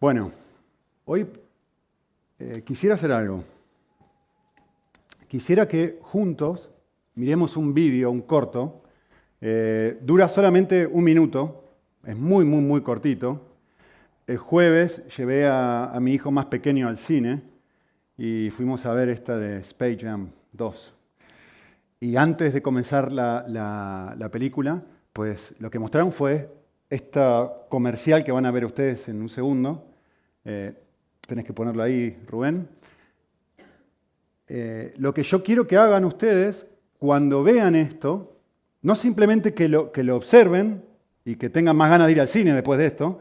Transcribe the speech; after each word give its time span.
Bueno, 0.00 0.30
hoy 1.06 1.26
eh, 2.38 2.62
quisiera 2.64 2.94
hacer 2.94 3.10
algo. 3.10 3.42
Quisiera 5.26 5.66
que 5.66 5.98
juntos 6.02 6.70
miremos 7.16 7.56
un 7.56 7.74
vídeo, 7.74 8.08
un 8.12 8.22
corto. 8.22 8.80
Eh, 9.40 9.98
dura 10.00 10.28
solamente 10.28 10.86
un 10.86 11.02
minuto, 11.02 11.64
es 12.04 12.16
muy, 12.16 12.44
muy, 12.44 12.60
muy 12.60 12.80
cortito. 12.82 13.42
El 14.28 14.38
jueves 14.38 15.02
llevé 15.16 15.48
a, 15.48 15.92
mi 16.00 16.12
hijo 16.12 16.30
más 16.30 16.46
pequeño 16.46 16.86
al 16.86 16.98
cine 16.98 17.42
y 18.16 18.50
fuimos 18.50 18.86
a 18.86 18.92
ver 18.92 19.08
esta 19.08 19.36
de 19.36 19.58
Space 19.62 19.98
Jam 20.00 20.28
2. 20.52 20.94
Y 21.98 22.14
antes 22.14 22.54
de 22.54 22.62
comenzar 22.62 23.10
la 23.10 24.28
película, 24.30 24.80
pues 25.12 25.56
lo 25.58 25.68
que 25.70 25.80
mostraron 25.80 26.12
fue 26.12 26.56
esta 26.88 27.52
comercial 27.68 28.22
que 28.22 28.30
van 28.30 28.46
a 28.46 28.52
ver 28.52 28.64
ustedes 28.64 29.08
en 29.08 29.20
un 29.20 29.28
segundo. 29.28 29.87
Eh, 30.44 30.72
tenés 31.26 31.44
que 31.44 31.52
ponerlo 31.52 31.82
ahí, 31.82 32.16
Rubén. 32.26 32.68
Eh, 34.46 34.94
lo 34.96 35.12
que 35.12 35.22
yo 35.22 35.42
quiero 35.42 35.66
que 35.66 35.76
hagan 35.76 36.04
ustedes 36.04 36.66
cuando 36.98 37.42
vean 37.42 37.74
esto, 37.74 38.36
no 38.82 38.94
simplemente 38.94 39.52
que 39.52 39.68
lo, 39.68 39.92
que 39.92 40.02
lo 40.02 40.16
observen 40.16 40.82
y 41.24 41.36
que 41.36 41.50
tengan 41.50 41.76
más 41.76 41.90
ganas 41.90 42.06
de 42.06 42.12
ir 42.12 42.20
al 42.20 42.28
cine 42.28 42.54
después 42.54 42.78
de 42.78 42.86
esto, 42.86 43.20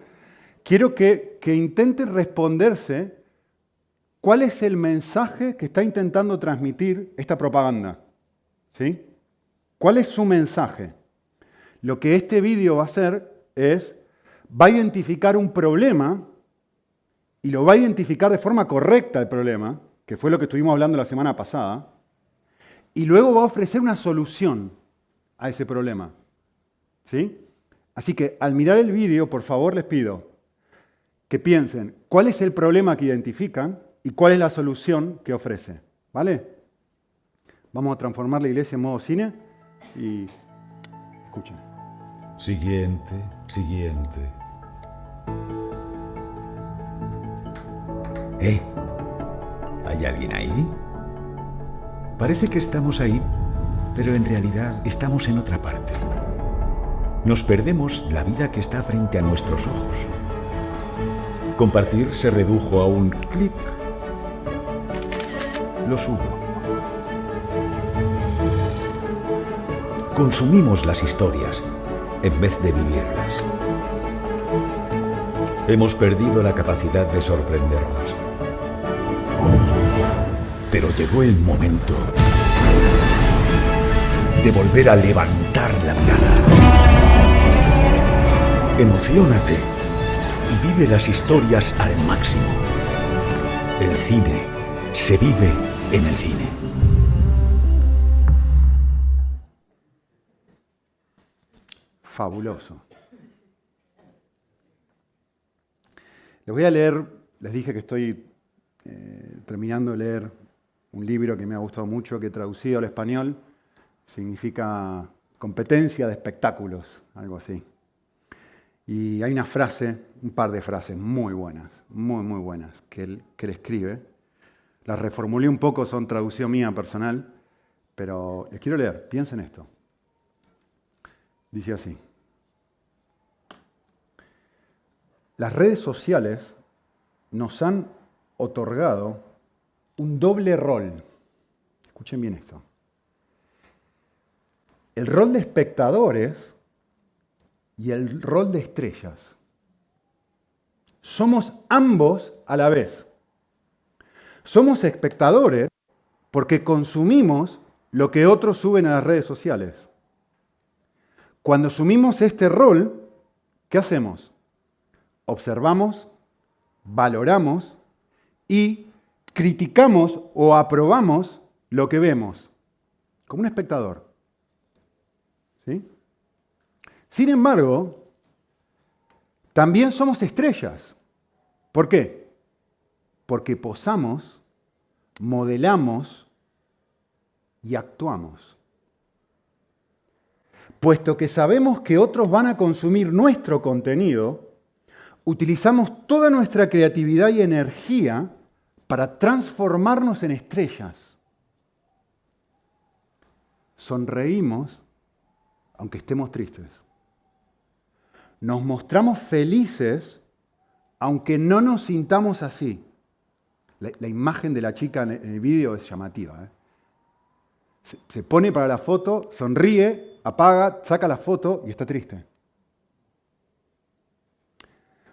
quiero 0.63 0.95
que, 0.95 1.37
que 1.41 1.53
intenten 1.53 2.13
responderse 2.13 3.17
cuál 4.21 4.41
es 4.41 4.63
el 4.63 4.77
mensaje 4.77 5.55
que 5.57 5.65
está 5.65 5.83
intentando 5.83 6.39
transmitir 6.39 7.13
esta 7.17 7.37
propaganda. 7.37 7.99
¿Sí? 8.71 9.01
¿Cuál 9.77 9.97
es 9.97 10.07
su 10.07 10.23
mensaje? 10.23 10.93
Lo 11.81 11.99
que 11.99 12.15
este 12.15 12.41
vídeo 12.41 12.77
va 12.77 12.83
a 12.83 12.85
hacer 12.85 13.31
es, 13.55 13.95
va 14.49 14.67
a 14.67 14.69
identificar 14.69 15.35
un 15.35 15.51
problema 15.51 16.25
y 17.47 17.49
lo 17.49 17.63
va 17.63 17.73
a 17.73 17.77
identificar 17.77 18.29
de 18.29 18.37
forma 18.37 18.67
correcta 18.67 19.21
el 19.21 19.29
problema, 19.29 19.79
que 20.05 20.17
fue 20.17 20.29
lo 20.29 20.37
que 20.37 20.43
estuvimos 20.43 20.73
hablando 20.73 20.97
la 20.97 21.05
semana 21.05 21.33
pasada, 21.33 21.93
y 22.93 23.05
luego 23.05 23.33
va 23.33 23.43
a 23.43 23.45
ofrecer 23.45 23.79
una 23.79 23.95
solución 23.95 24.73
a 25.37 25.47
ese 25.47 25.65
problema. 25.65 26.11
¿Sí? 27.05 27.39
Así 27.95 28.13
que 28.13 28.35
al 28.41 28.53
mirar 28.53 28.77
el 28.79 28.91
vídeo, 28.91 29.29
por 29.29 29.43
favor 29.43 29.75
les 29.75 29.85
pido 29.85 30.29
que 31.29 31.39
piensen 31.39 31.95
cuál 32.09 32.27
es 32.27 32.41
el 32.41 32.51
problema 32.51 32.97
que 32.97 33.05
identifican 33.05 33.79
y 34.03 34.09
cuál 34.09 34.33
es 34.33 34.39
la 34.39 34.49
solución 34.49 35.21
que 35.23 35.33
ofrece. 35.33 35.79
¿Vale? 36.11 36.45
Vamos 37.71 37.95
a 37.95 37.97
transformar 37.97 38.41
la 38.41 38.49
iglesia 38.49 38.75
en 38.75 38.81
modo 38.81 38.99
cine 38.99 39.31
y 39.95 40.27
escuchen. 41.27 41.55
Siguiente, 42.37 43.15
siguiente. 43.47 44.29
¿Eh? 48.39 48.61
¿Hay 49.85 50.05
alguien 50.05 50.35
ahí? 50.35 50.67
Parece 52.19 52.47
que 52.47 52.59
estamos 52.59 52.99
ahí, 52.99 53.21
pero 53.95 54.13
en 54.13 54.25
realidad 54.25 54.81
estamos 54.85 55.27
en 55.27 55.39
otra 55.39 55.61
parte. 55.61 55.93
Nos 57.25 57.43
perdemos 57.43 58.05
la 58.11 58.23
vida 58.23 58.51
que 58.51 58.59
está 58.59 58.83
frente 58.83 59.17
a 59.17 59.21
nuestros 59.21 59.67
ojos. 59.67 60.07
Compartir 61.57 62.13
se 62.13 62.29
redujo 62.29 62.81
a 62.81 62.85
un 62.85 63.09
clic. 63.09 63.53
Lo 65.87 65.97
subo. 65.97 66.19
Consumimos 70.13 70.85
las 70.85 71.03
historias 71.03 71.63
en 72.23 72.39
vez 72.39 72.61
de 72.61 72.71
vivirlas. 72.71 73.43
Hemos 75.67 75.95
perdido 75.95 76.41
la 76.43 76.53
capacidad 76.53 77.11
de 77.11 77.21
sorprendernos. 77.21 78.26
Llegó 80.95 81.23
el 81.23 81.35
momento 81.37 81.95
de 84.43 84.51
volver 84.51 84.89
a 84.89 84.95
levantar 84.95 85.71
la 85.83 85.93
mirada. 85.93 86.33
Emocionate 88.79 89.57
y 90.53 90.67
vive 90.67 90.87
las 90.87 91.07
historias 91.07 91.75
al 91.79 91.95
máximo. 92.07 92.43
El 93.79 93.95
cine 93.95 94.43
se 94.93 95.17
vive 95.17 95.51
en 95.91 96.05
el 96.05 96.15
cine. 96.15 96.57
fabuloso. 102.17 102.81
Les 106.47 106.51
voy 106.51 106.63
a 106.63 106.71
leer, 106.71 107.05
les 107.39 107.53
dije 107.53 107.73
que 107.73 107.79
estoy 107.79 108.25
eh, 108.85 109.37
terminando 109.45 109.91
de 109.91 109.97
leer 109.97 110.31
un 110.97 111.05
libro 111.05 111.37
que 111.37 111.45
me 111.45 111.53
ha 111.53 111.59
gustado 111.59 111.85
mucho, 111.85 112.19
que 112.19 112.31
traducido 112.31 112.79
al 112.79 112.85
español 112.85 113.37
significa 114.03 115.07
competencia 115.37 116.07
de 116.07 116.13
espectáculos, 116.13 117.03
algo 117.13 117.37
así. 117.37 117.63
Y 118.87 119.21
hay 119.21 119.31
una 119.31 119.45
frase, 119.45 119.95
un 120.23 120.31
par 120.31 120.49
de 120.49 120.59
frases 120.59 120.97
muy 120.97 121.35
buenas, 121.35 121.69
muy, 121.89 122.23
muy 122.23 122.39
buenas, 122.39 122.81
que 122.89 123.03
él, 123.03 123.23
que 123.35 123.45
escribe. 123.45 124.01
Las 124.85 124.97
reformulé 124.97 125.47
un 125.47 125.59
poco, 125.59 125.85
son 125.85 126.07
traducción 126.07 126.49
mía 126.49 126.71
personal, 126.71 127.31
pero 127.93 128.47
les 128.51 128.59
quiero 128.59 128.75
leer, 128.75 129.07
piensen 129.07 129.39
esto. 129.41 129.67
Dice 131.51 131.73
así. 131.73 131.95
Las 135.35 135.53
redes 135.53 135.79
sociales 135.79 136.55
nos 137.29 137.61
han 137.61 137.87
otorgado 138.37 139.26
un 139.97 140.19
doble 140.19 140.55
rol. 140.55 140.93
Escuchen 141.85 142.21
bien 142.21 142.35
esto. 142.35 142.61
El 144.95 145.07
rol 145.07 145.33
de 145.33 145.39
espectadores 145.39 146.55
y 147.77 147.91
el 147.91 148.21
rol 148.21 148.51
de 148.51 148.59
estrellas. 148.59 149.35
Somos 151.01 151.53
ambos 151.69 152.33
a 152.45 152.57
la 152.57 152.69
vez. 152.69 153.07
Somos 154.43 154.83
espectadores 154.83 155.69
porque 156.31 156.63
consumimos 156.63 157.59
lo 157.91 158.11
que 158.11 158.25
otros 158.25 158.57
suben 158.57 158.85
a 158.85 158.91
las 158.91 159.03
redes 159.03 159.25
sociales. 159.25 159.89
Cuando 161.43 161.69
asumimos 161.69 162.21
este 162.21 162.49
rol, 162.49 163.09
¿qué 163.69 163.77
hacemos? 163.77 164.33
observamos, 165.27 166.07
valoramos 166.83 167.75
y 168.47 168.86
criticamos 169.37 170.19
o 170.33 170.55
aprobamos 170.55 171.39
lo 171.69 171.87
que 171.87 171.99
vemos, 171.99 172.49
como 173.27 173.41
un 173.41 173.45
espectador. 173.45 174.11
¿Sí? 175.63 175.87
Sin 177.07 177.29
embargo, 177.29 177.91
también 179.53 179.91
somos 179.91 180.23
estrellas. 180.23 180.95
¿Por 181.71 181.87
qué? 181.87 182.31
Porque 183.27 183.55
posamos, 183.55 184.41
modelamos 185.19 186.25
y 187.61 187.75
actuamos. 187.75 188.57
Puesto 190.79 191.15
que 191.15 191.27
sabemos 191.27 191.81
que 191.81 191.99
otros 191.99 192.27
van 192.27 192.47
a 192.47 192.57
consumir 192.57 193.13
nuestro 193.13 193.61
contenido, 193.61 194.49
utilizamos 195.25 196.07
toda 196.07 196.31
nuestra 196.31 196.71
creatividad 196.71 197.29
y 197.29 197.43
energía 197.43 198.31
para 198.87 199.19
transformarnos 199.19 200.23
en 200.23 200.31
estrellas. 200.31 201.17
Sonreímos 203.75 204.79
aunque 205.77 205.99
estemos 205.99 206.31
tristes. 206.31 206.67
Nos 208.39 208.63
mostramos 208.63 209.19
felices 209.19 210.21
aunque 210.99 211.37
no 211.37 211.61
nos 211.61 211.83
sintamos 211.83 212.41
así. 212.41 212.83
La, 213.79 214.07
imagen 214.07 214.55
de 214.55 214.61
la 214.61 214.73
chica 214.73 215.03
en 215.03 215.11
el 215.11 215.39
vídeo 215.39 215.75
es 215.75 215.87
llamativa. 215.87 216.43
¿eh? 216.43 216.49
se 218.09 218.23
pone 218.23 218.51
para 218.51 218.67
la 218.67 218.79
foto, 218.79 219.29
sonríe, 219.31 220.19
apaga, 220.23 220.81
saca 220.83 221.07
la 221.07 221.17
foto 221.17 221.63
y 221.65 221.69
está 221.69 221.85
triste. 221.85 222.25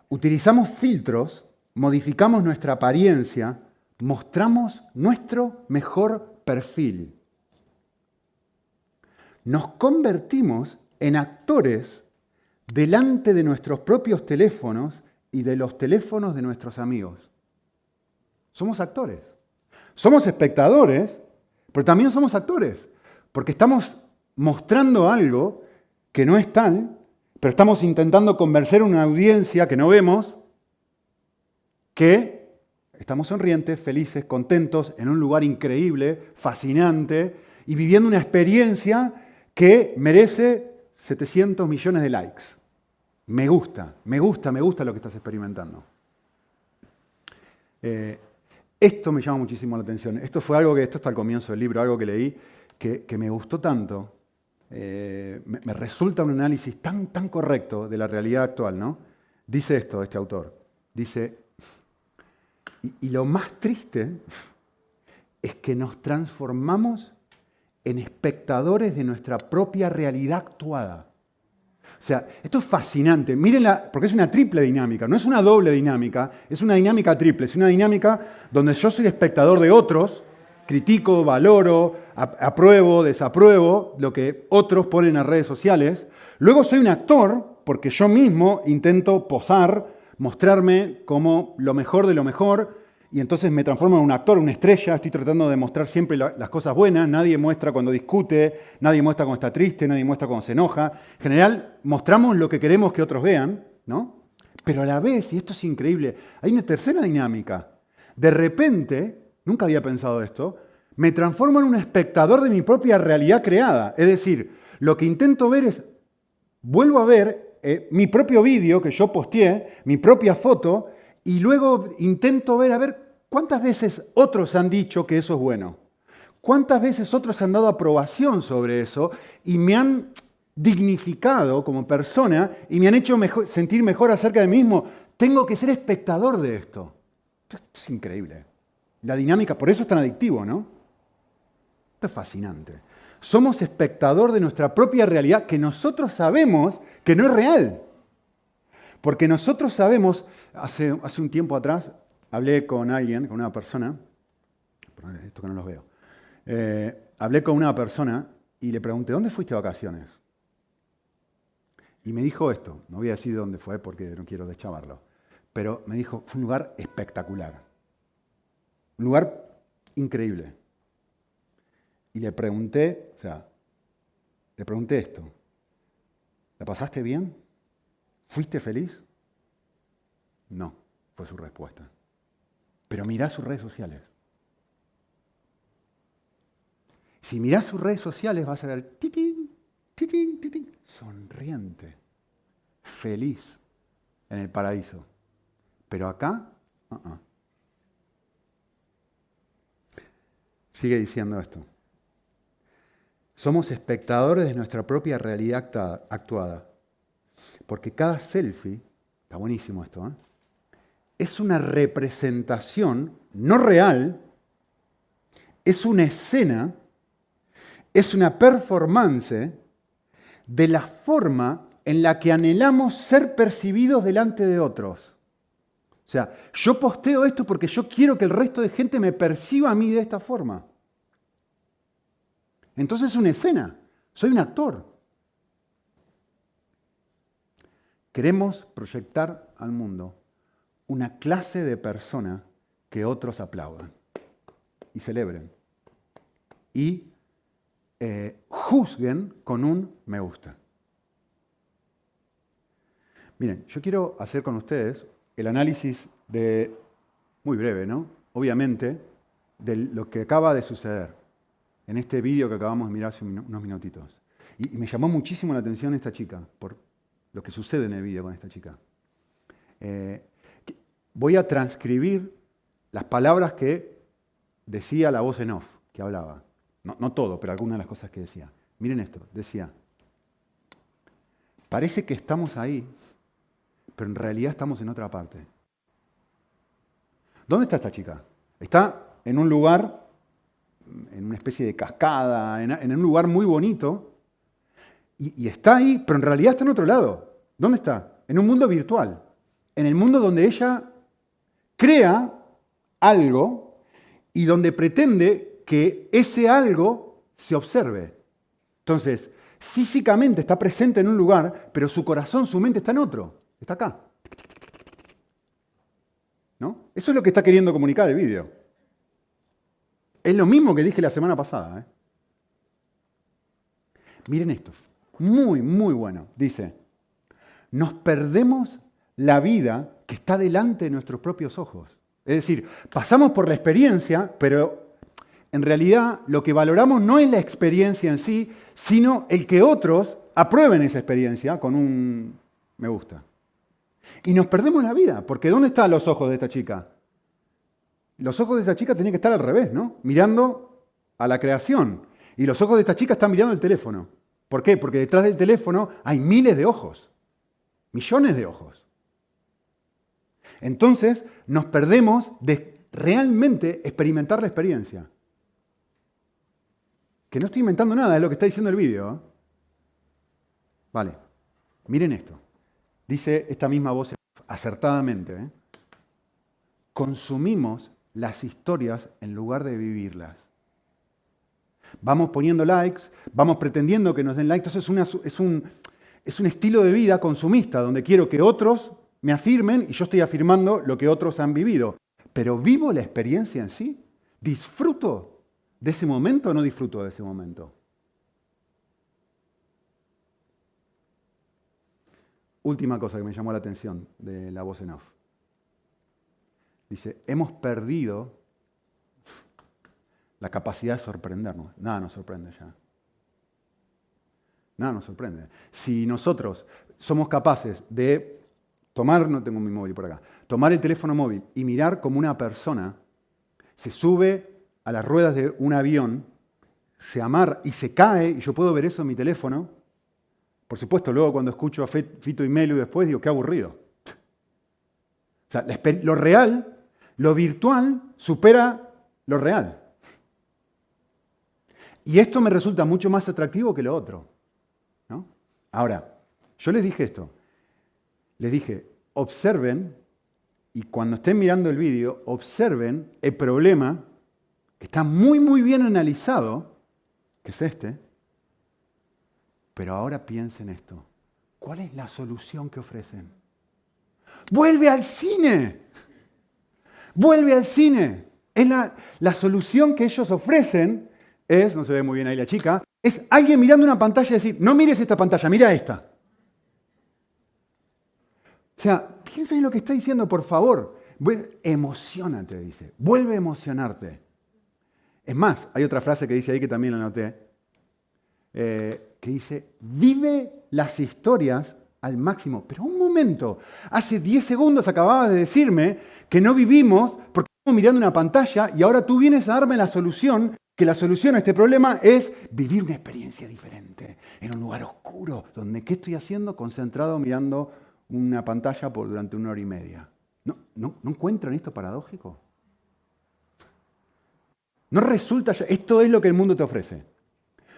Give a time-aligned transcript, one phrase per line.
[0.08, 1.44] Utilizamos filtros,
[1.74, 3.60] modificamos nuestra apariencia,
[4.00, 7.14] mostramos nuestro mejor perfil.
[9.44, 12.04] Nos convertimos en actores
[12.72, 17.30] delante de nuestros propios teléfonos y de los teléfonos de nuestros amigos.
[18.52, 19.20] Somos actores.
[19.94, 21.20] Somos espectadores,
[21.72, 22.88] pero también somos actores,
[23.32, 23.96] porque estamos
[24.36, 25.62] mostrando algo
[26.10, 26.98] que no es tal
[27.44, 30.34] pero estamos intentando convencer a una audiencia que no vemos
[31.92, 32.33] que
[33.04, 37.36] estamos sonrientes, felices, contentos, en un lugar increíble, fascinante,
[37.66, 39.12] y viviendo una experiencia
[39.52, 42.42] que merece 700 millones de likes.
[43.26, 45.84] Me gusta, me gusta, me gusta lo que estás experimentando.
[47.82, 48.18] Eh,
[48.80, 50.16] esto me llama muchísimo la atención.
[50.16, 52.34] Esto fue algo que, esto está al comienzo del libro, algo que leí,
[52.78, 54.14] que, me gustó tanto.
[54.70, 58.96] Eh, me, resulta un análisis tan, tan correcto de la realidad actual, ¿no?
[59.46, 60.58] Dice esto este autor.
[60.94, 61.43] Dice,
[63.00, 64.20] y lo más triste
[65.40, 67.12] es que nos transformamos
[67.84, 71.06] en espectadores de nuestra propia realidad actuada.
[72.04, 73.36] O sea, esto es fascinante.
[73.36, 77.46] Mírenla, porque es una triple dinámica, no es una doble dinámica, es una dinámica triple,
[77.46, 78.20] es una dinámica
[78.50, 80.22] donde yo soy espectador de otros,
[80.66, 86.06] critico, valoro, apruebo, desapruebo lo que otros ponen en redes sociales.
[86.38, 92.24] Luego soy un actor, porque yo mismo intento posar, mostrarme como lo mejor de lo
[92.24, 92.84] mejor,
[93.14, 96.48] y entonces me transformo en un actor, una estrella, estoy tratando de mostrar siempre las
[96.48, 100.50] cosas buenas, nadie muestra cuando discute, nadie muestra cuando está triste, nadie muestra cuando se
[100.50, 100.90] enoja.
[101.18, 104.24] En general, mostramos lo que queremos que otros vean, ¿no?
[104.64, 107.70] Pero a la vez, y esto es increíble, hay una tercera dinámica.
[108.16, 110.56] De repente, nunca había pensado esto,
[110.96, 113.94] me transformo en un espectador de mi propia realidad creada.
[113.96, 115.84] Es decir, lo que intento ver es,
[116.62, 120.88] vuelvo a ver eh, mi propio vídeo que yo posteé, mi propia foto,
[121.24, 125.76] y luego intento ver, a ver, ¿Cuántas veces otros han dicho que eso es bueno?
[126.40, 129.10] ¿Cuántas veces otros han dado aprobación sobre eso
[129.42, 130.12] y me han
[130.54, 134.86] dignificado como persona y me han hecho sentir mejor acerca de mí mismo?
[135.16, 136.92] Tengo que ser espectador de esto.
[137.50, 138.44] Esto es increíble.
[139.02, 140.64] La dinámica, por eso es tan adictivo, ¿no?
[141.94, 142.82] Esto es fascinante.
[143.24, 147.80] Somos espectador de nuestra propia realidad que nosotros sabemos que no es real.
[149.00, 151.90] Porque nosotros sabemos, hace, hace un tiempo atrás,
[152.30, 153.98] hablé con alguien, con una persona,
[155.24, 155.84] esto que no los veo,
[156.44, 158.28] eh, hablé con una persona
[158.60, 160.06] y le pregunté, ¿dónde fuiste de vacaciones?
[162.02, 165.00] Y me dijo esto, no voy a decir dónde fue porque no quiero deschavarlo,
[165.50, 167.62] pero me dijo, fue un lugar espectacular,
[168.98, 169.48] un lugar
[169.94, 170.63] increíble.
[172.14, 173.46] Y le pregunté, o sea,
[174.56, 175.30] le pregunté esto,
[176.58, 177.36] ¿la pasaste bien?
[178.28, 179.00] ¿Fuiste feliz?
[180.48, 180.74] No,
[181.16, 181.90] fue su respuesta.
[182.86, 184.00] Pero mirá sus redes sociales.
[187.20, 189.50] Si mirás sus redes sociales vas a ver titín,
[189.96, 191.96] titín, titín, sonriente,
[192.82, 193.58] feliz
[194.30, 195.04] en el paraíso.
[195.88, 196.48] Pero acá,
[196.90, 197.18] uh-uh.
[200.72, 201.73] sigue diciendo esto.
[203.34, 206.68] Somos espectadores de nuestra propia realidad actuada.
[207.66, 208.80] Porque cada selfie,
[209.24, 210.12] está buenísimo esto, ¿eh?
[211.18, 214.20] es una representación no real,
[215.64, 216.74] es una escena,
[217.92, 219.52] es una performance
[220.46, 225.14] de la forma en la que anhelamos ser percibidos delante de otros.
[226.06, 229.70] O sea, yo posteo esto porque yo quiero que el resto de gente me perciba
[229.70, 230.66] a mí de esta forma.
[232.76, 233.76] Entonces es una escena,
[234.12, 234.84] soy un actor.
[238.12, 240.16] Queremos proyectar al mundo
[240.86, 242.44] una clase de persona
[242.90, 243.92] que otros aplaudan
[244.92, 245.50] y celebren
[246.72, 247.04] y
[248.00, 250.56] eh, juzguen con un me gusta.
[253.38, 256.72] Miren, yo quiero hacer con ustedes el análisis de,
[257.42, 258.06] muy breve, ¿no?
[258.32, 259.00] Obviamente,
[259.58, 261.23] de lo que acaba de suceder
[261.86, 264.16] en este vídeo que acabamos de mirar hace unos minutitos.
[264.58, 266.76] Y, me llamó muchísimo la atención esta chica, por
[267.32, 268.78] lo que sucede en el vídeo con esta chica.
[269.80, 270.22] Eh,
[271.12, 272.34] voy a transcribir
[272.92, 273.98] las palabras que
[274.66, 276.42] decía la voz en off, que hablaba.
[276.82, 278.50] No, todo, pero algunas de las cosas que decía.
[278.78, 279.70] Miren esto, decía,
[281.68, 282.86] parece que estamos ahí,
[283.96, 285.38] pero en realidad estamos en otra parte.
[287.46, 288.22] ¿Dónde está esta chica?
[288.60, 290.03] Está en un lugar,
[291.12, 294.12] en una especie de cascada, en, un lugar muy bonito,
[295.18, 297.34] y está ahí, pero en realidad está en otro lado.
[297.56, 298.18] ¿Dónde está?
[298.26, 299.22] En un mundo virtual,
[299.76, 300.84] en el mundo donde ella
[301.76, 302.32] crea
[303.00, 303.78] algo
[304.32, 308.14] y donde pretende que ese algo se observe.
[308.80, 313.34] Entonces, físicamente está presente en un lugar, pero su corazón, su mente está en otro.
[313.60, 314.00] Está acá.
[316.58, 316.76] ¿No?
[316.94, 318.63] Eso es lo que está queriendo comunicar el vídeo.
[320.24, 321.80] Es lo mismo que dije la semana pasada.
[321.80, 321.84] ¿eh?
[324.28, 324.72] Miren esto.
[325.18, 326.26] Muy, muy bueno.
[326.34, 326.74] Dice,
[327.70, 328.80] nos perdemos
[329.16, 331.96] la vida que está delante de nuestros propios ojos.
[332.24, 334.96] Es decir, pasamos por la experiencia, pero
[335.52, 340.16] en realidad lo que valoramos no es la experiencia en sí, sino el que otros
[340.34, 342.38] aprueben esa experiencia con un
[342.78, 343.22] me gusta.
[344.24, 346.88] Y nos perdemos la vida, porque ¿dónde están los ojos de esta chica?
[348.18, 349.96] Los ojos de esta chica tienen que estar al revés, ¿no?
[350.02, 350.86] Mirando
[351.18, 352.06] a la creación.
[352.36, 354.08] Y los ojos de esta chica están mirando el teléfono.
[354.48, 354.76] ¿Por qué?
[354.76, 357.10] Porque detrás del teléfono hay miles de ojos,
[357.92, 358.84] millones de ojos.
[360.60, 365.08] Entonces nos perdemos de realmente experimentar la experiencia.
[367.28, 369.14] Que no estoy inventando nada, es lo que está diciendo el vídeo.
[369.14, 369.30] ¿eh?
[370.92, 371.16] Vale,
[371.88, 372.38] miren esto.
[373.08, 374.14] Dice esta misma voz
[374.46, 375.34] acertadamente.
[375.34, 375.50] ¿eh?
[376.92, 380.36] Consumimos las historias en lugar de vivirlas.
[382.00, 383.02] Vamos poniendo likes,
[383.32, 384.68] vamos pretendiendo que nos den likes.
[384.68, 384.82] Entonces
[385.24, 385.64] es, un,
[386.24, 390.20] es un estilo de vida consumista donde quiero que otros me afirmen y yo estoy
[390.20, 391.96] afirmando lo que otros han vivido.
[392.32, 394.00] Pero vivo la experiencia en sí.
[394.40, 395.34] Disfruto
[395.84, 397.70] de ese momento o no disfruto de ese momento?
[402.62, 405.13] Última cosa que me llamó la atención de la voz en off.
[406.88, 408.32] Dice, hemos perdido
[410.40, 411.72] la capacidad de sorprendernos.
[411.78, 412.74] Nada nos sorprende ya.
[414.76, 415.48] Nada nos sorprende.
[415.70, 416.66] Si nosotros
[416.98, 418.40] somos capaces de
[418.92, 422.36] tomar, no tengo mi móvil por acá, tomar el teléfono móvil y mirar como una
[422.36, 422.94] persona
[423.76, 426.24] se sube a las ruedas de un avión,
[426.98, 429.68] se amarra y se cae, y yo puedo ver eso en mi teléfono.
[430.68, 433.78] Por supuesto, luego cuando escucho a Fito y Melu después, digo, qué aburrido.
[435.48, 435.64] O sea,
[436.02, 436.73] lo real,
[437.16, 438.90] lo virtual, supera
[439.26, 439.80] lo real.
[442.04, 444.28] Y esto me resulta mucho más atractivo que lo otro.
[445.72, 446.20] Ahora,
[446.58, 447.30] yo les dije esto.
[448.38, 449.96] Les dije, observen,
[450.72, 454.04] y cuando estén mirando el vídeo, observen el problema
[454.84, 456.76] está muy, muy bien analizado,
[457.42, 457.98] que es este,
[459.72, 461.04] pero ahora piensen esto.
[461.58, 463.30] ¿Cuál es la solución que ofrecen?
[464.52, 465.80] Vuelve al cine.
[467.14, 468.24] Vuelve al cine.
[468.54, 471.10] Es la, solución que ellos ofrecen
[471.48, 474.34] es, no se ve muy bien ahí la chica, es alguien mirando una pantalla y
[474.34, 476.10] decir, no mires esta pantalla, mira esta.
[478.76, 480.98] O sea, piensa en lo que está diciendo, por favor.
[481.62, 482.92] Emocionate, dice.
[482.98, 484.20] Vuelve a emocionarte.
[485.24, 487.34] Es más, hay otra frase que dice ahí que también la anoté,
[488.52, 492.64] eh, que dice, vive las historias al máximo.
[492.68, 493.58] Pero un momento,
[493.90, 498.82] hace 10 segundos acababas de decirme que no vivimos porque estamos mirando una pantalla y
[498.82, 502.82] ahora tú vienes a darme la solución, que la solución a este problema es vivir
[502.82, 506.54] una experiencia diferente, en un lugar oscuro, donde ¿qué estoy haciendo?
[506.54, 507.72] Concentrado mirando
[508.10, 510.08] una pantalla por durante una hora y media.
[510.44, 512.38] ¿No, no, ¿no encuentran esto paradójico?
[514.90, 517.02] No resulta, esto es lo que el mundo te ofrece.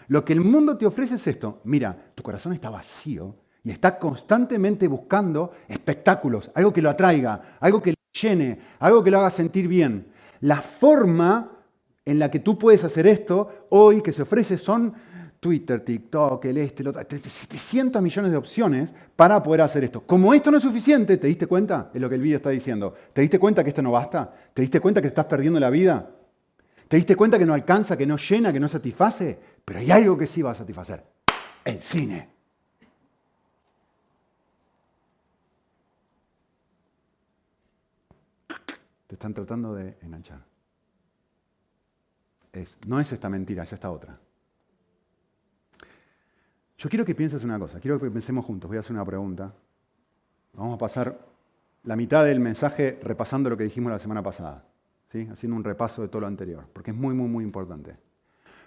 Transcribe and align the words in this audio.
Lo 0.08 0.24
que 0.24 0.32
el 0.32 0.40
mundo 0.40 0.76
te 0.76 0.84
ofrece 0.84 1.14
es 1.14 1.26
esto. 1.28 1.60
Mira, 1.64 2.12
tu 2.14 2.24
corazón 2.24 2.52
está 2.52 2.70
vacío 2.70 3.45
y 3.66 3.72
está 3.72 3.98
constantemente 3.98 4.86
buscando 4.86 5.50
espectáculos, 5.66 6.52
algo 6.54 6.72
que 6.72 6.80
lo 6.80 6.88
atraiga, 6.88 7.56
algo 7.58 7.82
que 7.82 7.90
lo 7.90 7.96
llene, 8.12 8.56
algo 8.78 9.02
que 9.02 9.10
lo 9.10 9.18
haga 9.18 9.30
sentir 9.30 9.66
bien. 9.66 10.06
La 10.42 10.60
forma 10.60 11.50
en 12.04 12.20
la 12.20 12.30
que 12.30 12.38
tú 12.38 12.56
puedes 12.56 12.84
hacer 12.84 13.08
esto 13.08 13.66
hoy 13.70 14.02
que 14.02 14.12
se 14.12 14.22
ofrece 14.22 14.56
son 14.56 14.94
Twitter, 15.40 15.80
TikTok, 15.80 16.44
el 16.44 16.58
este, 16.58 16.84
el 16.84 16.90
otro, 16.90 17.02
700 17.10 18.00
millones 18.00 18.30
de 18.30 18.36
opciones 18.36 18.94
para 19.16 19.42
poder 19.42 19.62
hacer 19.62 19.82
esto. 19.82 20.00
Como 20.02 20.32
esto 20.32 20.52
no 20.52 20.58
es 20.58 20.62
suficiente, 20.62 21.16
¿te 21.16 21.26
diste 21.26 21.48
cuenta? 21.48 21.90
Es 21.92 22.00
lo 22.00 22.08
que 22.08 22.14
el 22.14 22.20
vídeo 22.20 22.36
está 22.36 22.50
diciendo. 22.50 22.94
¿Te 23.12 23.22
diste 23.22 23.40
cuenta 23.40 23.64
que 23.64 23.70
esto 23.70 23.82
no 23.82 23.90
basta? 23.90 24.32
¿Te 24.54 24.62
diste 24.62 24.78
cuenta 24.78 25.02
que 25.02 25.08
estás 25.08 25.24
perdiendo 25.24 25.58
la 25.58 25.70
vida? 25.70 26.08
¿Te 26.86 26.98
diste 26.98 27.16
cuenta 27.16 27.36
que 27.36 27.44
no 27.46 27.54
alcanza, 27.54 27.96
que 27.96 28.06
no 28.06 28.16
llena, 28.16 28.52
que 28.52 28.60
no 28.60 28.68
satisface? 28.68 29.36
Pero 29.64 29.80
hay 29.80 29.90
algo 29.90 30.16
que 30.16 30.28
sí 30.28 30.40
va 30.40 30.52
a 30.52 30.54
satisfacer. 30.54 31.02
El 31.64 31.82
cine. 31.82 32.35
Te 39.06 39.14
están 39.14 39.34
tratando 39.34 39.74
de 39.74 39.96
enganchar. 40.02 40.44
no 42.86 43.00
es 43.00 43.12
esta 43.12 43.28
mentira, 43.28 43.62
es 43.62 43.72
esta 43.72 43.90
otra. 43.90 44.18
Yo 46.78 46.88
quiero 46.88 47.04
que 47.04 47.14
pienses 47.14 47.42
una 47.44 47.58
cosa, 47.58 47.80
quiero 47.80 48.00
que 48.00 48.10
pensemos 48.10 48.44
juntos. 48.44 48.68
Voy 48.68 48.76
a 48.76 48.80
hacer 48.80 48.92
una 48.92 49.04
pregunta. 49.04 49.52
Vamos 50.52 50.74
a 50.74 50.78
pasar 50.78 51.18
la 51.84 51.96
mitad 51.96 52.24
del 52.24 52.40
mensaje 52.40 52.98
repasando 53.02 53.50
lo 53.50 53.56
que 53.56 53.64
dijimos 53.64 53.92
la 53.92 53.98
semana 53.98 54.22
pasada 54.22 54.64
haciendo 55.24 55.56
un 55.56 55.64
repaso 55.64 56.02
de 56.02 56.08
todo 56.08 56.20
lo 56.20 56.26
anterior, 56.26 56.64
porque 56.72 56.90
es 56.90 56.96
muy, 56.96 57.14
muy, 57.14 57.28
muy 57.28 57.44
importante. 57.44 57.96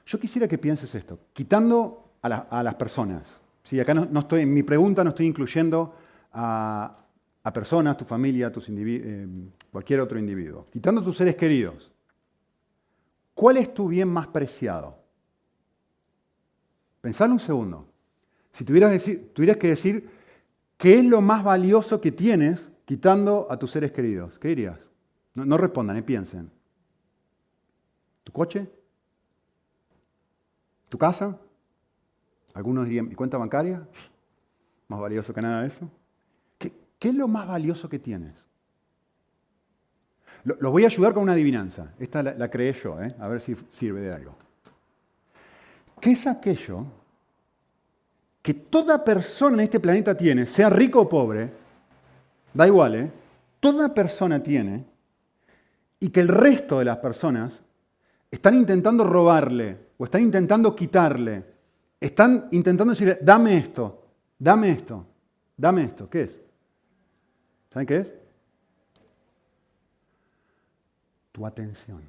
Yo 0.05 0.19
quisiera 0.19 0.47
que 0.47 0.57
pienses 0.57 0.93
esto, 0.95 1.19
quitando 1.33 2.11
a, 2.21 2.63
las 2.63 2.75
personas. 2.75 3.27
¿sí? 3.63 3.79
Acá 3.79 3.93
no, 3.93 4.19
estoy, 4.19 4.41
en 4.41 4.53
mi 4.53 4.63
pregunta 4.63 5.03
no 5.03 5.11
estoy 5.11 5.27
incluyendo 5.27 5.93
a, 6.33 6.98
personas, 7.53 7.97
tu 7.97 8.05
familia, 8.05 8.51
tus 8.51 8.67
eh, 8.69 9.27
cualquier 9.71 10.01
otro 10.01 10.19
individuo. 10.19 10.67
Quitando 10.71 11.01
a 11.01 11.03
tus 11.03 11.17
seres 11.17 11.35
queridos. 11.35 11.91
¿Cuál 13.33 13.57
es 13.57 13.73
tu 13.73 13.87
bien 13.87 14.09
más 14.09 14.27
preciado? 14.27 14.97
Pensad 17.01 17.31
un 17.31 17.39
segundo. 17.39 17.87
Si 18.51 18.65
tuvieras, 18.65 18.91
decir, 18.91 19.31
tuvieras 19.33 19.57
que 19.57 19.67
decir 19.67 20.09
qué 20.77 20.99
es 20.99 21.05
lo 21.05 21.21
más 21.21 21.43
valioso 21.43 22.01
que 22.01 22.11
tienes 22.11 22.69
quitando 22.85 23.47
a 23.49 23.57
tus 23.57 23.71
seres 23.71 23.91
queridos, 23.91 24.37
¿qué 24.39 24.49
dirías? 24.49 24.79
No, 25.35 25.57
respondan, 25.57 26.01
piensen. 26.03 26.51
¿Tu 28.23 28.31
coche? 28.31 28.67
¿Tu 30.89 30.97
casa? 30.97 31.39
Algunos 32.53 32.85
dirían, 32.85 33.07
¿mi 33.07 33.15
cuenta 33.15 33.37
bancaria? 33.37 33.87
Más 34.87 34.99
valioso 34.99 35.33
que 35.33 35.41
nada 35.41 35.61
de 35.61 35.67
eso. 35.67 35.89
¿Qué, 36.99 37.09
es 37.09 37.15
lo 37.15 37.27
más 37.27 37.47
valioso 37.47 37.87
que 37.87 37.97
tienes? 37.97 38.33
Los 40.43 40.71
voy 40.71 40.83
a 40.83 40.87
ayudar 40.87 41.13
con 41.13 41.23
una 41.23 41.33
adivinanza. 41.33 41.93
Esta 41.99 42.21
la, 42.21 42.49
creé 42.49 42.73
yo, 42.73 43.01
¿eh? 43.01 43.07
a 43.19 43.27
ver 43.27 43.41
si 43.41 43.55
sirve 43.69 44.01
de 44.01 44.13
algo. 44.13 44.35
¿Qué 45.99 46.11
es 46.11 46.27
aquello 46.27 46.85
que 48.41 48.53
toda 48.53 49.03
persona 49.03 49.55
en 49.55 49.61
este 49.61 49.79
planeta 49.79 50.15
tiene, 50.15 50.45
sea 50.45 50.69
rico 50.69 51.01
o 51.01 51.09
pobre? 51.09 51.51
Da 52.53 52.67
igual, 52.67 52.95
¿eh? 52.95 53.11
toda 53.59 53.93
persona 53.93 54.41
tiene 54.41 54.85
y 55.99 56.09
que 56.09 56.21
el 56.21 56.29
resto 56.29 56.79
de 56.79 56.85
las 56.85 56.97
personas 56.97 57.61
están 58.31 58.55
intentando 58.55 59.03
robarle 59.03 59.77
o 59.97 60.05
están 60.05 60.21
intentando 60.21 60.75
quitarle, 60.75 61.43
están 61.99 62.47
intentando 62.51 62.91
decirle, 62.91 63.19
dame 63.21 63.57
esto, 63.57 64.05
dame 64.37 64.71
esto, 64.71 65.05
dame 65.57 65.83
esto. 65.83 66.09
¿Qué 66.09 66.21
es? 66.21 66.48
¿Saben 67.69 67.87
qué 67.87 67.97
es? 67.97 68.13
Tu 71.31 71.45
atención. 71.45 72.01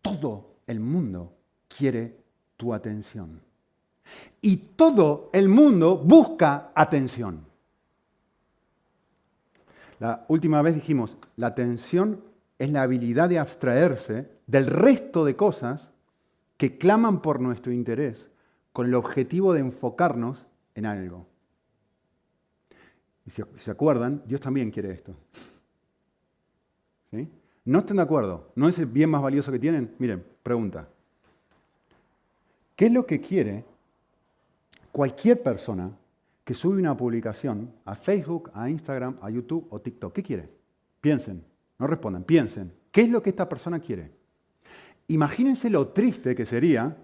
Todo 0.00 0.54
el 0.66 0.80
mundo 0.80 1.32
quiere 1.68 2.16
tu 2.56 2.72
atención. 2.72 3.40
Y 4.40 4.56
todo 4.56 5.30
el 5.32 5.48
mundo 5.48 5.96
busca 5.96 6.72
atención. 6.74 7.44
La 9.98 10.24
última 10.28 10.62
vez 10.62 10.74
dijimos, 10.74 11.16
la 11.36 11.48
atención 11.48 12.22
es 12.58 12.70
la 12.70 12.82
habilidad 12.82 13.28
de 13.28 13.38
abstraerse 13.38 14.30
del 14.46 14.66
resto 14.66 15.24
de 15.24 15.36
cosas 15.36 15.90
que 16.56 16.78
claman 16.78 17.22
por 17.22 17.40
nuestro 17.40 17.72
interés 17.72 18.28
con 18.72 18.86
el 18.86 18.94
objetivo 18.94 19.52
de 19.52 19.60
enfocarnos 19.60 20.46
en 20.74 20.86
algo. 20.86 21.29
Y 23.26 23.30
si 23.30 23.42
se 23.56 23.70
acuerdan, 23.70 24.22
Dios 24.26 24.40
también 24.40 24.70
quiere 24.70 24.92
esto. 24.92 25.14
¿Sí? 27.10 27.28
No 27.64 27.80
estén 27.80 27.98
de 27.98 28.02
acuerdo, 28.02 28.50
¿no 28.54 28.68
es 28.68 28.78
el 28.78 28.86
bien 28.86 29.10
más 29.10 29.22
valioso 29.22 29.52
que 29.52 29.58
tienen? 29.58 29.94
Miren, 29.98 30.24
pregunta. 30.42 30.88
¿Qué 32.74 32.86
es 32.86 32.92
lo 32.92 33.04
que 33.04 33.20
quiere 33.20 33.64
cualquier 34.90 35.42
persona 35.42 35.90
que 36.44 36.54
sube 36.54 36.78
una 36.78 36.96
publicación 36.96 37.70
a 37.84 37.94
Facebook, 37.94 38.50
a 38.54 38.70
Instagram, 38.70 39.18
a 39.20 39.30
YouTube 39.30 39.66
o 39.70 39.80
TikTok? 39.80 40.12
¿Qué 40.14 40.22
quiere? 40.22 40.48
Piensen, 41.00 41.44
no 41.78 41.86
respondan, 41.86 42.24
piensen. 42.24 42.72
¿Qué 42.90 43.02
es 43.02 43.10
lo 43.10 43.22
que 43.22 43.30
esta 43.30 43.48
persona 43.48 43.78
quiere? 43.80 44.10
Imagínense 45.08 45.68
lo 45.68 45.88
triste 45.88 46.34
que 46.34 46.46
sería 46.46 46.96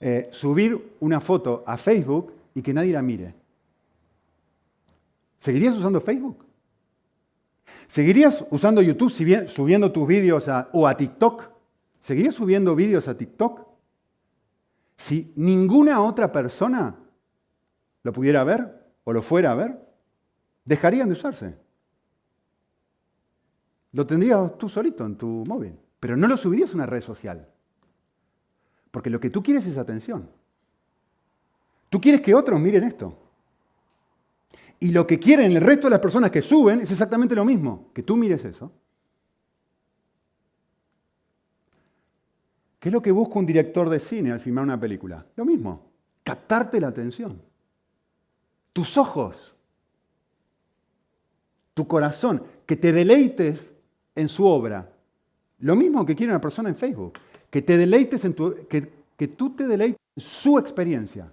eh, 0.00 0.28
subir 0.32 0.94
una 1.00 1.20
foto 1.20 1.62
a 1.66 1.76
Facebook 1.76 2.32
y 2.54 2.62
que 2.62 2.72
nadie 2.72 2.92
la 2.92 3.02
mire. 3.02 3.34
¿Seguirías 5.40 5.76
usando 5.76 6.00
Facebook? 6.00 6.44
¿Seguirías 7.88 8.44
usando 8.50 8.82
YouTube 8.82 9.10
subiendo 9.48 9.90
tus 9.90 10.06
vídeos 10.06 10.46
o 10.72 10.86
a 10.86 10.96
TikTok? 10.96 11.50
¿Seguirías 12.02 12.34
subiendo 12.34 12.76
vídeos 12.76 13.08
a 13.08 13.16
TikTok? 13.16 13.66
Si 14.96 15.32
ninguna 15.36 16.02
otra 16.02 16.30
persona 16.30 16.94
lo 18.02 18.12
pudiera 18.12 18.44
ver 18.44 18.92
o 19.04 19.12
lo 19.12 19.22
fuera 19.22 19.52
a 19.52 19.54
ver, 19.54 19.80
dejarían 20.64 21.08
de 21.08 21.14
usarse. 21.14 21.56
Lo 23.92 24.06
tendrías 24.06 24.56
tú 24.58 24.68
solito 24.68 25.04
en 25.06 25.16
tu 25.16 25.44
móvil, 25.46 25.74
pero 25.98 26.16
no 26.16 26.28
lo 26.28 26.36
subirías 26.36 26.70
a 26.72 26.74
una 26.74 26.86
red 26.86 27.00
social. 27.00 27.48
Porque 28.90 29.10
lo 29.10 29.18
que 29.18 29.30
tú 29.30 29.42
quieres 29.42 29.66
es 29.66 29.78
atención. 29.78 30.28
Tú 31.88 32.00
quieres 32.00 32.20
que 32.20 32.34
otros 32.34 32.60
miren 32.60 32.84
esto. 32.84 33.16
Y 34.80 34.92
lo 34.92 35.06
que 35.06 35.18
quieren 35.18 35.52
el 35.52 35.60
resto 35.60 35.86
de 35.86 35.92
las 35.92 36.00
personas 36.00 36.30
que 36.30 36.42
suben 36.42 36.80
es 36.80 36.90
exactamente 36.90 37.34
lo 37.34 37.44
mismo, 37.44 37.90
que 37.94 38.02
tú 38.02 38.16
mires 38.16 38.44
eso. 38.44 38.72
¿Qué 42.78 42.88
es 42.88 42.92
lo 42.92 43.02
que 43.02 43.12
busca 43.12 43.38
un 43.38 43.46
director 43.46 43.90
de 43.90 44.00
cine 44.00 44.32
al 44.32 44.40
filmar 44.40 44.64
una 44.64 44.80
película? 44.80 45.26
Lo 45.36 45.44
mismo, 45.44 45.90
captarte 46.24 46.80
la 46.80 46.88
atención 46.88 47.50
tus 48.72 48.96
ojos, 48.96 49.54
tu 51.74 51.86
corazón, 51.86 52.42
que 52.66 52.76
te 52.76 52.92
deleites 52.92 53.72
en 54.14 54.28
su 54.28 54.46
obra. 54.46 54.92
Lo 55.58 55.76
mismo 55.76 56.06
que 56.06 56.16
quiere 56.16 56.32
una 56.32 56.40
persona 56.40 56.68
en 56.68 56.76
Facebook, 56.76 57.14
que 57.50 57.62
te 57.62 57.76
deleites 57.76 58.24
en 58.24 58.34
tu, 58.34 58.66
que, 58.68 58.90
que 59.16 59.28
tú 59.28 59.50
te 59.50 59.66
deleites 59.66 60.00
en 60.16 60.22
su 60.22 60.58
experiencia. 60.58 61.32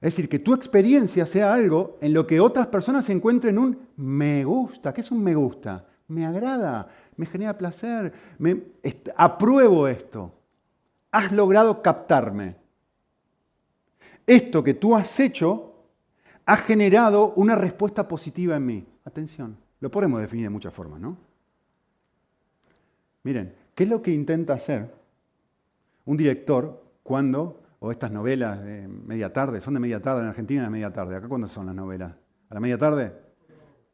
Es 0.00 0.14
decir, 0.14 0.28
que 0.28 0.38
tu 0.38 0.54
experiencia 0.54 1.26
sea 1.26 1.52
algo 1.52 1.98
en 2.00 2.14
lo 2.14 2.26
que 2.26 2.40
otras 2.40 2.68
personas 2.68 3.08
encuentren 3.10 3.58
un 3.58 3.78
me 3.96 4.44
gusta. 4.44 4.94
¿Qué 4.94 5.02
es 5.02 5.10
un 5.10 5.22
me 5.22 5.34
gusta? 5.34 5.86
Me 6.08 6.24
agrada, 6.24 6.88
me 7.16 7.26
genera 7.26 7.56
placer, 7.56 8.12
me, 8.38 8.62
apruebo 9.14 9.86
esto. 9.86 10.32
Has 11.10 11.32
logrado 11.32 11.82
captarme. 11.82 12.56
Esto 14.26 14.64
que 14.64 14.74
tú 14.74 14.96
has 14.96 15.20
hecho 15.20 15.74
ha 16.46 16.56
generado 16.56 17.34
una 17.36 17.54
respuesta 17.54 18.08
positiva 18.08 18.56
en 18.56 18.66
mí. 18.66 18.86
Atención, 19.04 19.56
lo 19.80 19.90
podemos 19.90 20.20
definir 20.20 20.46
de 20.46 20.50
muchas 20.50 20.72
formas, 20.72 21.00
¿no? 21.00 21.16
Miren, 23.22 23.54
¿qué 23.74 23.84
es 23.84 23.90
lo 23.90 24.00
que 24.00 24.12
intenta 24.12 24.54
hacer 24.54 24.90
un 26.06 26.16
director 26.16 26.82
cuando, 27.02 27.60
o 27.80 27.90
estas 27.90 28.10
novelas 28.10 28.62
de 28.62 28.86
media 28.86 29.32
tarde, 29.32 29.60
son 29.60 29.74
de 29.74 29.80
media 29.80 30.00
tarde 30.00 30.20
en 30.20 30.28
Argentina, 30.28 30.62
de 30.62 30.70
media 30.70 30.92
tarde, 30.92 31.16
acá 31.16 31.28
cuándo 31.28 31.48
son 31.48 31.66
las 31.66 31.74
novelas? 31.74 32.12
¿A 32.48 32.54
la 32.54 32.60
media 32.60 32.78
tarde? 32.78 33.12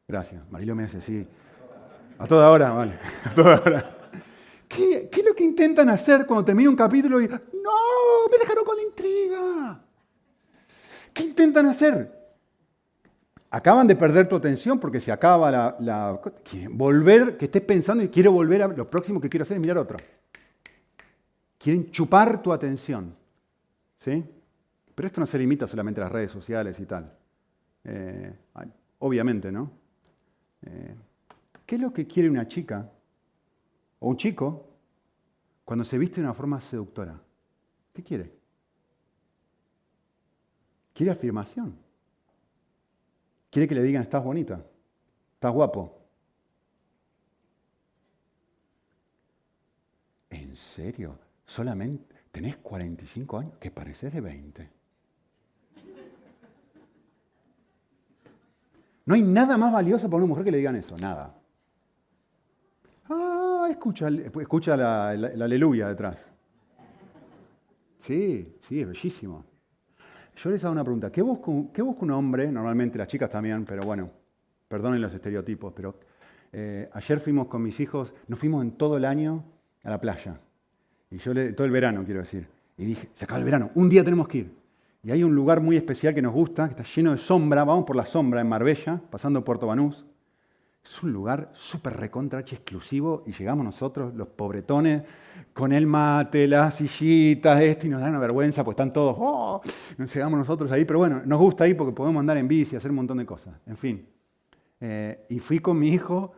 Gracias, 0.07 0.43
Marilo 0.51 0.75
me 0.75 0.83
hace 0.83 1.01
sí. 1.01 1.27
A 2.19 2.27
toda 2.27 2.49
hora, 2.49 2.71
vale, 2.71 2.99
a 3.25 3.33
toda 3.33 3.59
hora. 3.59 3.97
¿Qué, 4.67 5.09
¿Qué, 5.11 5.21
es 5.21 5.25
lo 5.25 5.33
que 5.33 5.43
intentan 5.43 5.89
hacer 5.89 6.25
cuando 6.25 6.45
termina 6.45 6.69
un 6.69 6.75
capítulo 6.75 7.19
y, 7.21 7.27
no, 7.27 8.27
me 8.31 8.37
dejaron 8.39 8.63
con 8.63 8.75
la 8.75 8.83
intriga? 8.83 9.81
¿Qué 11.13 11.23
intentan 11.23 11.65
hacer? 11.65 12.17
acaban 13.49 13.87
de 13.87 13.95
perder 13.95 14.27
tu 14.27 14.35
atención 14.35 14.79
porque 14.79 15.01
se 15.01 15.11
acaba 15.11 15.75
la, 15.79 16.21
volver, 16.71 17.37
que 17.37 17.45
estés 17.45 17.61
pensando 17.61 18.03
y 18.03 18.09
quiero 18.09 18.31
volver 18.31 18.61
a... 18.61 18.67
Lo 18.67 18.89
próximo 18.89 19.21
que 19.21 19.29
quiero 19.29 19.43
hacer 19.43 19.57
es 19.57 19.61
mirar 19.61 19.77
otro. 19.77 19.97
Quieren 21.57 21.89
chupar 21.91 22.41
tu 22.41 22.51
atención. 22.53 23.15
¿Sí? 23.97 24.23
Pero 24.95 25.07
esto 25.07 25.21
no 25.21 25.27
se 25.27 25.37
limita 25.37 25.67
solamente 25.67 26.01
a 26.01 26.05
las 26.05 26.13
redes 26.13 26.31
sociales 26.31 26.79
y 26.79 26.85
tal. 26.85 27.15
Eh, 27.83 28.33
obviamente, 28.99 29.51
¿no? 29.51 29.71
Eh, 30.63 30.95
¿Qué 31.65 31.75
es 31.75 31.81
lo 31.81 31.93
que 31.93 32.07
quiere 32.07 32.29
una 32.29 32.47
chica 32.47 32.89
o 33.99 34.09
un 34.09 34.17
chico 34.17 34.65
cuando 35.65 35.83
se 35.83 35.97
viste 35.97 36.21
de 36.21 36.27
una 36.27 36.33
forma 36.33 36.59
seductora? 36.61 37.21
¿Qué 37.93 38.03
quiere? 38.03 38.33
Quiere 40.93 41.11
afirmación. 41.11 41.77
Quiere 43.51 43.67
que 43.67 43.75
le 43.75 43.83
digan, 43.83 44.01
estás 44.01 44.23
bonita, 44.23 44.65
estás 45.35 45.53
guapo. 45.53 46.01
¿En 50.29 50.55
serio? 50.55 51.17
Solamente 51.45 52.16
tenés 52.37 52.57
45 52.57 53.39
años, 53.39 53.53
que 53.59 53.71
pareces 53.71 54.13
de 54.13 54.21
20. 54.21 54.69
No 59.05 59.15
hay 59.15 59.23
nada 59.23 59.57
más 59.57 59.73
valioso 59.73 60.07
para 60.07 60.17
una 60.17 60.27
mujer 60.27 60.45
que 60.45 60.51
le 60.51 60.57
digan 60.59 60.75
eso, 60.75 60.95
nada. 60.99 61.33
Ah, 63.09 63.67
escucha, 63.71 64.09
escucha 64.09 64.77
la, 64.77 65.15
la 65.15 65.45
aleluya 65.45 65.87
detrás. 65.87 66.29
Sí, 67.97 68.55
sí, 68.59 68.81
es 68.81 68.87
bellísimo. 68.87 69.43
Yo 70.35 70.51
les 70.51 70.63
hago 70.63 70.73
una 70.73 70.83
pregunta. 70.83 71.11
¿Qué 71.11 71.23
busca, 71.23 71.49
un, 71.49 72.11
hombre? 72.11 72.51
Normalmente 72.51 72.99
las 72.99 73.07
chicas 73.07 73.31
también, 73.31 73.65
pero 73.65 73.81
bueno, 73.81 74.11
perdonen 74.67 75.01
los 75.01 75.11
estereotipos, 75.11 75.73
pero 75.75 75.99
eh, 76.53 76.87
ayer 76.93 77.19
fuimos 77.19 77.47
con 77.47 77.63
mis 77.63 77.79
hijos, 77.79 78.13
nos 78.27 78.37
fuimos 78.37 78.63
en 78.63 78.73
todo 78.73 78.97
el 78.97 79.05
año 79.05 79.43
a 79.81 79.89
la 79.89 79.99
playa. 79.99 80.39
Y 81.09 81.17
yo 81.17 81.33
le, 81.33 81.53
todo 81.53 81.65
el 81.65 81.71
verano, 81.71 82.03
quiero 82.03 82.21
decir. 82.21 82.47
Y 82.77 82.85
dije, 82.85 83.09
se 83.13 83.25
acaba 83.25 83.39
el 83.39 83.45
verano, 83.45 83.71
un 83.75 83.89
día 83.89 84.03
tenemos 84.03 84.27
que 84.27 84.39
ir. 84.39 84.57
Y 85.03 85.11
hay 85.11 85.23
un 85.23 85.33
lugar 85.33 85.61
muy 85.61 85.77
especial 85.77 86.13
que 86.13 86.21
nos 86.21 86.33
gusta, 86.33 86.65
que 86.67 86.81
está 86.81 86.83
lleno 86.83 87.11
de 87.11 87.17
sombra, 87.17 87.63
vamos 87.63 87.85
por 87.85 87.95
la 87.95 88.05
sombra 88.05 88.41
en 88.41 88.49
Marbella, 88.49 89.01
pasando 89.09 89.43
Puerto 89.43 89.67
Banús. 89.67 90.05
Es 90.83 91.03
un 91.03 91.11
lugar 91.11 91.49
súper 91.53 91.97
recontra 91.97 92.39
exclusivo 92.39 93.23
y 93.25 93.33
llegamos 93.33 93.65
nosotros, 93.65 94.13
los 94.15 94.27
pobretones, 94.29 95.03
con 95.53 95.73
el 95.73 95.85
mate, 95.85 96.47
las 96.47 96.75
sillitas, 96.75 97.61
esto, 97.61 97.87
y 97.87 97.89
nos 97.89 98.01
da 98.01 98.09
una 98.09 98.19
vergüenza, 98.19 98.63
pues 98.63 98.73
están 98.75 98.93
todos, 98.93 99.15
oh, 99.19 99.61
nos 99.97 100.13
llegamos 100.13 100.39
nosotros 100.39 100.71
ahí, 100.71 100.85
pero 100.85 100.99
bueno, 100.99 101.21
nos 101.25 101.39
gusta 101.39 101.65
ahí 101.65 101.73
porque 101.73 101.93
podemos 101.93 102.19
andar 102.21 102.37
en 102.37 102.47
bici, 102.47 102.75
hacer 102.75 102.91
un 102.91 102.97
montón 102.97 103.17
de 103.17 103.25
cosas, 103.25 103.55
en 103.65 103.75
fin. 103.77 104.07
Eh, 104.79 105.25
y 105.29 105.39
fui 105.39 105.59
con 105.59 105.77
mi 105.77 105.89
hijo 105.89 106.31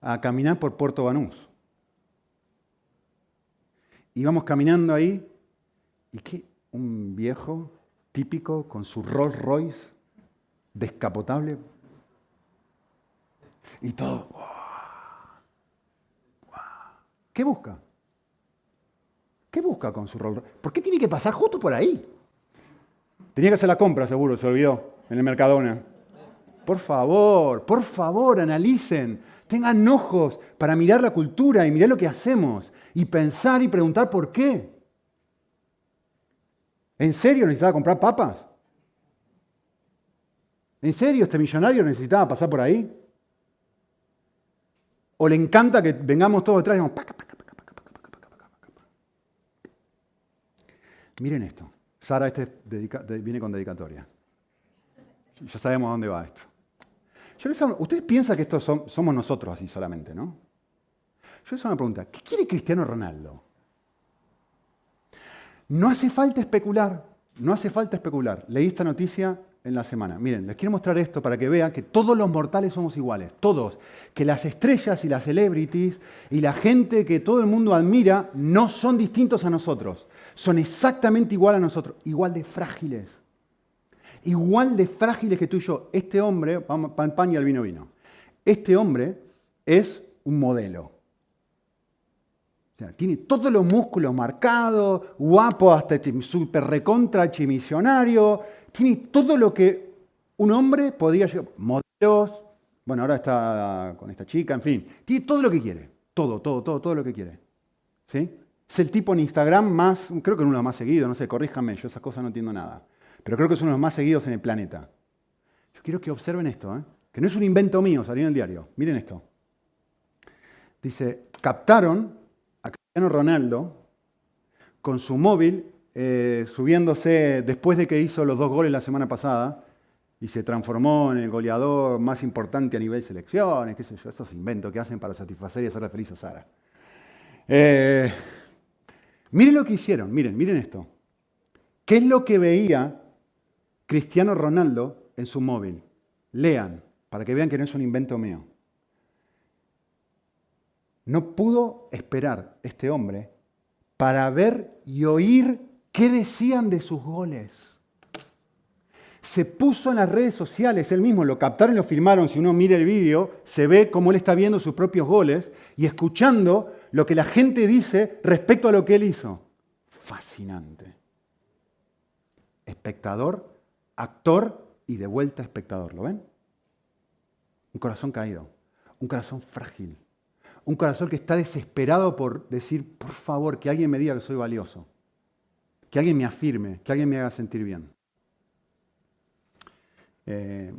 a 0.00 0.20
caminar 0.20 0.58
por 0.60 0.76
Puerto 0.76 1.04
Banús. 1.04 1.47
Íbamos 4.18 4.42
caminando 4.42 4.94
ahí, 4.94 5.24
y 6.10 6.18
qué, 6.18 6.44
un 6.72 7.14
viejo 7.14 7.70
típico 8.10 8.66
con 8.66 8.84
su 8.84 9.00
Rolls 9.00 9.40
Royce 9.40 9.78
descapotable, 10.74 11.56
y 13.80 13.92
todo. 13.92 14.28
¿Qué 17.32 17.44
busca? 17.44 17.78
¿Qué 19.52 19.60
busca 19.60 19.92
con 19.92 20.08
su 20.08 20.18
rol? 20.18 20.42
¿Por 20.60 20.72
qué 20.72 20.82
tiene 20.82 20.98
que 20.98 21.06
pasar 21.06 21.32
justo 21.32 21.60
por 21.60 21.72
ahí? 21.72 22.04
Tenía 23.34 23.50
que 23.52 23.54
hacer 23.54 23.68
la 23.68 23.78
compra, 23.78 24.08
seguro, 24.08 24.36
se 24.36 24.48
olvidó, 24.48 24.94
en 25.08 25.18
el 25.18 25.22
Mercadona. 25.22 25.80
por 26.66 26.80
favor, 26.80 27.64
por 27.64 27.84
favor, 27.84 28.40
analicen. 28.40 29.20
Tengan 29.46 29.86
ojos 29.86 30.40
para 30.58 30.74
mirar 30.74 31.02
la 31.02 31.12
cultura 31.12 31.64
y 31.64 31.70
mirar 31.70 31.88
lo 31.88 31.96
que 31.96 32.08
hacemos 32.08 32.72
y 32.94 33.04
pensar 33.04 33.62
y 33.62 33.68
preguntar 33.68 34.10
por 34.10 34.32
qué. 34.32 34.76
¿En 36.98 37.12
serio 37.12 37.46
necesitaba 37.46 37.72
comprar 37.72 38.00
papas? 38.00 38.44
¿En 40.80 40.92
serio 40.92 41.24
este 41.24 41.38
millonario 41.38 41.84
necesitaba 41.84 42.28
pasar 42.28 42.48
por 42.48 42.60
ahí? 42.60 42.94
¿O 45.16 45.28
le 45.28 45.34
encanta 45.34 45.82
que 45.82 45.92
vengamos 45.92 46.44
todos 46.44 46.58
detrás 46.58 46.76
y 46.76 46.80
digamos? 46.80 46.92
Miren 51.20 51.42
esto. 51.42 51.70
Sara, 52.00 52.28
este 52.28 52.60
viene 53.20 53.40
con 53.40 53.50
dedicatoria. 53.50 54.06
Ya 55.40 55.58
sabemos 55.58 55.88
a 55.88 55.90
dónde 55.92 56.08
va 56.08 56.24
esto. 56.24 56.42
Yo 57.38 57.50
Ustedes 57.78 58.02
piensan 58.02 58.36
que 58.36 58.42
estos 58.42 58.64
somos 58.64 59.14
nosotros 59.14 59.54
así 59.54 59.68
solamente, 59.68 60.14
¿no? 60.14 60.47
Yo 61.50 61.56
hago 61.56 61.68
una 61.68 61.76
pregunta. 61.76 62.04
¿Qué 62.06 62.20
quiere 62.20 62.46
Cristiano 62.46 62.84
Ronaldo? 62.84 63.42
No 65.68 65.88
hace 65.88 66.10
falta 66.10 66.40
especular. 66.40 67.06
No 67.40 67.52
hace 67.52 67.70
falta 67.70 67.96
especular. 67.96 68.44
Leí 68.48 68.66
esta 68.66 68.84
noticia 68.84 69.38
en 69.64 69.74
la 69.74 69.84
semana. 69.84 70.18
Miren, 70.18 70.46
les 70.46 70.56
quiero 70.56 70.70
mostrar 70.70 70.98
esto 70.98 71.22
para 71.22 71.38
que 71.38 71.48
vean 71.48 71.72
que 71.72 71.82
todos 71.82 72.16
los 72.16 72.28
mortales 72.28 72.72
somos 72.72 72.96
iguales, 72.96 73.32
todos. 73.40 73.78
Que 74.12 74.24
las 74.24 74.44
estrellas 74.44 75.04
y 75.04 75.08
las 75.08 75.24
celebrities 75.24 76.00
y 76.30 76.40
la 76.40 76.52
gente 76.52 77.04
que 77.04 77.20
todo 77.20 77.40
el 77.40 77.46
mundo 77.46 77.74
admira 77.74 78.30
no 78.34 78.68
son 78.68 78.98
distintos 78.98 79.44
a 79.44 79.50
nosotros. 79.50 80.06
Son 80.34 80.58
exactamente 80.58 81.34
igual 81.34 81.54
a 81.54 81.60
nosotros, 81.60 81.96
igual 82.04 82.34
de 82.34 82.44
frágiles. 82.44 83.10
Igual 84.24 84.76
de 84.76 84.86
frágiles 84.86 85.38
que 85.38 85.46
tú 85.46 85.56
y 85.56 85.60
yo. 85.60 85.88
Este 85.92 86.20
hombre, 86.20 86.60
pan, 86.60 87.14
pan 87.14 87.32
y 87.32 87.36
al 87.36 87.44
vino 87.44 87.62
vino. 87.62 87.88
Este 88.44 88.76
hombre 88.76 89.18
es 89.64 90.02
un 90.24 90.40
modelo. 90.40 90.97
Tiene 92.96 93.16
todos 93.16 93.50
los 93.50 93.64
músculos 93.64 94.14
marcados, 94.14 95.02
guapo, 95.18 95.72
hasta 95.72 96.00
súper 96.20 96.64
recontra 96.64 97.30
chimisionario, 97.30 98.40
tiene 98.70 98.96
todo 99.10 99.36
lo 99.36 99.52
que 99.52 99.88
un 100.36 100.50
hombre 100.52 100.92
podría 100.92 101.26
llegar. 101.26 101.46
Modelos, 101.56 102.42
bueno, 102.84 103.02
ahora 103.02 103.16
está 103.16 103.96
con 103.98 104.10
esta 104.10 104.24
chica, 104.24 104.54
en 104.54 104.62
fin. 104.62 104.86
Tiene 105.04 105.26
todo 105.26 105.42
lo 105.42 105.50
que 105.50 105.60
quiere. 105.60 105.90
Todo, 106.14 106.40
todo, 106.40 106.62
todo, 106.62 106.80
todo 106.80 106.94
lo 106.94 107.02
que 107.02 107.12
quiere. 107.12 107.38
¿Sí? 108.06 108.30
Es 108.68 108.78
el 108.78 108.90
tipo 108.90 109.12
en 109.12 109.20
Instagram 109.20 109.68
más, 109.68 110.12
creo 110.22 110.36
que 110.36 110.42
uno 110.42 110.52
de 110.52 110.58
los 110.58 110.64
más 110.64 110.76
seguidos, 110.76 111.08
no 111.08 111.14
sé, 111.14 111.26
corríjame, 111.26 111.74
yo 111.74 111.88
esas 111.88 112.02
cosas 112.02 112.22
no 112.22 112.28
entiendo 112.28 112.52
nada. 112.52 112.86
Pero 113.24 113.36
creo 113.36 113.48
que 113.48 113.54
es 113.54 113.62
uno 113.62 113.70
de 113.70 113.74
los 113.74 113.80
más 113.80 113.94
seguidos 113.94 114.26
en 114.26 114.34
el 114.34 114.40
planeta. 114.40 114.88
Yo 115.74 115.82
quiero 115.82 116.00
que 116.00 116.10
observen 116.10 116.46
esto, 116.46 116.76
¿eh? 116.76 116.82
que 117.10 117.20
no 117.20 117.26
es 117.26 117.34
un 117.34 117.42
invento 117.42 117.82
mío, 117.82 118.04
salió 118.04 118.22
en 118.22 118.28
el 118.28 118.34
diario. 118.34 118.68
Miren 118.76 118.96
esto. 118.96 119.22
Dice, 120.80 121.24
captaron 121.40 122.17
Cristiano 122.98 123.14
Ronaldo 123.14 123.76
con 124.82 124.98
su 124.98 125.16
móvil 125.16 125.66
eh, 125.94 126.44
subiéndose 126.48 127.42
después 127.42 127.78
de 127.78 127.86
que 127.86 128.00
hizo 128.00 128.24
los 128.24 128.36
dos 128.36 128.48
goles 128.48 128.72
la 128.72 128.80
semana 128.80 129.06
pasada 129.06 129.64
y 130.20 130.26
se 130.26 130.42
transformó 130.42 131.12
en 131.12 131.18
el 131.18 131.30
goleador 131.30 132.00
más 132.00 132.24
importante 132.24 132.76
a 132.76 132.80
nivel 132.80 133.04
selecciones, 133.04 133.76
qué 133.76 133.84
sé 133.84 133.94
yo, 133.94 134.10
esos 134.10 134.32
inventos 134.32 134.72
que 134.72 134.80
hacen 134.80 134.98
para 134.98 135.14
satisfacer 135.14 135.62
y 135.62 135.68
hacerle 135.68 135.90
feliz 135.90 136.10
a 136.10 136.16
Sara. 136.16 136.46
Eh, 137.46 138.10
miren 139.30 139.54
lo 139.54 139.64
que 139.64 139.74
hicieron, 139.74 140.12
miren, 140.12 140.36
miren 140.36 140.56
esto. 140.56 140.88
¿Qué 141.84 141.98
es 141.98 142.02
lo 142.02 142.24
que 142.24 142.38
veía 142.38 143.00
Cristiano 143.86 144.34
Ronaldo 144.34 145.12
en 145.16 145.26
su 145.26 145.40
móvil? 145.40 145.84
Lean, 146.32 146.82
para 147.08 147.24
que 147.24 147.32
vean 147.32 147.48
que 147.48 147.58
no 147.58 147.62
es 147.62 147.74
un 147.76 147.82
invento 147.82 148.18
mío. 148.18 148.44
No 151.08 151.34
pudo 151.34 151.88
esperar 151.90 152.58
este 152.62 152.90
hombre 152.90 153.30
para 153.96 154.30
ver 154.30 154.80
y 154.84 155.04
oír 155.04 155.68
¿Qué 155.98 156.08
decían 156.08 156.70
de 156.70 156.80
sus 156.80 157.02
goles? 157.02 157.80
Se 159.20 159.44
puso 159.44 159.90
en 159.90 159.96
las 159.96 160.08
redes 160.08 160.32
sociales, 160.34 160.92
él 160.92 161.00
mismo 161.00 161.24
lo 161.24 161.38
captaron 161.38 161.74
y 161.74 161.78
lo 161.78 161.82
filmaron. 161.82 162.28
Si 162.28 162.38
uno 162.38 162.52
mira 162.52 162.76
el 162.76 162.84
vídeo, 162.84 163.40
se 163.42 163.66
ve 163.66 163.90
cómo 163.90 164.12
él 164.12 164.16
está 164.16 164.36
viendo 164.36 164.60
sus 164.60 164.74
propios 164.74 165.08
goles 165.08 165.50
y 165.76 165.86
escuchando 165.86 166.72
lo 166.92 167.04
que 167.04 167.16
la 167.16 167.24
gente 167.24 167.66
dice 167.66 168.20
respecto 168.22 168.68
a 168.68 168.72
lo 168.72 168.84
que 168.84 168.94
él 168.94 169.02
hizo. 169.02 169.42
Fascinante. 169.88 170.94
Espectador, 172.64 173.58
actor 173.96 174.68
y 174.86 174.98
de 174.98 175.06
vuelta 175.08 175.42
espectador. 175.42 175.94
¿Lo 175.94 176.02
ven? 176.02 176.22
Un 177.72 177.80
corazón 177.80 178.12
caído, 178.12 178.48
un 179.00 179.08
corazón 179.08 179.42
frágil, 179.42 179.96
un 180.68 180.76
corazón 180.76 181.08
que 181.08 181.16
está 181.16 181.34
desesperado 181.34 182.14
por 182.14 182.48
decir, 182.48 182.96
por 182.98 183.10
favor, 183.10 183.58
que 183.58 183.70
alguien 183.70 183.90
me 183.90 183.98
diga 183.98 184.14
que 184.14 184.20
soy 184.20 184.36
valioso 184.36 184.86
que 185.90 185.98
alguien 185.98 186.16
me 186.16 186.24
afirme, 186.24 186.80
que 186.82 186.92
alguien 186.92 187.08
me 187.08 187.18
haga 187.18 187.30
sentir 187.30 187.64
bien. 187.64 187.90
Eh, 190.26 190.72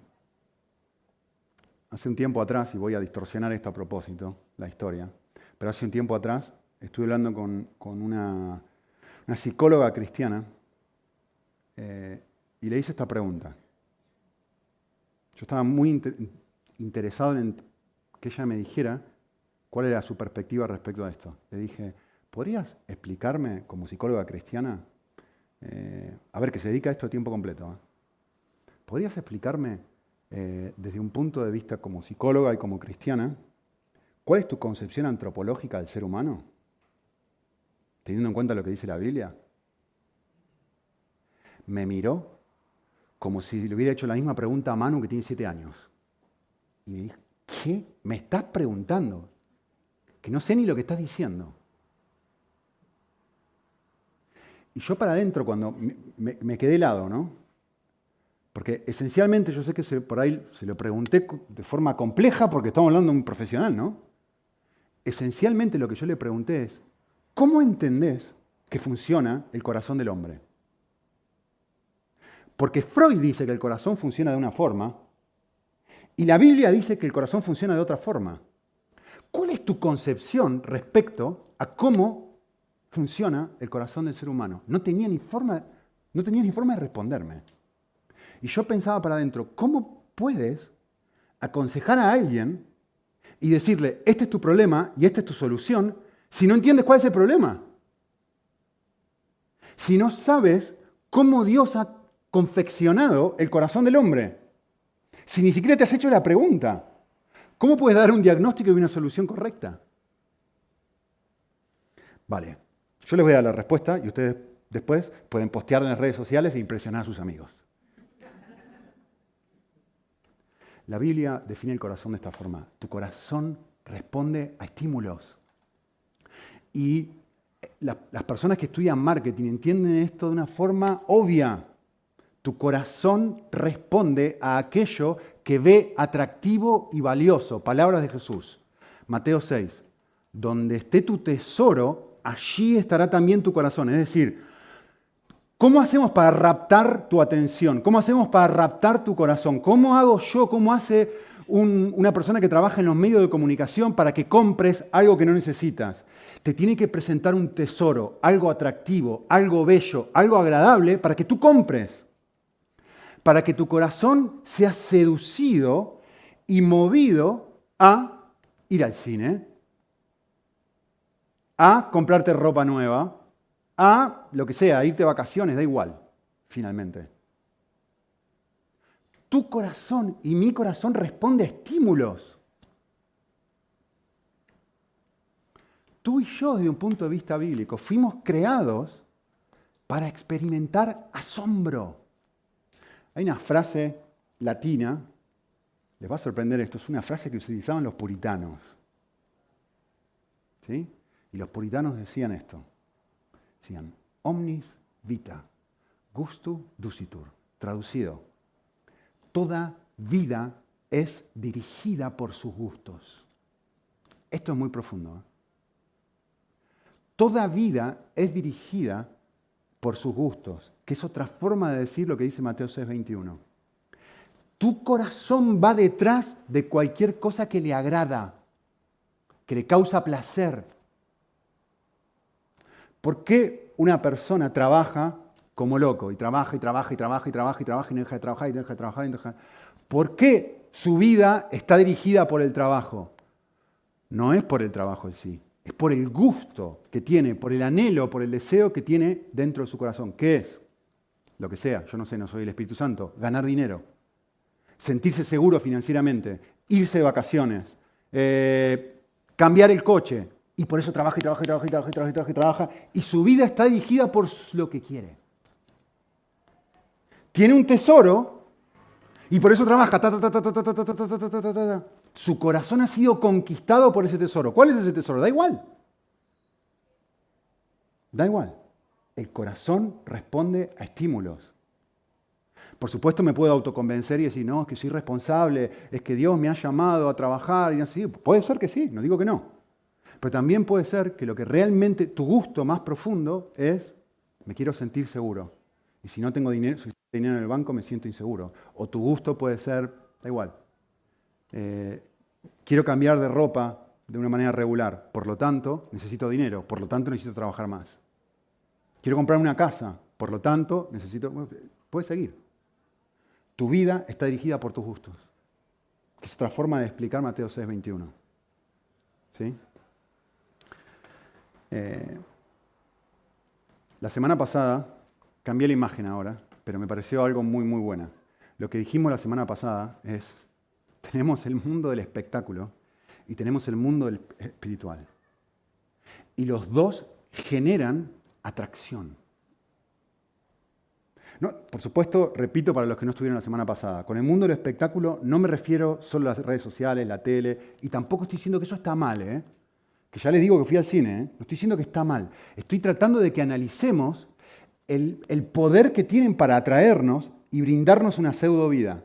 hace 1.90 2.10
un 2.10 2.16
tiempo 2.16 2.42
atrás, 2.42 2.74
y 2.76 2.78
voy 2.78 2.94
a 2.94 3.00
distorsionar 3.00 3.52
esto 3.52 3.70
a 3.70 3.74
propósito, 3.74 4.38
la 4.58 4.68
historia, 4.68 5.10
pero 5.58 5.72
hace 5.72 5.86
un 5.86 5.92
tiempo 5.92 6.16
atrás 6.16 6.54
estuve 6.80 7.06
hablando 7.06 7.34
con, 7.34 8.02
una, 8.02 8.62
psicóloga 9.36 9.92
cristiana 9.94 10.44
eh, 11.78 12.22
y 12.62 12.70
le 12.70 12.78
hice 12.78 12.92
esta 12.92 13.08
pregunta. 13.08 13.56
Yo 15.36 15.44
estaba 15.44 15.64
muy 15.64 16.02
interesado 16.78 17.38
en 17.38 17.62
que 18.20 18.30
ella 18.30 18.46
me 18.46 18.58
dijera 18.58 19.02
cuál 19.70 19.88
era 19.88 20.02
su 20.02 20.16
perspectiva 20.16 20.68
respecto 20.68 21.06
a 21.06 21.10
esto. 21.10 21.36
Le 21.52 21.60
dije, 21.60 21.94
¿podrías 22.30 22.78
explicarme 22.88 23.64
como 23.68 23.88
psicóloga 23.88 24.26
cristiana 24.26 24.84
eh, 25.62 26.18
a 26.32 26.40
ver, 26.40 26.52
que 26.52 26.60
se 26.60 26.70
dedica 26.70 26.90
a 26.90 26.94
esto 26.94 27.06
a 27.06 27.10
tiempo 27.10 27.32
completo. 27.32 27.74
¿eh? 27.74 28.72
¿Podrías 28.86 29.16
explicarme 29.18 29.80
eh, 30.32 30.74
desde 30.78 31.00
un 31.00 31.10
punto 31.10 31.44
de 31.44 31.52
vista 31.52 31.78
como 31.78 32.02
psicóloga 32.02 32.54
y 32.54 32.58
como 32.58 32.80
cristiana, 32.80 33.36
cuál 34.24 34.42
es 34.42 34.48
tu 34.48 34.58
concepción 34.58 35.06
antropológica 35.06 35.78
del 35.78 35.88
ser 35.88 36.04
humano? 36.04 36.44
Teniendo 38.04 38.30
en 38.30 38.34
cuenta 38.34 38.56
lo 38.56 38.64
que 38.64 38.72
dice 38.72 38.88
la 38.88 38.98
Biblia. 38.98 39.36
Me 41.68 41.86
miró 41.86 42.40
como 43.20 43.42
si 43.42 43.68
le 43.68 43.76
hubiera 43.76 43.92
hecho 43.92 44.08
la 44.08 44.16
misma 44.16 44.34
pregunta 44.34 44.72
a 44.72 44.76
Manu 44.76 45.02
que 45.02 45.08
tiene 45.08 45.24
siete 45.24 45.46
años. 45.46 45.76
Y 46.86 46.92
me 46.92 46.98
dijo, 47.00 47.18
¿qué 47.46 47.86
me 48.04 48.16
estás 48.16 48.46
preguntando? 48.46 49.30
Que 50.22 50.32
no 50.32 50.40
sé 50.40 50.56
ni 50.56 50.66
lo 50.66 50.76
que 50.76 50.82
estás 50.82 50.98
diciendo. 50.98 51.54
Y 54.74 54.80
yo 54.82 54.98
para 54.98 55.14
adentro, 55.14 55.46
cuando 55.46 55.76
me, 56.18 56.58
quedé 56.58 56.76
helado, 56.76 57.10
¿no? 57.10 57.32
Porque 58.54 58.84
esencialmente 58.88 59.52
yo 59.52 59.64
sé 59.64 59.74
que 59.74 59.84
por 60.02 60.20
ahí 60.20 60.46
se 60.52 60.66
lo 60.66 60.76
pregunté 60.76 61.26
de 61.48 61.64
forma 61.64 61.96
compleja 61.96 62.50
porque 62.50 62.70
estamos 62.70 62.90
hablando 62.90 63.12
de 63.12 63.18
un 63.18 63.24
profesional, 63.24 63.76
¿no? 63.76 63.98
Esencialmente 65.04 65.78
lo 65.78 65.88
que 65.88 65.96
yo 65.96 66.06
le 66.06 66.16
pregunté 66.16 66.64
es, 66.64 66.82
¿cómo 67.34 67.62
entendés 67.62 68.34
que 68.70 68.80
funciona 68.80 69.46
el 69.54 69.64
corazón 69.64 69.98
del 69.98 70.10
hombre? 70.10 70.40
Porque 72.56 72.82
Freud 72.82 73.20
dice 73.20 73.46
que 73.46 73.52
el 73.52 73.60
corazón 73.60 73.96
funciona 73.96 74.32
de 74.32 74.38
una 74.38 74.52
forma 74.52 74.98
y 76.18 76.26
la 76.26 76.38
Biblia 76.38 76.72
dice 76.72 76.98
que 76.98 77.06
el 77.06 77.14
corazón 77.14 77.42
funciona 77.42 77.74
de 77.74 77.80
otra 77.80 77.96
forma. 77.96 78.42
¿Cuál 79.32 79.52
es 79.52 79.64
tu 79.64 79.80
concepción 79.80 80.64
respecto 80.64 81.44
a 81.58 81.76
cómo 81.76 82.30
funciona 82.90 83.52
el 83.60 83.70
corazón 83.70 84.06
del 84.06 84.16
ser 84.16 84.30
humano. 84.30 84.64
No 84.68 84.82
tenía 84.82 85.08
ni 85.08 85.20
forma, 85.20 85.64
no 86.14 86.24
tenía 86.24 86.44
ni 86.44 86.52
forma 86.52 86.74
de 86.74 86.82
responderme. 86.82 87.42
Y 88.42 88.48
yo 88.48 88.64
pensaba 88.64 89.02
para 89.02 89.16
adentro, 89.16 89.56
¿cómo 89.56 90.04
puedes 90.16 90.72
aconsejar 91.40 92.00
a 92.00 92.12
alguien 92.12 92.66
y 93.40 93.50
decirle, 93.50 94.02
este 94.06 94.26
es 94.26 94.30
tu 94.30 94.42
problema 94.42 94.92
y 94.98 95.06
esta 95.06 95.22
es 95.22 95.26
tu 95.26 95.34
solución, 95.34 95.98
si 96.30 96.48
no 96.48 96.56
entiendes 96.56 96.86
cuál 96.86 97.00
es 97.00 97.06
el 97.06 97.12
problema? 97.12 97.62
Si 99.76 99.98
no 99.98 100.12
sabes 100.12 100.74
cómo 101.10 101.46
Dios 101.46 101.76
ha 101.76 101.96
confeccionado 102.32 103.36
el 103.40 103.50
corazón 103.50 103.86
del 103.86 103.96
hombre. 103.96 104.38
Si 105.26 105.42
ni 105.42 105.52
siquiera 105.52 105.78
te 105.78 105.84
has 105.84 105.94
hecho 105.94 106.10
la 106.10 106.22
pregunta, 106.22 106.89
¿cómo 107.60 107.78
puedes 107.78 108.00
dar 108.00 108.10
un 108.10 108.24
diagnóstico 108.24 108.72
y 108.72 108.74
una 108.74 108.88
solución 108.88 109.28
correcta? 109.28 109.80
Vale, 112.28 112.58
yo 113.06 113.18
les 113.18 113.24
voy 113.24 113.34
a 113.34 113.36
dar 113.36 113.44
la 113.44 113.52
respuesta 113.52 114.00
y 114.00 114.08
ustedes 114.08 114.36
después 114.70 115.12
pueden 115.30 115.50
postear 115.50 115.84
en 115.84 115.90
las 115.90 116.00
redes 116.00 116.16
sociales 116.16 116.56
e 116.56 116.60
impresionar 116.60 117.04
a 117.04 117.06
sus 117.06 117.20
amigos. 117.20 117.52
La 120.88 120.98
Biblia 120.98 121.44
define 121.46 121.74
el 121.74 121.80
corazón 121.80 122.14
de 122.14 122.16
esta 122.16 122.32
forma. 122.32 122.68
Tu 122.80 122.90
corazón 122.90 123.60
responde 123.86 124.56
a 124.58 124.66
estímulos. 124.66 125.38
Y 126.74 127.10
las 127.82 128.24
personas 128.26 128.58
que 128.58 128.66
estudian 128.66 128.98
marketing 128.98 129.46
entienden 129.46 129.98
esto 129.98 130.28
de 130.28 130.32
una 130.34 130.48
forma 130.48 131.04
obvia. 131.08 131.64
Tu 132.42 132.58
corazón 132.58 133.44
responde 133.52 134.40
a 134.42 134.58
aquello 134.58 135.18
que 135.50 135.58
ve 135.58 135.96
atractivo 135.98 136.92
y 136.94 137.02
valioso. 137.02 137.64
Palabras 137.64 138.04
de 138.04 138.10
Jesús. 138.10 138.60
Mateo 139.08 139.42
6. 139.42 139.84
Donde 140.32 140.76
esté 140.76 141.02
tu 141.02 141.18
tesoro, 141.18 142.20
allí 142.24 142.78
estará 142.78 143.10
también 143.10 143.42
tu 143.42 143.52
corazón. 143.52 143.90
Es 143.90 143.98
decir, 143.98 144.44
¿cómo 145.58 145.82
hacemos 145.82 146.12
para 146.12 146.30
raptar 146.30 147.10
tu 147.10 147.20
atención? 147.20 147.82
¿Cómo 147.82 147.98
hacemos 147.98 148.28
para 148.28 148.48
raptar 148.48 149.04
tu 149.04 149.16
corazón? 149.16 149.60
¿Cómo 149.60 149.98
hago 149.98 150.20
yo? 150.20 150.48
¿Cómo 150.48 150.72
hace 150.72 151.12
una 151.48 152.14
persona 152.14 152.40
que 152.40 152.48
trabaja 152.48 152.82
en 152.82 152.86
los 152.86 152.96
medios 152.96 153.20
de 153.20 153.30
comunicación 153.32 153.96
para 153.96 154.14
que 154.14 154.28
compres 154.28 154.86
algo 154.92 155.18
que 155.18 155.26
no 155.26 155.34
necesitas? 155.34 156.06
Te 156.44 156.54
tiene 156.54 156.76
que 156.76 156.88
presentar 156.88 157.34
un 157.34 157.56
tesoro, 157.56 158.20
algo 158.22 158.52
atractivo, 158.52 159.26
algo 159.28 159.66
bello, 159.66 160.10
algo 160.14 160.38
agradable 160.38 161.00
para 161.00 161.16
que 161.16 161.26
tú 161.26 161.40
compres 161.40 162.06
para 163.30 163.44
que 163.44 163.54
tu 163.54 163.68
corazón 163.68 164.42
sea 164.44 164.74
seducido 164.74 166.02
y 166.48 166.64
movido 166.64 167.60
a 167.78 168.32
ir 168.70 168.84
al 168.84 168.96
cine, 168.96 169.48
a 171.56 171.92
comprarte 171.92 172.34
ropa 172.34 172.66
nueva, 172.66 173.22
a 173.78 174.30
lo 174.32 174.48
que 174.48 174.56
sea, 174.56 174.80
a 174.80 174.86
irte 174.86 175.04
de 175.04 175.06
vacaciones, 175.06 175.56
da 175.56 175.62
igual, 175.62 176.02
finalmente. 176.48 177.08
Tu 179.30 179.48
corazón 179.48 180.18
y 180.24 180.34
mi 180.34 180.52
corazón 180.52 180.96
responde 180.96 181.44
a 181.44 181.48
estímulos. 181.50 182.36
Tú 186.02 186.20
y 186.20 186.26
yo, 186.26 186.56
desde 186.56 186.70
un 186.72 186.78
punto 186.78 187.06
de 187.06 187.12
vista 187.12 187.38
bíblico, 187.38 187.78
fuimos 187.78 188.16
creados 188.24 189.04
para 189.86 190.08
experimentar 190.08 191.12
asombro. 191.14 192.09
Hay 193.16 193.24
una 193.24 193.36
frase 193.36 194.00
latina, 194.40 195.02
les 196.00 196.10
va 196.10 196.16
a 196.16 196.20
sorprender 196.20 196.60
esto, 196.60 196.78
es 196.78 196.90
una 196.90 197.02
frase 197.02 197.30
que 197.30 197.38
utilizaban 197.38 197.84
los 197.84 197.94
puritanos. 197.94 198.60
¿Sí? 200.66 200.88
Y 201.32 201.38
los 201.38 201.50
puritanos 201.50 201.98
decían 201.98 202.32
esto. 202.32 202.64
Decían, 203.62 203.94
omnis 204.22 204.66
vita, 205.04 205.44
gustu 206.14 206.66
ducitur. 206.78 207.28
Traducido, 207.58 208.24
toda 209.32 209.76
vida 209.98 210.56
es 210.90 211.26
dirigida 211.36 212.16
por 212.16 212.34
sus 212.34 212.54
gustos. 212.54 213.26
Esto 214.32 214.54
es 214.54 214.58
muy 214.58 214.70
profundo. 214.70 215.18
¿eh? 215.18 215.30
Toda 217.16 217.48
vida 217.48 218.06
es 218.16 218.34
dirigida 218.34 219.10
por 219.80 219.96
sus 219.96 220.14
gustos, 220.14 220.72
que 220.86 220.94
es 220.94 221.04
otra 221.04 221.28
forma 221.28 221.72
de 221.72 221.80
decir 221.80 222.08
lo 222.08 222.18
que 222.18 222.26
dice 222.26 222.42
Mateo 222.42 222.68
6:21. 222.68 223.38
Tu 224.58 224.84
corazón 224.84 225.62
va 225.64 225.74
detrás 225.74 226.36
de 226.48 226.68
cualquier 226.68 227.20
cosa 227.20 227.48
que 227.48 227.62
le 227.62 227.74
agrada, 227.74 228.34
que 229.46 229.56
le 229.56 229.66
causa 229.66 230.04
placer. 230.04 230.66
¿Por 233.00 233.24
qué 233.24 233.74
una 233.78 234.02
persona 234.02 234.52
trabaja 234.52 235.16
como 235.56 235.80
loco 235.80 236.12
y 236.12 236.16
trabaja 236.16 236.56
y 236.56 236.60
trabaja 236.60 236.94
y 236.94 236.98
trabaja 236.98 237.30
y 237.30 237.32
trabaja 237.32 237.62
y 237.62 237.66
trabaja 237.66 237.92
y 237.92 237.96
no 237.96 238.00
deja 238.02 238.16
de 238.16 238.20
trabajar 238.20 238.50
y 238.50 238.52
deja 238.52 238.70
de 238.70 238.76
trabajar 238.76 239.06
y 239.06 239.12
deja 239.12 239.36
¿Por 239.88 240.16
qué 240.16 240.68
su 240.72 240.98
vida 240.98 241.48
está 241.52 241.78
dirigida 241.78 242.28
por 242.28 242.42
el 242.42 242.52
trabajo? 242.54 243.12
No 244.10 244.34
es 244.34 244.44
por 244.44 244.62
el 244.62 244.72
trabajo 244.72 245.08
en 245.08 245.14
sí, 245.14 245.42
es 245.70 245.74
por 245.74 245.94
el 245.94 246.10
gusto 246.10 246.82
que 246.90 247.02
tiene, 247.02 247.36
por 247.36 247.54
el 247.54 247.62
anhelo, 247.62 248.10
por 248.10 248.24
el 248.24 248.32
deseo 248.32 248.74
que 248.74 248.82
tiene 248.82 249.28
dentro 249.32 249.64
de 249.64 249.70
su 249.70 249.78
corazón. 249.78 250.14
¿Qué 250.14 250.38
es? 250.38 250.60
Lo 251.38 251.48
que 251.48 251.58
sea, 251.58 251.86
yo 251.86 251.96
no 251.96 252.06
sé, 252.06 252.18
no 252.18 252.28
soy 252.28 252.42
el 252.42 252.50
Espíritu 252.50 252.74
Santo. 252.74 253.14
Ganar 253.18 253.46
dinero, 253.46 253.84
sentirse 254.78 255.24
seguro 255.24 255.60
financieramente, 255.60 256.40
irse 256.70 256.98
de 256.98 257.04
vacaciones, 257.04 257.78
eh, 258.12 259.02
cambiar 259.36 259.70
el 259.70 259.84
coche. 259.84 260.28
Y 260.56 260.66
por 260.66 260.80
eso 260.80 260.92
trabaja 260.92 261.20
y 261.20 261.22
trabaja 261.22 261.44
y 261.44 261.46
trabaja 261.46 261.68
y 261.68 261.70
trabaja 261.70 261.90
y 261.90 261.94
trabaja 261.94 262.10
y 262.10 262.14
trabaja 262.14 262.32
y 262.32 262.34
trabaja. 262.34 262.70
Y 262.94 263.02
su 263.02 263.24
vida 263.24 263.46
está 263.46 263.66
dirigida 263.66 264.12
por 264.12 264.28
lo 264.54 264.70
que 264.70 264.82
quiere. 264.82 265.16
Tiene 267.32 267.54
un 267.54 267.66
tesoro 267.66 268.48
y 269.30 269.40
por 269.40 269.54
eso 269.54 269.66
trabaja. 269.66 270.02
Su 272.20 272.38
corazón 272.38 272.82
ha 272.82 272.88
sido 272.90 273.18
conquistado 273.18 273.94
por 273.94 274.06
ese 274.06 274.18
tesoro. 274.18 274.54
¿Cuál 274.54 274.72
es 274.72 274.76
ese 274.76 274.92
tesoro? 274.92 275.22
Da 275.22 275.30
igual. 275.30 275.64
Da 278.12 278.26
igual. 278.26 278.58
El 279.16 279.30
corazón 279.30 280.02
responde 280.06 280.70
a 280.78 280.84
estímulos. 280.84 281.54
Por 282.78 282.90
supuesto 282.90 283.24
me 283.24 283.34
puedo 283.34 283.54
autoconvencer 283.54 284.20
y 284.20 284.26
decir, 284.26 284.46
no, 284.46 284.64
es 284.64 284.68
que 284.68 284.76
soy 284.76 284.90
responsable, 284.90 285.72
es 285.92 286.02
que 286.02 286.14
Dios 286.14 286.38
me 286.38 286.50
ha 286.50 286.54
llamado 286.56 287.08
a 287.08 287.16
trabajar 287.16 287.74
y 287.74 287.80
así. 287.80 288.06
Puede 288.08 288.42
ser 288.42 288.60
que 288.60 288.68
sí, 288.68 288.90
no 288.92 289.02
digo 289.02 289.18
que 289.18 289.24
no. 289.24 289.54
Pero 290.20 290.30
también 290.30 290.66
puede 290.66 290.84
ser 290.84 291.16
que 291.16 291.26
lo 291.26 291.34
que 291.34 291.46
realmente, 291.46 292.08
tu 292.08 292.26
gusto 292.26 292.66
más 292.66 292.82
profundo 292.82 293.54
es, 293.56 293.96
me 294.44 294.54
quiero 294.54 294.74
sentir 294.74 295.08
seguro. 295.08 295.54
Y 296.04 296.10
si 296.10 296.20
no 296.20 296.34
tengo 296.34 296.52
dinero, 296.52 296.80
si 296.80 296.92
dinero 297.14 297.38
en 297.38 297.44
el 297.44 297.48
banco, 297.48 297.72
me 297.72 297.82
siento 297.82 298.10
inseguro. 298.10 298.52
O 298.74 298.90
tu 298.90 299.00
gusto 299.00 299.38
puede 299.38 299.58
ser, 299.58 299.90
da 300.22 300.28
igual, 300.28 300.54
eh, 301.54 302.04
quiero 302.64 302.84
cambiar 302.84 303.20
de 303.20 303.28
ropa 303.28 303.86
de 304.08 304.18
una 304.18 304.30
manera 304.30 304.52
regular, 304.52 305.12
por 305.12 305.28
lo 305.28 305.38
tanto 305.38 305.90
necesito 305.92 306.30
dinero, 306.30 306.68
por 306.68 306.82
lo 306.82 306.88
tanto 306.88 307.12
necesito 307.12 307.34
trabajar 307.34 307.68
más. 307.68 308.00
Quiero 309.02 309.16
comprar 309.16 309.40
una 309.40 309.56
casa, 309.56 309.98
por 310.18 310.32
lo 310.32 310.42
tanto 310.42 310.90
necesito... 310.92 311.32
Puedes 311.90 312.08
seguir. 312.08 312.36
Tu 313.56 313.68
vida 313.68 314.06
está 314.08 314.26
dirigida 314.26 314.60
por 314.60 314.74
tus 314.74 314.86
gustos. 314.86 315.16
Que 316.20 316.26
es 316.26 316.34
otra 316.36 316.50
forma 316.50 316.80
de 316.80 316.86
explicar 316.86 317.22
Mateo 317.22 317.48
6:21. 317.48 318.08
¿Sí? 319.38 319.56
Eh, 321.72 322.18
la 324.02 324.10
semana 324.10 324.38
pasada, 324.38 324.98
cambié 325.44 325.68
la 325.68 325.74
imagen 325.74 326.06
ahora, 326.06 326.40
pero 326.64 326.80
me 326.80 326.88
pareció 326.88 327.24
algo 327.24 327.44
muy, 327.44 327.64
muy 327.64 327.82
buena. 327.82 328.10
Lo 328.58 328.70
que 328.70 328.78
dijimos 328.78 329.12
la 329.12 329.18
semana 329.18 329.46
pasada 329.46 330.00
es, 330.04 330.46
tenemos 331.02 331.46
el 331.46 331.56
mundo 331.56 331.90
del 331.90 332.00
espectáculo 332.00 332.72
y 333.28 333.36
tenemos 333.36 333.68
el 333.68 333.76
mundo 333.76 334.10
espiritual. 334.38 335.06
Y 336.36 336.46
los 336.46 336.72
dos 336.72 337.06
generan 337.32 338.12
atracción. 338.44 339.16
No, 341.40 341.56
por 341.72 341.80
supuesto, 341.80 342.34
repito 342.36 342.74
para 342.74 342.86
los 342.86 342.98
que 342.98 343.06
no 343.06 343.12
estuvieron 343.12 343.36
la 343.36 343.42
semana 343.42 343.66
pasada, 343.66 344.06
con 344.06 344.18
el 344.18 344.24
mundo 344.24 344.46
del 344.46 344.58
espectáculo 344.58 345.20
no 345.24 345.40
me 345.40 345.48
refiero 345.48 346.00
solo 346.02 346.30
a 346.30 346.34
las 346.34 346.46
redes 346.46 346.62
sociales, 346.62 347.08
la 347.08 347.24
tele, 347.24 347.76
y 347.82 347.88
tampoco 347.88 348.24
estoy 348.24 348.38
diciendo 348.38 348.60
que 348.60 348.66
eso 348.66 348.76
está 348.76 348.94
mal, 348.94 349.22
¿eh? 349.22 349.44
que 350.12 350.20
ya 350.20 350.32
les 350.32 350.42
digo 350.42 350.60
que 350.60 350.66
fui 350.66 350.76
al 350.76 350.84
cine, 350.84 351.12
¿eh? 351.12 351.24
no 351.24 351.42
estoy 351.42 351.56
diciendo 351.56 351.78
que 351.78 351.84
está 351.84 352.04
mal, 352.04 352.30
estoy 352.58 352.80
tratando 352.80 353.20
de 353.20 353.32
que 353.32 353.42
analicemos 353.42 354.28
el, 354.88 355.22
el 355.30 355.44
poder 355.44 355.94
que 355.94 356.04
tienen 356.04 356.36
para 356.36 356.58
atraernos 356.58 357.32
y 357.52 357.62
brindarnos 357.62 358.18
una 358.18 358.34
pseudo 358.34 358.68
vida. 358.68 359.04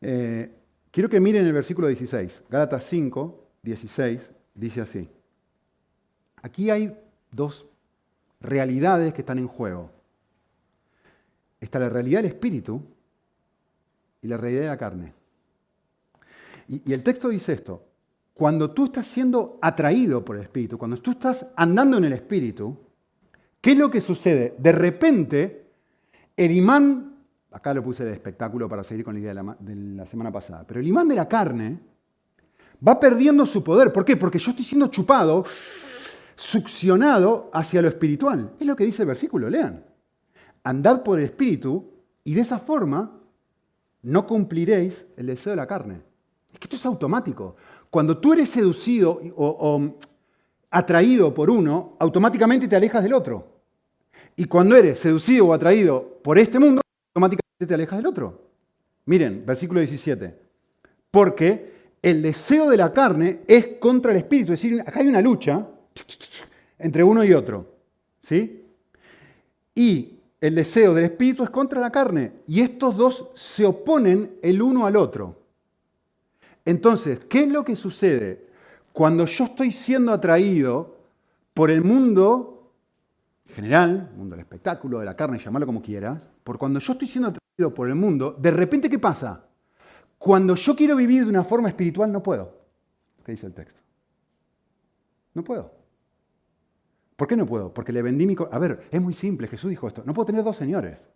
Eh, 0.00 0.50
quiero 0.90 1.08
que 1.08 1.20
miren 1.20 1.46
el 1.46 1.52
versículo 1.52 1.86
16, 1.86 2.44
Gálatas 2.48 2.84
5, 2.84 3.48
16, 3.62 4.30
dice 4.54 4.80
así. 4.80 5.08
Aquí 6.42 6.70
hay 6.70 6.96
dos 7.30 7.66
realidades 8.40 9.12
que 9.14 9.22
están 9.22 9.38
en 9.38 9.46
juego. 9.46 9.90
Está 11.60 11.78
la 11.78 11.88
realidad 11.88 12.22
del 12.22 12.32
espíritu 12.32 12.82
y 14.20 14.28
la 14.28 14.36
realidad 14.36 14.62
de 14.62 14.68
la 14.68 14.76
carne. 14.76 15.14
Y, 16.68 16.92
el 16.92 17.02
texto 17.02 17.28
dice 17.28 17.52
esto, 17.52 17.84
cuando 18.34 18.70
tú 18.70 18.86
estás 18.86 19.06
siendo 19.06 19.58
atraído 19.60 20.24
por 20.24 20.36
el 20.36 20.42
espíritu, 20.42 20.78
cuando 20.78 20.96
tú 20.96 21.12
estás 21.12 21.46
andando 21.56 21.98
en 21.98 22.04
el 22.04 22.12
espíritu, 22.14 22.76
¿qué 23.60 23.72
es 23.72 23.78
lo 23.78 23.90
que 23.90 24.00
sucede? 24.00 24.54
De 24.58 24.72
repente, 24.72 25.66
el 26.36 26.52
imán, 26.52 27.11
acá 27.52 27.74
lo 27.74 27.82
puse 27.82 28.04
de 28.04 28.12
espectáculo 28.12 28.68
para 28.68 28.82
seguir 28.82 29.04
con 29.04 29.14
la 29.14 29.20
idea 29.20 29.34
de 29.60 29.74
la, 29.76 30.06
semana 30.06 30.32
pasada, 30.32 30.64
pero 30.66 30.80
el 30.80 30.86
imán 30.86 31.08
de 31.08 31.14
la 31.14 31.28
carne 31.28 31.78
va 32.86 32.98
perdiendo 32.98 33.46
su 33.46 33.62
poder. 33.62 33.92
¿Por 33.92 34.04
qué? 34.04 34.16
Porque 34.16 34.38
yo 34.38 34.50
estoy 34.50 34.64
siendo 34.64 34.88
chupado, 34.88 35.44
succionado 36.36 37.50
hacia 37.52 37.82
lo 37.82 37.88
espiritual. 37.88 38.52
Es 38.58 38.66
lo 38.66 38.74
que 38.74 38.84
dice 38.84 39.02
el 39.02 39.08
versículo, 39.08 39.48
lean. 39.48 39.84
Andad 40.64 41.02
por 41.02 41.18
el 41.18 41.26
espíritu 41.26 41.90
y 42.24 42.34
de 42.34 42.40
esa 42.40 42.58
forma 42.58 43.18
no 44.02 44.26
cumpliréis 44.26 45.06
el 45.16 45.26
deseo 45.26 45.52
de 45.52 45.56
la 45.56 45.66
carne. 45.66 46.00
Es 46.52 46.58
que 46.58 46.64
esto 46.66 46.76
es 46.76 46.86
automático. 46.86 47.56
Cuando 47.90 48.18
tú 48.18 48.32
eres 48.32 48.50
seducido 48.50 49.20
o, 49.36 49.46
o 49.46 49.98
atraído 50.70 51.32
por 51.32 51.50
uno, 51.50 51.96
automáticamente 51.98 52.66
te 52.66 52.76
alejas 52.76 53.02
del 53.02 53.12
otro. 53.12 53.46
Y 54.34 54.46
cuando 54.46 54.76
eres 54.76 54.98
seducido 54.98 55.46
o 55.46 55.52
atraído 55.52 56.18
por 56.22 56.38
este 56.38 56.58
mundo, 56.58 56.80
automáticamente 57.14 57.41
te 57.66 57.74
alejas 57.74 57.98
del 57.98 58.06
otro. 58.06 58.50
Miren, 59.06 59.44
versículo 59.44 59.80
17. 59.80 60.38
Porque 61.10 61.72
el 62.00 62.22
deseo 62.22 62.68
de 62.70 62.76
la 62.76 62.92
carne 62.92 63.40
es 63.46 63.78
contra 63.78 64.12
el 64.12 64.18
espíritu. 64.18 64.52
Es 64.52 64.62
decir, 64.62 64.80
acá 64.80 65.00
hay 65.00 65.08
una 65.08 65.20
lucha 65.20 65.66
entre 66.78 67.04
uno 67.04 67.24
y 67.24 67.32
otro. 67.32 67.74
¿Sí? 68.20 68.64
Y 69.74 70.18
el 70.40 70.54
deseo 70.54 70.94
del 70.94 71.04
espíritu 71.04 71.44
es 71.44 71.50
contra 71.50 71.80
la 71.80 71.90
carne. 71.90 72.32
Y 72.46 72.60
estos 72.60 72.96
dos 72.96 73.28
se 73.34 73.64
oponen 73.64 74.36
el 74.42 74.60
uno 74.60 74.86
al 74.86 74.96
otro. 74.96 75.38
Entonces, 76.64 77.20
¿qué 77.28 77.42
es 77.42 77.48
lo 77.48 77.64
que 77.64 77.76
sucede? 77.76 78.46
Cuando 78.92 79.26
yo 79.26 79.44
estoy 79.44 79.70
siendo 79.70 80.12
atraído 80.12 80.96
por 81.54 81.70
el 81.70 81.82
mundo 81.82 82.72
general, 83.48 84.10
mundo 84.16 84.34
del 84.34 84.40
espectáculo, 84.40 85.00
de 85.00 85.04
la 85.04 85.16
carne, 85.16 85.38
llamarlo 85.38 85.66
como 85.66 85.82
quieras, 85.82 86.20
por 86.44 86.58
cuando 86.58 86.80
yo 86.80 86.92
estoy 86.92 87.08
siendo 87.08 87.28
atraído 87.28 87.74
por 87.74 87.88
el 87.88 87.94
mundo, 87.94 88.36
de 88.38 88.50
repente, 88.50 88.90
¿qué 88.90 88.98
pasa? 88.98 89.44
Cuando 90.18 90.54
yo 90.54 90.76
quiero 90.76 90.96
vivir 90.96 91.24
de 91.24 91.30
una 91.30 91.44
forma 91.44 91.68
espiritual, 91.68 92.12
no 92.12 92.22
puedo. 92.22 92.62
¿Qué 93.24 93.32
dice 93.32 93.46
el 93.46 93.54
texto? 93.54 93.80
No 95.34 95.42
puedo. 95.44 95.72
¿Por 97.16 97.28
qué 97.28 97.36
no 97.36 97.46
puedo? 97.46 97.72
Porque 97.72 97.92
le 97.92 98.02
vendí 98.02 98.26
mi... 98.26 98.36
A 98.50 98.58
ver, 98.58 98.88
es 98.90 99.00
muy 99.00 99.14
simple, 99.14 99.48
Jesús 99.48 99.70
dijo 99.70 99.86
esto, 99.86 100.02
no 100.04 100.12
puedo 100.12 100.26
tener 100.26 100.44
dos 100.44 100.56
señores. 100.56 101.08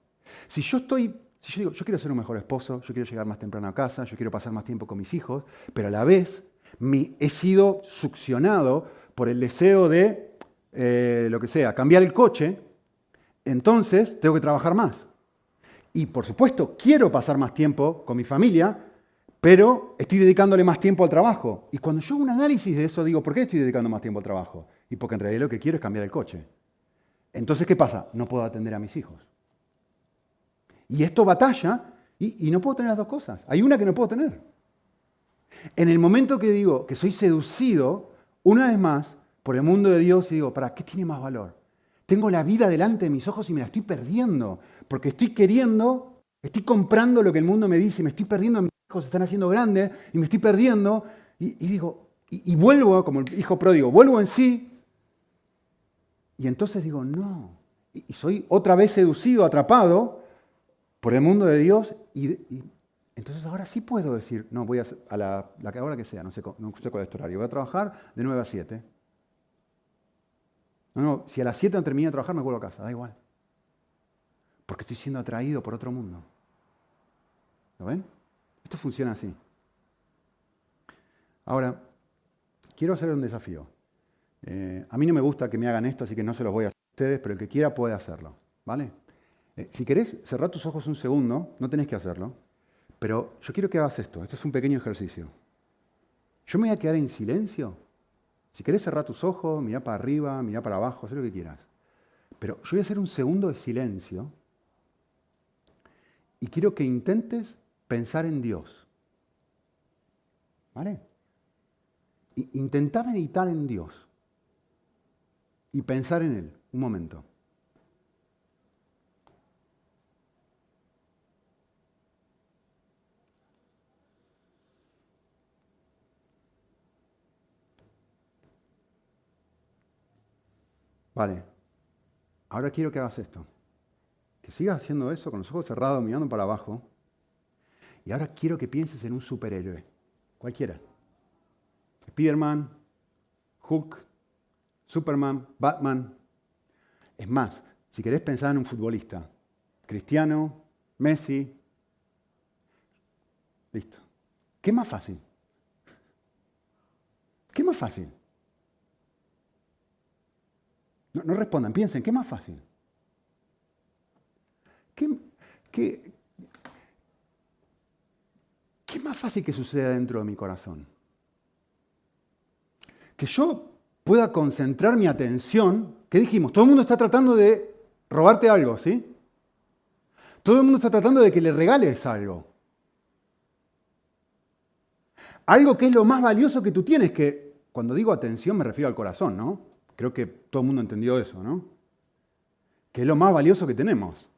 Si 0.47 0.63
yo 0.63 0.79
estoy, 0.79 1.15
si 1.41 1.53
yo 1.53 1.59
digo, 1.59 1.73
yo 1.73 1.85
quiero 1.85 1.99
ser 1.99 2.11
un 2.11 2.19
mejor 2.19 2.37
esposo, 2.37 2.81
yo 2.81 2.95
quiero 2.95 3.09
llegar 3.09 3.27
más 3.27 3.39
temprano 3.39 3.69
a 3.69 3.75
casa, 3.75 4.05
yo 4.05 4.17
quiero 4.17 4.31
pasar 4.31 4.53
más 4.53 4.65
tiempo 4.65 4.87
con 4.87 4.99
mis 4.99 5.15
hijos, 5.15 5.45
pero 5.73 5.89
a 5.89 5.91
la 5.91 6.05
vez 6.05 6.45
he 7.19 7.29
sido 7.29 7.81
succionado 7.85 8.89
por 9.15 9.29
el 9.29 9.41
deseo 9.41 9.89
de, 9.89 10.37
eh, 10.73 11.29
lo 11.31 11.41
que 11.41 11.49
sea, 11.49 11.75
cambiar 11.75 12.03
el 12.03 12.13
coche, 12.13 12.61
entonces 13.45 14.21
tengo 14.21 14.35
que 14.35 14.41
trabajar 14.41 14.75
más. 14.75 15.09
Y 15.97 16.05
por 16.05 16.27
supuesto, 16.27 16.77
quiero 16.77 17.11
pasar 17.11 17.39
más 17.39 17.55
tiempo 17.55 18.05
con 18.05 18.19
mi 18.19 18.25
familia, 18.25 18.79
pero 19.41 19.95
estoy 19.99 20.19
dedicándole 20.19 20.63
más 20.63 20.79
tiempo 20.79 21.03
al 21.03 21.09
trabajo. 21.09 21.69
Y 21.73 21.79
cuando 21.79 22.03
yo 22.03 22.15
hago 22.17 22.23
un 22.23 22.29
análisis 22.29 22.77
de 22.77 22.85
eso, 22.85 23.03
digo, 23.03 23.23
¿por 23.23 23.33
qué 23.33 23.43
estoy 23.43 23.61
dedicando 23.61 23.89
más 23.89 24.03
tiempo 24.03 24.21
al 24.21 24.23
trabajo? 24.23 24.69
Y 24.91 24.97
porque 24.97 25.15
en 25.15 25.21
realidad 25.23 25.41
lo 25.41 25.49
que 25.49 25.59
quiero 25.59 25.77
es 25.77 25.81
cambiar 25.81 26.05
el 26.05 26.11
coche. 26.11 26.45
Entonces, 27.33 27.67
¿qué 27.67 27.77
pasa? 27.77 28.09
No 28.13 28.27
puedo 28.27 28.45
atender 28.45 28.75
a 28.75 28.79
mis 28.79 28.95
hijos. 28.95 29.27
Y 30.87 31.03
esto 31.03 31.25
batalla 31.25 31.95
y, 32.19 32.47
y 32.47 32.51
no 32.51 32.61
puedo 32.61 32.77
tener 32.77 32.91
las 32.91 32.99
dos 32.99 33.09
cosas. 33.09 33.43
Hay 33.49 33.63
una 33.63 33.79
que 33.79 33.87
no 33.87 33.95
puedo 33.95 34.09
tener. 34.09 34.39
En 35.77 35.89
el 35.89 35.99
momento 35.99 36.39
que 36.39 36.51
digo 36.51 36.85
que 36.85 36.95
soy 36.95 37.11
seducido, 37.11 38.11
una 38.43 38.69
vez 38.69 38.79
más, 38.79 39.17
por 39.43 39.57
el 39.57 39.63
mundo 39.63 39.89
de 39.89 40.01
Dios, 40.01 40.31
y 40.31 40.35
digo, 40.35 40.53
¿para 40.53 40.75
qué 40.75 40.85
tiene 40.85 41.07
más 41.07 41.23
valor? 41.23 41.57
Tengo 42.07 42.31
la 42.31 42.45
vida 42.45 42.69
delante 42.69 43.07
de 43.07 43.11
mis 43.11 43.27
ojos 43.27 43.51
y 43.51 43.53
me 43.53 43.61
la 43.61 43.67
estoy 43.67 43.83
perdiendo, 43.83 44.61
porque 44.87 45.09
estoy 45.09 45.31
queriendo, 45.35 46.23
estoy 46.41 46.63
comprando 46.63 47.21
lo 47.21 47.33
que 47.33 47.41
el 47.41 47.45
mundo 47.45 47.67
me 47.67 47.79
dice, 47.79 48.05
me 48.05 48.11
estoy 48.11 48.27
perdiendo, 48.27 48.63
mis 48.63 48.71
hijos 48.89 49.05
están 49.05 49.23
haciendo 49.23 49.49
grandes, 49.49 49.91
y 50.13 50.19
me 50.19 50.25
estoy 50.25 50.39
perdiendo, 50.39 51.05
y, 51.41 51.67
digo, 51.67 52.11
y, 52.31 52.55
vuelvo, 52.55 53.05
como 53.05 53.21
el 53.21 53.39
hijo 53.39 53.59
pródigo, 53.59 53.91
vuelvo 53.91 54.21
en 54.21 54.29
sí, 54.29 54.81
y 56.39 56.47
entonces 56.47 56.85
digo, 56.85 57.05
no, 57.05 57.59
y, 57.93 58.13
soy 58.13 58.47
otra 58.49 58.77
vez 58.77 58.93
seducido, 58.93 59.45
atrapado 59.45 60.23
por 61.01 61.13
el 61.13 61.23
mundo 61.23 61.45
de 61.45 61.59
Dios, 61.59 61.97
y, 62.15 62.39
entonces 63.17 63.45
ahora 63.47 63.67
sí 63.67 63.81
puedo 63.81 64.15
decir, 64.15 64.47
no, 64.53 64.65
voy 64.65 64.79
a, 64.79 64.85
a 65.09 65.17
la, 65.17 65.51
la 65.61 65.83
hora 65.83 65.97
que 65.97 66.05
sea, 66.05 66.23
no 66.23 66.31
sé, 66.31 66.41
no 66.59 66.73
sé 66.81 66.89
cuál 66.89 67.03
es 67.03 67.11
tu 67.11 67.19
horario, 67.19 67.39
voy 67.39 67.47
a 67.47 67.51
trabajar 67.51 68.13
de 68.15 68.23
9 68.23 68.41
a 68.41 68.45
7. 68.45 68.96
No, 70.97 71.03
no, 71.03 71.25
si 71.29 71.43
a 71.43 71.45
las 71.45 71.59
7 71.59 71.77
no 71.77 71.85
termino 71.85 72.09
de 72.09 72.13
trabajar 72.13 72.35
me 72.35 72.41
vuelvo 72.41 72.57
a 72.57 72.63
casa, 72.63 72.83
da 72.83 72.91
igual. 72.91 73.15
Porque 74.65 74.83
estoy 74.83 74.97
siendo 74.97 75.21
atraído 75.21 75.63
por 75.63 75.75
otro 75.75 75.93
mundo. 75.93 76.23
¿Lo 77.79 77.85
ven? 77.85 78.03
Esto 78.65 78.79
funciona 78.79 79.13
así. 79.13 79.33
Ahora, 81.45 81.83
quiero 82.75 82.95
hacer 82.95 83.11
un 83.11 83.21
desafío. 83.21 83.67
Eh, 84.41 84.87
a 84.89 84.97
mí 84.97 85.05
no 85.05 85.13
me 85.13 85.21
gusta 85.21 85.51
que 85.51 85.59
me 85.59 85.69
hagan 85.69 85.85
esto, 85.85 86.05
así 86.05 86.17
que 86.17 86.23
no 86.23 86.33
se 86.33 86.43
los 86.43 86.53
voy 86.53 86.65
a 86.65 86.69
hacer 86.69 86.79
a 86.79 86.93
ustedes, 86.93 87.21
pero 87.21 87.35
el 87.35 87.39
que 87.39 87.49
quiera 87.49 87.75
puede 87.75 87.93
hacerlo. 87.93 88.35
¿Vale? 88.65 88.91
Eh, 89.55 89.69
si 89.71 89.85
querés 89.85 90.17
cerrar 90.25 90.49
tus 90.49 90.65
ojos 90.65 90.87
un 90.87 90.97
segundo, 90.97 91.57
no 91.59 91.69
tenés 91.69 91.87
que 91.87 91.95
hacerlo. 91.95 92.33
Pero 92.99 93.39
yo 93.43 93.53
quiero 93.53 93.69
que 93.69 93.77
hagas 93.77 93.99
esto. 93.99 94.23
Esto 94.23 94.35
es 94.35 94.45
un 94.47 94.51
pequeño 94.51 94.79
ejercicio. 94.79 95.29
Yo 96.47 96.59
me 96.59 96.69
voy 96.69 96.75
a 96.75 96.79
quedar 96.79 96.95
en 96.97 97.11
silencio. 97.11 97.77
Si 98.57 98.65
querés 98.65 98.81
cerrar 98.81 99.05
tus 99.05 99.23
ojos, 99.23 99.63
mira 99.63 99.85
para 99.85 99.97
arriba, 99.97 100.43
mira 100.43 100.63
para 100.63 100.77
abajo, 100.77 101.07
haz 101.07 101.13
lo 101.13 101.21
que 101.21 101.31
quieras. 101.31 101.59
Pero 102.39 102.57
yo 102.63 102.71
voy 102.71 102.79
a 102.79 102.83
hacer 102.83 102.99
un 102.99 103.07
segundo 103.07 103.49
de 103.49 103.55
silencio 103.55 104.33
y 106.41 106.47
quiero 106.47 106.75
que 106.75 106.83
intentes 106.83 107.59
pensar 107.87 108.25
en 108.25 108.41
Dios. 108.41 108.89
¿Vale? 110.73 111.03
Intenta 112.55 113.03
meditar 113.03 113.47
en 113.47 113.67
Dios 113.67 113.93
y 115.71 115.83
pensar 115.83 116.23
en 116.23 116.37
Él. 116.37 116.53
Un 116.73 116.81
momento. 116.81 117.25
Vale, 131.17 131.43
ahora 132.51 132.71
quiero 132.71 132.93
que 132.93 132.99
hagas 132.99 133.19
esto. 133.19 133.47
Que 134.43 134.51
sigas 134.51 134.83
haciendo 134.83 135.11
eso 135.11 135.31
con 135.31 135.39
los 135.41 135.51
ojos 135.51 135.65
cerrados, 135.65 136.03
mirando 136.03 136.29
para 136.29 136.43
abajo. 136.43 136.83
Y 138.05 138.13
ahora 138.13 138.35
quiero 138.35 138.59
que 138.59 138.69
pienses 138.69 139.03
en 139.03 139.15
un 139.15 139.23
superhéroe, 139.23 139.83
cualquiera. 140.37 140.79
Spiderman, 142.07 142.69
Hulk, 143.67 144.07
Superman, 144.85 145.49
Batman. 145.59 146.15
Es 147.17 147.29
más, 147.29 147.65
si 147.91 148.03
querés 148.03 148.21
pensar 148.21 148.51
en 148.51 148.59
un 148.59 148.67
futbolista, 148.67 149.31
Cristiano, 149.87 150.65
Messi, 150.99 151.59
listo. 153.73 153.97
¿Qué 154.61 154.71
más 154.71 154.87
fácil? 154.87 155.19
¿Qué 157.55 157.65
más 157.65 157.77
fácil? 157.79 158.13
No, 161.25 161.35
respondan, 161.35 161.73
piensen, 161.73 162.03
¿qué 162.03 162.13
más 162.13 162.27
fácil? 162.27 162.61
¿Qué, 164.95 165.09
qué, 165.71 166.13
qué 168.85 169.01
más 169.01 169.17
fácil 169.17 169.45
que 169.45 169.53
suceda 169.53 169.91
dentro 169.91 170.19
de 170.19 170.25
mi 170.27 170.37
corazón? 170.37 170.87
Que 173.17 173.25
yo 173.25 173.71
pueda 174.05 174.31
concentrar 174.31 174.97
mi 174.97 175.07
atención, 175.07 175.95
¿qué 176.11 176.19
dijimos? 176.19 176.53
Todo 176.53 176.65
el 176.65 176.69
mundo 176.69 176.83
está 176.83 176.99
tratando 176.99 177.35
de 177.35 177.75
robarte 178.11 178.51
algo, 178.51 178.77
¿sí? 178.77 179.15
Todo 180.43 180.59
el 180.59 180.65
mundo 180.65 180.77
está 180.77 180.91
tratando 180.91 181.23
de 181.23 181.33
que 181.33 181.41
le 181.41 181.51
regales 181.51 182.05
algo. 182.05 182.45
Algo 185.47 185.79
que 185.79 185.87
es 185.87 185.95
lo 185.95 186.05
más 186.05 186.21
valioso 186.21 186.63
que 186.63 186.73
tú 186.73 186.83
tienes, 186.83 187.13
que 187.13 187.55
cuando 187.73 187.95
digo 187.95 188.13
atención 188.13 188.57
me 188.57 188.65
refiero 188.65 188.89
al 188.89 188.95
corazón, 188.95 189.37
¿no? 189.37 189.76
Creo 189.97 190.13
que 190.13 190.27
todo 190.27 190.61
el 190.61 190.67
mundo 190.67 190.83
entendió 190.83 191.19
eso, 191.19 191.43
¿no? 191.43 191.65
Que 192.93 193.01
es 193.01 193.07
lo 193.07 193.17
más 193.17 193.33
valioso 193.33 193.67
que 193.67 193.75
tenemos. 193.75 194.29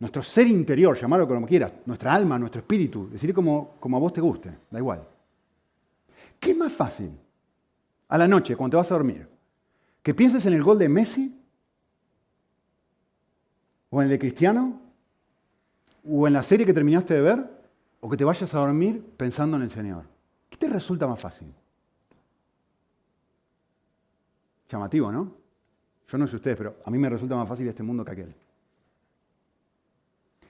Nuestro 0.00 0.22
ser 0.22 0.46
interior, 0.48 0.98
llamarlo 0.98 1.28
como 1.28 1.46
quieras, 1.46 1.72
nuestra 1.86 2.12
alma, 2.12 2.38
nuestro 2.38 2.60
espíritu, 2.60 3.08
decir 3.10 3.32
como, 3.32 3.74
como 3.78 3.96
a 3.96 4.00
vos 4.00 4.12
te 4.12 4.20
guste, 4.20 4.50
da 4.70 4.78
igual. 4.78 5.06
¿Qué 6.40 6.50
es 6.50 6.56
más 6.56 6.72
fácil 6.72 7.10
a 8.08 8.18
la 8.18 8.26
noche 8.26 8.56
cuando 8.56 8.72
te 8.72 8.76
vas 8.78 8.90
a 8.90 8.94
dormir? 8.94 9.28
¿Que 10.02 10.14
pienses 10.14 10.44
en 10.46 10.54
el 10.54 10.62
gol 10.62 10.78
de 10.78 10.88
Messi? 10.88 11.40
¿O 13.90 14.00
en 14.00 14.04
el 14.04 14.10
de 14.10 14.18
Cristiano? 14.18 14.80
¿O 16.06 16.26
en 16.26 16.32
la 16.32 16.42
serie 16.42 16.66
que 16.66 16.74
terminaste 16.74 17.14
de 17.14 17.20
ver? 17.20 17.50
¿O 18.00 18.10
que 18.10 18.16
te 18.16 18.24
vayas 18.24 18.52
a 18.54 18.58
dormir 18.58 19.02
pensando 19.16 19.56
en 19.56 19.62
el 19.62 19.70
Señor? 19.70 20.04
¿Qué 20.50 20.58
te 20.58 20.68
resulta 20.68 21.06
más 21.06 21.20
fácil? 21.20 21.48
Llamativo, 24.68 25.12
¿no? 25.12 25.36
Yo 26.08 26.18
no 26.18 26.26
sé 26.26 26.36
ustedes, 26.36 26.56
pero 26.56 26.76
a 26.84 26.90
mí 26.90 26.98
me 26.98 27.08
resulta 27.08 27.36
más 27.36 27.48
fácil 27.48 27.66
este 27.68 27.82
mundo 27.82 28.04
que 28.04 28.10
aquel. 28.12 28.34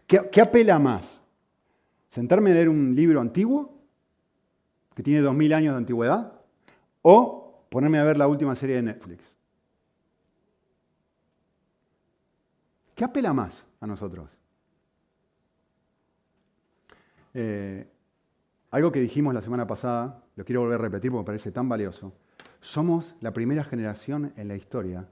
¿Qué, 0.06 0.40
apela 0.40 0.78
más? 0.78 1.20
¿Sentarme 2.08 2.50
a 2.50 2.54
leer 2.54 2.68
un 2.68 2.94
libro 2.94 3.20
antiguo, 3.20 3.72
que 4.94 5.02
tiene 5.02 5.20
dos 5.20 5.34
mil 5.34 5.52
años 5.52 5.74
de 5.74 5.78
antigüedad? 5.78 6.32
¿O 7.02 7.64
ponerme 7.68 7.98
a 7.98 8.04
ver 8.04 8.16
la 8.16 8.28
última 8.28 8.54
serie 8.54 8.76
de 8.76 8.82
Netflix? 8.82 9.24
¿Qué 12.94 13.04
apela 13.04 13.32
más 13.32 13.66
a 13.80 13.86
nosotros? 13.86 14.40
Eh, 17.32 17.88
algo 18.70 18.92
que 18.92 19.00
dijimos 19.00 19.34
la 19.34 19.42
semana 19.42 19.66
pasada, 19.66 20.22
lo 20.36 20.44
quiero 20.44 20.60
volver 20.60 20.78
a 20.78 20.82
repetir 20.82 21.10
porque 21.10 21.22
me 21.22 21.26
parece 21.26 21.50
tan 21.50 21.68
valioso. 21.68 22.12
Somos 22.64 23.14
la 23.20 23.34
primera 23.34 23.62
generación 23.62 24.32
en 24.36 24.48
la 24.48 24.56
historia 24.56 25.06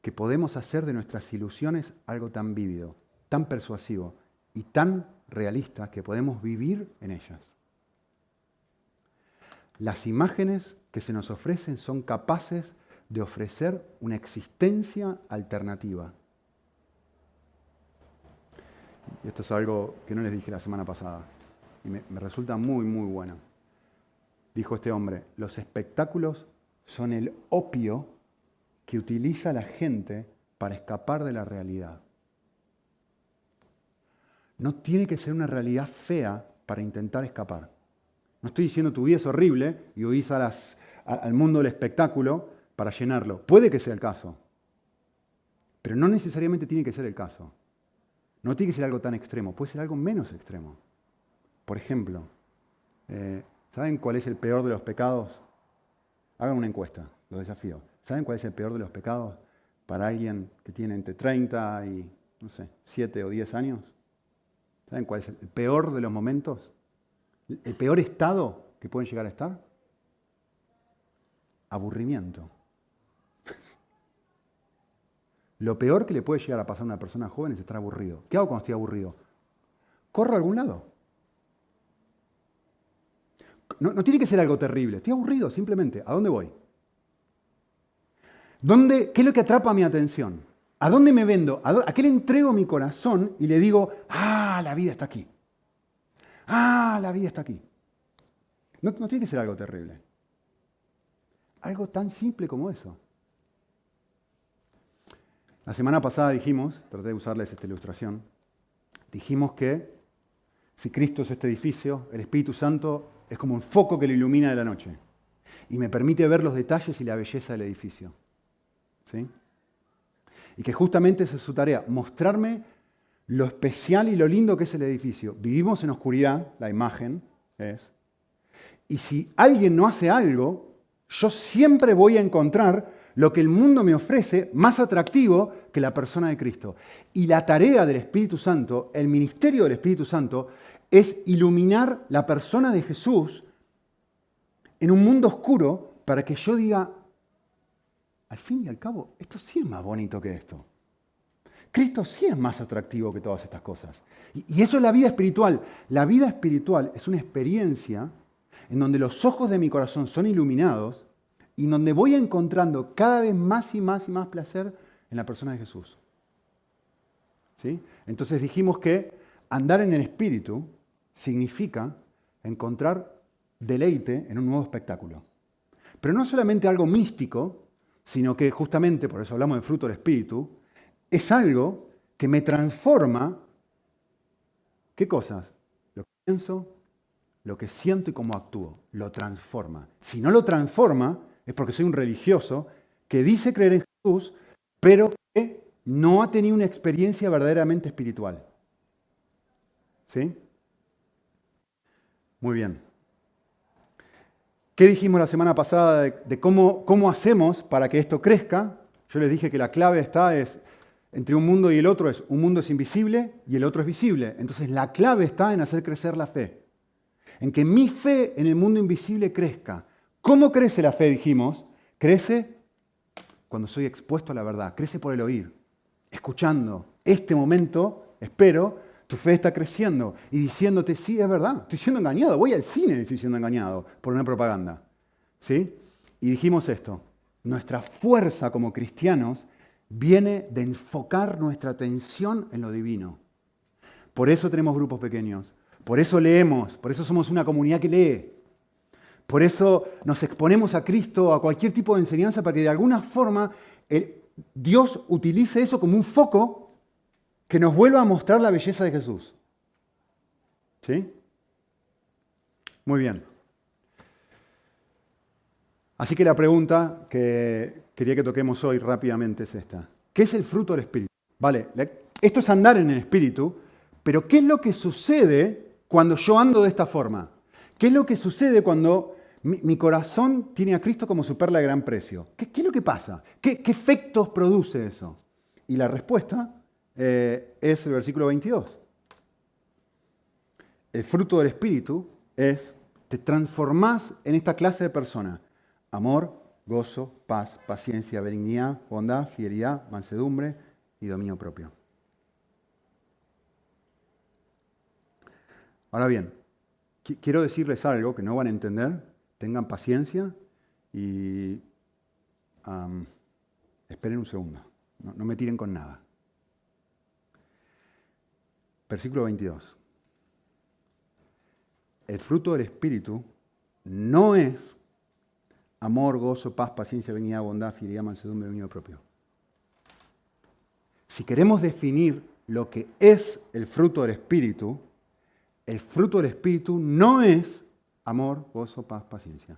que 0.00 0.10
podemos 0.10 0.56
hacer 0.56 0.86
de 0.86 0.94
nuestras 0.94 1.34
ilusiones 1.34 1.92
algo 2.06 2.30
tan 2.30 2.54
vívido, 2.54 2.96
tan 3.28 3.44
persuasivo 3.44 4.14
y 4.54 4.62
tan 4.62 5.06
realista 5.28 5.90
que 5.90 6.02
podemos 6.02 6.40
vivir 6.40 6.90
en 7.02 7.10
ellas. 7.10 7.42
Las 9.78 10.06
imágenes 10.06 10.78
que 10.90 11.02
se 11.02 11.12
nos 11.12 11.30
ofrecen 11.30 11.76
son 11.76 12.00
capaces 12.00 12.72
de 13.10 13.20
ofrecer 13.20 13.86
una 14.00 14.16
existencia 14.16 15.18
alternativa. 15.28 16.10
Esto 19.24 19.42
es 19.42 19.52
algo 19.52 19.96
que 20.06 20.14
no 20.14 20.22
les 20.22 20.32
dije 20.32 20.50
la 20.50 20.58
semana 20.58 20.86
pasada 20.86 21.20
y 21.84 21.90
me, 21.90 22.02
me 22.08 22.18
resulta 22.18 22.56
muy, 22.56 22.86
muy 22.86 23.12
bueno. 23.12 23.36
Dijo 24.54 24.76
este 24.76 24.90
hombre, 24.90 25.24
los 25.36 25.58
espectáculos 25.58 26.46
son 26.84 27.12
el 27.12 27.32
opio 27.48 28.08
que 28.86 28.98
utiliza 28.98 29.52
la 29.52 29.62
gente 29.62 30.26
para 30.58 30.74
escapar 30.74 31.24
de 31.24 31.32
la 31.32 31.44
realidad. 31.44 32.00
No 34.58 34.76
tiene 34.76 35.06
que 35.06 35.16
ser 35.16 35.32
una 35.32 35.46
realidad 35.46 35.86
fea 35.86 36.46
para 36.66 36.82
intentar 36.82 37.24
escapar. 37.24 37.70
No 38.42 38.48
estoy 38.48 38.64
diciendo 38.64 38.92
tu 38.92 39.04
vida 39.04 39.16
es 39.16 39.26
horrible 39.26 39.92
y 39.96 40.04
huís 40.04 40.30
al 40.30 41.34
mundo 41.34 41.58
del 41.58 41.66
espectáculo 41.66 42.50
para 42.76 42.90
llenarlo. 42.90 43.40
Puede 43.40 43.70
que 43.70 43.80
sea 43.80 43.94
el 43.94 44.00
caso, 44.00 44.36
pero 45.82 45.96
no 45.96 46.08
necesariamente 46.08 46.66
tiene 46.66 46.84
que 46.84 46.92
ser 46.92 47.04
el 47.04 47.14
caso. 47.14 47.52
No 48.42 48.54
tiene 48.54 48.70
que 48.72 48.76
ser 48.76 48.84
algo 48.84 49.00
tan 49.00 49.14
extremo, 49.14 49.54
puede 49.54 49.72
ser 49.72 49.80
algo 49.80 49.96
menos 49.96 50.32
extremo. 50.32 50.76
Por 51.64 51.78
ejemplo, 51.78 52.28
eh, 53.08 53.42
¿saben 53.74 53.96
cuál 53.96 54.16
es 54.16 54.26
el 54.26 54.36
peor 54.36 54.62
de 54.62 54.70
los 54.70 54.82
pecados? 54.82 55.40
Hagan 56.38 56.56
una 56.56 56.66
encuesta, 56.66 57.08
los 57.30 57.40
desafío. 57.40 57.80
¿Saben 58.02 58.24
cuál 58.24 58.36
es 58.36 58.44
el 58.44 58.52
peor 58.52 58.72
de 58.72 58.78
los 58.78 58.90
pecados 58.90 59.34
para 59.86 60.08
alguien 60.08 60.50
que 60.62 60.72
tiene 60.72 60.94
entre 60.94 61.14
30 61.14 61.86
y, 61.86 62.10
no 62.40 62.48
sé, 62.50 62.68
7 62.84 63.24
o 63.24 63.30
10 63.30 63.54
años? 63.54 63.80
¿Saben 64.88 65.04
cuál 65.04 65.20
es 65.20 65.28
el 65.28 65.36
peor 65.36 65.92
de 65.92 66.00
los 66.00 66.12
momentos? 66.12 66.70
¿El 67.48 67.74
peor 67.74 67.98
estado 67.98 68.64
que 68.80 68.88
pueden 68.88 69.08
llegar 69.08 69.26
a 69.26 69.28
estar? 69.28 69.60
Aburrimiento. 71.70 72.50
Lo 75.58 75.78
peor 75.78 76.06
que 76.06 76.14
le 76.14 76.22
puede 76.22 76.40
llegar 76.40 76.60
a 76.60 76.66
pasar 76.66 76.82
a 76.82 76.86
una 76.86 76.98
persona 76.98 77.28
joven 77.28 77.52
es 77.52 77.60
estar 77.60 77.76
aburrido. 77.76 78.24
¿Qué 78.28 78.36
hago 78.36 78.48
cuando 78.48 78.62
estoy 78.62 78.74
aburrido? 78.74 79.14
Corro 80.12 80.34
a 80.34 80.36
algún 80.36 80.56
lado. 80.56 80.93
No, 83.80 84.04
tiene 84.04 84.18
que 84.18 84.26
ser 84.26 84.40
algo 84.40 84.58
terrible. 84.58 84.98
Estoy 84.98 85.12
aburrido, 85.12 85.50
simplemente. 85.50 86.02
¿A 86.06 86.12
dónde 86.12 86.30
voy? 86.30 86.50
¿Dónde, 88.60 89.12
¿Qué 89.12 89.20
es 89.20 89.26
lo 89.26 89.32
que 89.32 89.40
atrapa 89.40 89.74
mi 89.74 89.82
atención? 89.82 90.40
¿A 90.78 90.90
dónde 90.90 91.12
me 91.12 91.24
vendo? 91.24 91.60
¿A, 91.64 91.92
qué 91.92 92.02
le 92.02 92.08
entrego 92.08 92.52
mi 92.52 92.66
corazón 92.66 93.36
y 93.38 93.46
le 93.46 93.58
digo, 93.58 93.90
ah, 94.08 94.60
la 94.62 94.74
vida 94.74 94.92
está 94.92 95.04
aquí? 95.04 95.26
Ah, 96.46 96.98
la 97.00 97.12
vida 97.12 97.28
está 97.28 97.40
aquí. 97.40 97.60
No 98.80 98.92
tiene 98.92 99.20
que 99.24 99.30
ser 99.30 99.38
algo 99.38 99.56
terrible. 99.56 100.00
Algo 101.62 101.88
tan 101.88 102.10
simple 102.10 102.46
como 102.46 102.70
eso. 102.70 102.96
La 105.64 105.72
semana 105.72 106.00
pasada 106.00 106.30
dijimos, 106.30 106.82
traté 106.90 107.08
de 107.08 107.14
usarles 107.14 107.50
esta 107.50 107.66
ilustración, 107.66 108.22
dijimos 109.10 109.52
que 109.52 109.94
si 110.76 110.90
Cristo 110.90 111.22
es 111.22 111.30
este 111.30 111.46
edificio, 111.46 112.06
el 112.12 112.20
Espíritu 112.20 112.52
Santo 112.52 113.10
es 113.28 113.38
como 113.38 113.54
un 113.54 113.62
foco 113.62 113.98
que 113.98 114.06
lo 114.06 114.14
ilumina 114.14 114.50
de 114.50 114.56
la 114.56 114.64
noche 114.64 114.96
y 115.70 115.78
me 115.78 115.88
permite 115.88 116.26
ver 116.28 116.42
los 116.42 116.54
detalles 116.54 117.00
y 117.00 117.04
la 117.04 117.16
belleza 117.16 117.54
del 117.54 117.62
edificio. 117.62 118.12
¿Sí? 119.04 119.26
Y 120.56 120.62
que 120.62 120.72
justamente 120.72 121.24
esa 121.24 121.36
es 121.36 121.42
su 121.42 121.52
tarea, 121.52 121.84
mostrarme 121.88 122.62
lo 123.26 123.44
especial 123.44 124.08
y 124.08 124.16
lo 124.16 124.28
lindo 124.28 124.56
que 124.56 124.64
es 124.64 124.74
el 124.74 124.82
edificio. 124.82 125.36
Vivimos 125.38 125.82
en 125.82 125.90
oscuridad, 125.90 126.48
la 126.58 126.70
imagen 126.70 127.22
es, 127.58 127.90
y 128.88 128.98
si 128.98 129.32
alguien 129.36 129.76
no 129.76 129.86
hace 129.86 130.10
algo, 130.10 130.74
yo 131.08 131.30
siempre 131.30 131.94
voy 131.94 132.18
a 132.18 132.20
encontrar 132.20 132.92
lo 133.16 133.32
que 133.32 133.40
el 133.40 133.48
mundo 133.48 133.84
me 133.84 133.94
ofrece 133.94 134.50
más 134.54 134.78
atractivo 134.80 135.52
que 135.72 135.80
la 135.80 135.94
persona 135.94 136.28
de 136.28 136.36
Cristo. 136.36 136.74
Y 137.12 137.26
la 137.26 137.46
tarea 137.46 137.86
del 137.86 137.96
Espíritu 137.96 138.36
Santo, 138.36 138.90
el 138.92 139.08
ministerio 139.08 139.64
del 139.64 139.72
Espíritu 139.72 140.04
Santo, 140.04 140.48
es 140.94 141.16
iluminar 141.26 142.06
la 142.08 142.24
persona 142.24 142.70
de 142.70 142.80
Jesús 142.80 143.42
en 144.78 144.92
un 144.92 145.02
mundo 145.02 145.26
oscuro 145.26 145.94
para 146.04 146.24
que 146.24 146.36
yo 146.36 146.54
diga, 146.54 146.88
al 148.28 148.38
fin 148.38 148.62
y 148.64 148.68
al 148.68 148.78
cabo, 148.78 149.16
esto 149.18 149.36
sí 149.40 149.58
es 149.58 149.66
más 149.66 149.82
bonito 149.82 150.20
que 150.20 150.32
esto. 150.32 150.64
Cristo 151.72 152.04
sí 152.04 152.26
es 152.26 152.38
más 152.38 152.60
atractivo 152.60 153.12
que 153.12 153.20
todas 153.20 153.42
estas 153.42 153.60
cosas. 153.60 154.04
Y, 154.34 154.62
eso 154.62 154.76
es 154.76 154.82
la 154.84 154.92
vida 154.92 155.08
espiritual. 155.08 155.60
La 155.88 156.04
vida 156.04 156.28
espiritual 156.28 156.92
es 156.94 157.08
una 157.08 157.16
experiencia 157.16 158.08
en 158.70 158.78
donde 158.78 159.00
los 159.00 159.24
ojos 159.24 159.50
de 159.50 159.58
mi 159.58 159.68
corazón 159.68 160.06
son 160.06 160.28
iluminados 160.28 161.06
y 161.56 161.66
donde 161.66 161.92
voy 161.92 162.14
encontrando 162.14 162.94
cada 162.94 163.20
vez 163.22 163.34
más 163.34 163.74
y 163.74 163.80
más 163.80 164.06
y 164.06 164.12
más 164.12 164.28
placer 164.28 164.72
en 165.10 165.16
la 165.16 165.26
persona 165.26 165.52
de 165.52 165.58
Jesús. 165.58 165.98
¿Sí? 167.56 167.80
Entonces 168.06 168.40
dijimos 168.40 168.78
que 168.78 169.12
andar 169.48 169.80
en 169.80 169.92
el 169.92 170.00
espíritu 170.00 170.68
significa 171.14 171.96
encontrar 172.42 173.22
deleite 173.58 174.26
en 174.28 174.38
un 174.38 174.46
nuevo 174.46 174.62
espectáculo. 174.62 175.22
Pero 176.00 176.12
no 176.12 176.24
solamente 176.24 176.68
algo 176.68 176.86
místico, 176.86 177.64
sino 178.04 178.36
que 178.36 178.50
justamente, 178.50 179.08
por 179.08 179.22
eso 179.22 179.34
hablamos 179.34 179.56
del 179.56 179.64
fruto 179.64 179.86
del 179.86 179.96
Espíritu, 179.96 180.50
es 181.10 181.32
algo 181.32 181.88
que 182.16 182.28
me 182.28 182.42
transforma, 182.42 183.40
¿qué 184.94 185.08
cosas? 185.08 185.46
Lo 185.94 186.04
que 186.04 186.10
pienso, 186.26 186.68
lo 187.44 187.56
que 187.56 187.68
siento 187.68 188.10
y 188.10 188.12
cómo 188.12 188.34
actúo, 188.36 188.80
lo 188.92 189.10
transforma. 189.10 189.88
Si 190.00 190.20
no 190.20 190.30
lo 190.30 190.44
transforma, 190.44 191.20
es 191.46 191.54
porque 191.54 191.72
soy 191.72 191.86
un 191.86 191.92
religioso 191.92 192.66
que 193.08 193.22
dice 193.22 193.54
creer 193.54 193.72
en 193.74 193.84
Jesús, 194.02 194.34
pero 194.80 195.10
que 195.32 195.64
no 195.84 196.22
ha 196.22 196.30
tenido 196.30 196.54
una 196.54 196.64
experiencia 196.64 197.30
verdaderamente 197.30 197.88
espiritual. 197.88 198.44
¿Sí? 200.08 200.36
Muy 202.44 202.56
bien. 202.56 202.78
¿Qué 204.74 204.86
dijimos 204.86 205.18
la 205.18 205.26
semana 205.26 205.54
pasada 205.54 206.02
de, 206.02 206.40
cómo, 206.40 206.84
cómo, 206.84 207.08
hacemos 207.08 207.62
para 207.62 207.88
que 207.88 207.98
esto 207.98 208.20
crezca? 208.20 208.80
Yo 209.08 209.18
les 209.18 209.30
dije 209.30 209.50
que 209.50 209.56
la 209.56 209.70
clave 209.70 209.98
está 209.98 210.36
es, 210.36 210.60
entre 211.10 211.34
un 211.34 211.46
mundo 211.46 211.72
y 211.72 211.78
el 211.78 211.86
otro 211.86 212.10
es 212.10 212.22
un 212.28 212.42
mundo 212.42 212.60
es 212.60 212.68
invisible 212.68 213.32
y 213.46 213.56
el 213.56 213.64
otro 213.64 213.80
es 213.80 213.86
visible. 213.86 214.36
Entonces 214.38 214.68
la 214.68 214.92
clave 214.92 215.24
está 215.24 215.54
en 215.54 215.62
hacer 215.62 215.82
crecer 215.82 216.18
la 216.18 216.26
fe. 216.26 216.60
En 217.40 217.50
que 217.50 217.64
mi 217.64 217.88
fe 217.88 218.34
en 218.38 218.46
el 218.46 218.56
mundo 218.56 218.78
invisible 218.78 219.32
crezca. 219.32 219.86
¿Cómo 220.20 220.52
crece 220.52 220.82
la 220.82 220.92
fe? 220.92 221.08
Dijimos. 221.08 221.64
Crece 221.96 222.58
cuando 223.48 223.66
soy 223.66 223.86
expuesto 223.86 224.32
a 224.32 224.34
la 224.34 224.42
verdad. 224.42 224.74
Crece 224.76 224.98
por 224.98 225.14
el 225.14 225.22
oír. 225.22 225.50
Escuchando. 226.10 226.84
Este 227.06 227.34
momento, 227.34 228.16
espero, 228.20 228.80
tu 229.14 229.20
fe 229.20 229.34
está 229.34 229.52
creciendo 229.52 230.16
y 230.32 230.38
diciéndote, 230.38 230.96
sí, 230.96 231.20
es 231.20 231.28
verdad, 231.28 231.58
estoy 231.62 231.78
siendo 231.78 232.00
engañado, 232.00 232.36
voy 232.36 232.52
al 232.52 232.64
cine 232.64 232.96
y 232.96 233.00
estoy 233.02 233.16
siendo 233.16 233.38
engañado 233.38 233.86
por 234.00 234.12
una 234.12 234.24
propaganda. 234.24 234.82
¿Sí? 235.38 235.72
Y 236.18 236.30
dijimos 236.30 236.68
esto, 236.68 237.00
nuestra 237.44 237.80
fuerza 237.80 238.50
como 238.50 238.72
cristianos 238.72 239.46
viene 239.88 240.48
de 240.50 240.62
enfocar 240.62 241.38
nuestra 241.38 241.70
atención 241.70 242.48
en 242.50 242.60
lo 242.60 242.72
divino. 242.72 243.20
Por 244.14 244.28
eso 244.30 244.50
tenemos 244.50 244.74
grupos 244.74 244.98
pequeños, 244.98 245.54
por 245.84 246.00
eso 246.00 246.18
leemos, 246.18 246.76
por 246.76 246.90
eso 246.90 247.04
somos 247.04 247.30
una 247.30 247.44
comunidad 247.44 247.78
que 247.78 247.88
lee. 247.88 248.32
Por 249.28 249.44
eso 249.44 249.84
nos 250.04 250.24
exponemos 250.24 250.74
a 250.74 250.82
Cristo, 250.82 251.32
a 251.32 251.40
cualquier 251.40 251.70
tipo 251.70 251.94
de 251.94 252.00
enseñanza, 252.00 252.42
para 252.42 252.54
que 252.54 252.62
de 252.62 252.68
alguna 252.68 253.00
forma 253.00 253.48
Dios 254.52 255.04
utilice 255.06 255.62
eso 255.62 255.78
como 255.78 255.96
un 255.96 256.02
foco 256.02 256.63
que 257.48 257.58
nos 257.60 257.74
vuelva 257.74 258.00
a 258.00 258.04
mostrar 258.04 258.40
la 258.40 258.50
belleza 258.50 258.84
de 258.84 258.90
Jesús. 258.90 259.34
¿Sí? 260.82 261.12
Muy 262.84 263.00
bien. 263.00 263.24
Así 265.96 266.14
que 266.14 266.24
la 266.24 266.34
pregunta 266.34 267.06
que 267.08 267.84
quería 267.94 268.16
que 268.16 268.22
toquemos 268.22 268.62
hoy 268.64 268.78
rápidamente 268.78 269.44
es 269.44 269.54
esta. 269.54 269.88
¿Qué 270.12 270.24
es 270.24 270.34
el 270.34 270.44
fruto 270.44 270.72
del 270.72 270.80
Espíritu? 270.80 271.10
Vale, 271.38 271.68
esto 272.20 272.40
es 272.40 272.50
andar 272.50 272.76
en 272.76 272.90
el 272.90 272.98
Espíritu, 272.98 273.56
pero 274.02 274.26
¿qué 274.26 274.38
es 274.38 274.44
lo 274.44 274.60
que 274.60 274.72
sucede 274.72 275.76
cuando 275.88 276.16
yo 276.16 276.38
ando 276.38 276.62
de 276.62 276.68
esta 276.68 276.86
forma? 276.86 277.30
¿Qué 277.78 277.86
es 277.86 277.92
lo 277.92 278.04
que 278.04 278.16
sucede 278.16 278.62
cuando 278.62 279.16
mi, 279.42 279.76
corazón 279.76 280.50
tiene 280.54 280.74
a 280.74 280.80
Cristo 280.80 281.06
como 281.06 281.22
su 281.22 281.36
perla 281.36 281.58
de 281.58 281.64
gran 281.64 281.82
precio? 281.82 282.28
¿Qué, 282.36 282.50
es 282.54 282.64
lo 282.64 282.72
que 282.72 282.82
pasa? 282.82 283.22
¿Qué, 283.40 283.62
¿Qué 283.62 283.70
efectos 283.70 284.28
produce 284.30 284.86
eso? 284.86 285.18
Y 285.66 285.76
la 285.76 285.88
respuesta 285.88 286.63
eh, 286.96 287.56
es 287.60 287.86
el 287.86 287.92
versículo 287.92 288.26
22. 288.26 288.80
El 290.92 291.04
fruto 291.04 291.38
del 291.38 291.48
Espíritu 291.48 292.08
es, 292.36 292.76
te 293.08 293.18
transformás 293.18 294.14
en 294.24 294.36
esta 294.36 294.54
clase 294.54 294.84
de 294.84 294.90
persona. 294.90 295.40
Amor, 295.90 296.40
gozo, 296.66 297.12
paz, 297.26 297.58
paciencia, 297.66 298.20
benignidad, 298.20 298.80
bondad, 298.88 299.28
fidelidad, 299.28 299.88
mansedumbre 299.90 300.56
y 301.00 301.06
dominio 301.06 301.36
propio. 301.36 301.72
Ahora 305.90 306.06
bien, 306.06 306.32
quiero 307.20 307.42
decirles 307.42 307.84
algo 307.84 308.14
que 308.14 308.22
no 308.22 308.36
van 308.36 308.46
a 308.46 308.50
entender. 308.50 309.04
Tengan 309.38 309.66
paciencia 309.68 310.34
y 310.92 311.60
esperen 313.88 314.18
un 314.18 314.26
segundo, 314.26 314.60
no 315.00 315.24
me 315.24 315.36
tiren 315.36 315.56
con 315.56 315.72
nada. 315.72 316.03
Versículo 318.88 319.24
22. 319.24 319.76
El 322.06 322.18
fruto 322.18 322.52
del 322.52 322.62
Espíritu 322.62 323.24
no 323.84 324.34
es 324.34 324.76
amor, 325.80 326.18
gozo, 326.18 326.54
paz, 326.54 326.70
paciencia, 326.70 327.12
benignidad, 327.14 327.42
bondad, 327.42 327.74
fidelidad, 327.74 328.02
mansedumbre, 328.02 328.46
dominio 328.46 328.68
propio. 328.68 328.98
Si 331.08 331.24
queremos 331.24 331.62
definir 331.62 332.22
lo 332.46 332.68
que 332.68 332.86
es 332.98 333.40
el 333.52 333.66
fruto 333.66 334.02
del 334.02 334.12
Espíritu, 334.12 334.78
el 335.66 335.80
fruto 335.80 336.18
del 336.18 336.26
Espíritu 336.26 336.78
no 336.78 337.22
es 337.22 337.64
amor, 338.04 338.46
gozo, 338.52 338.82
paz, 338.82 339.02
paciencia. 339.04 339.56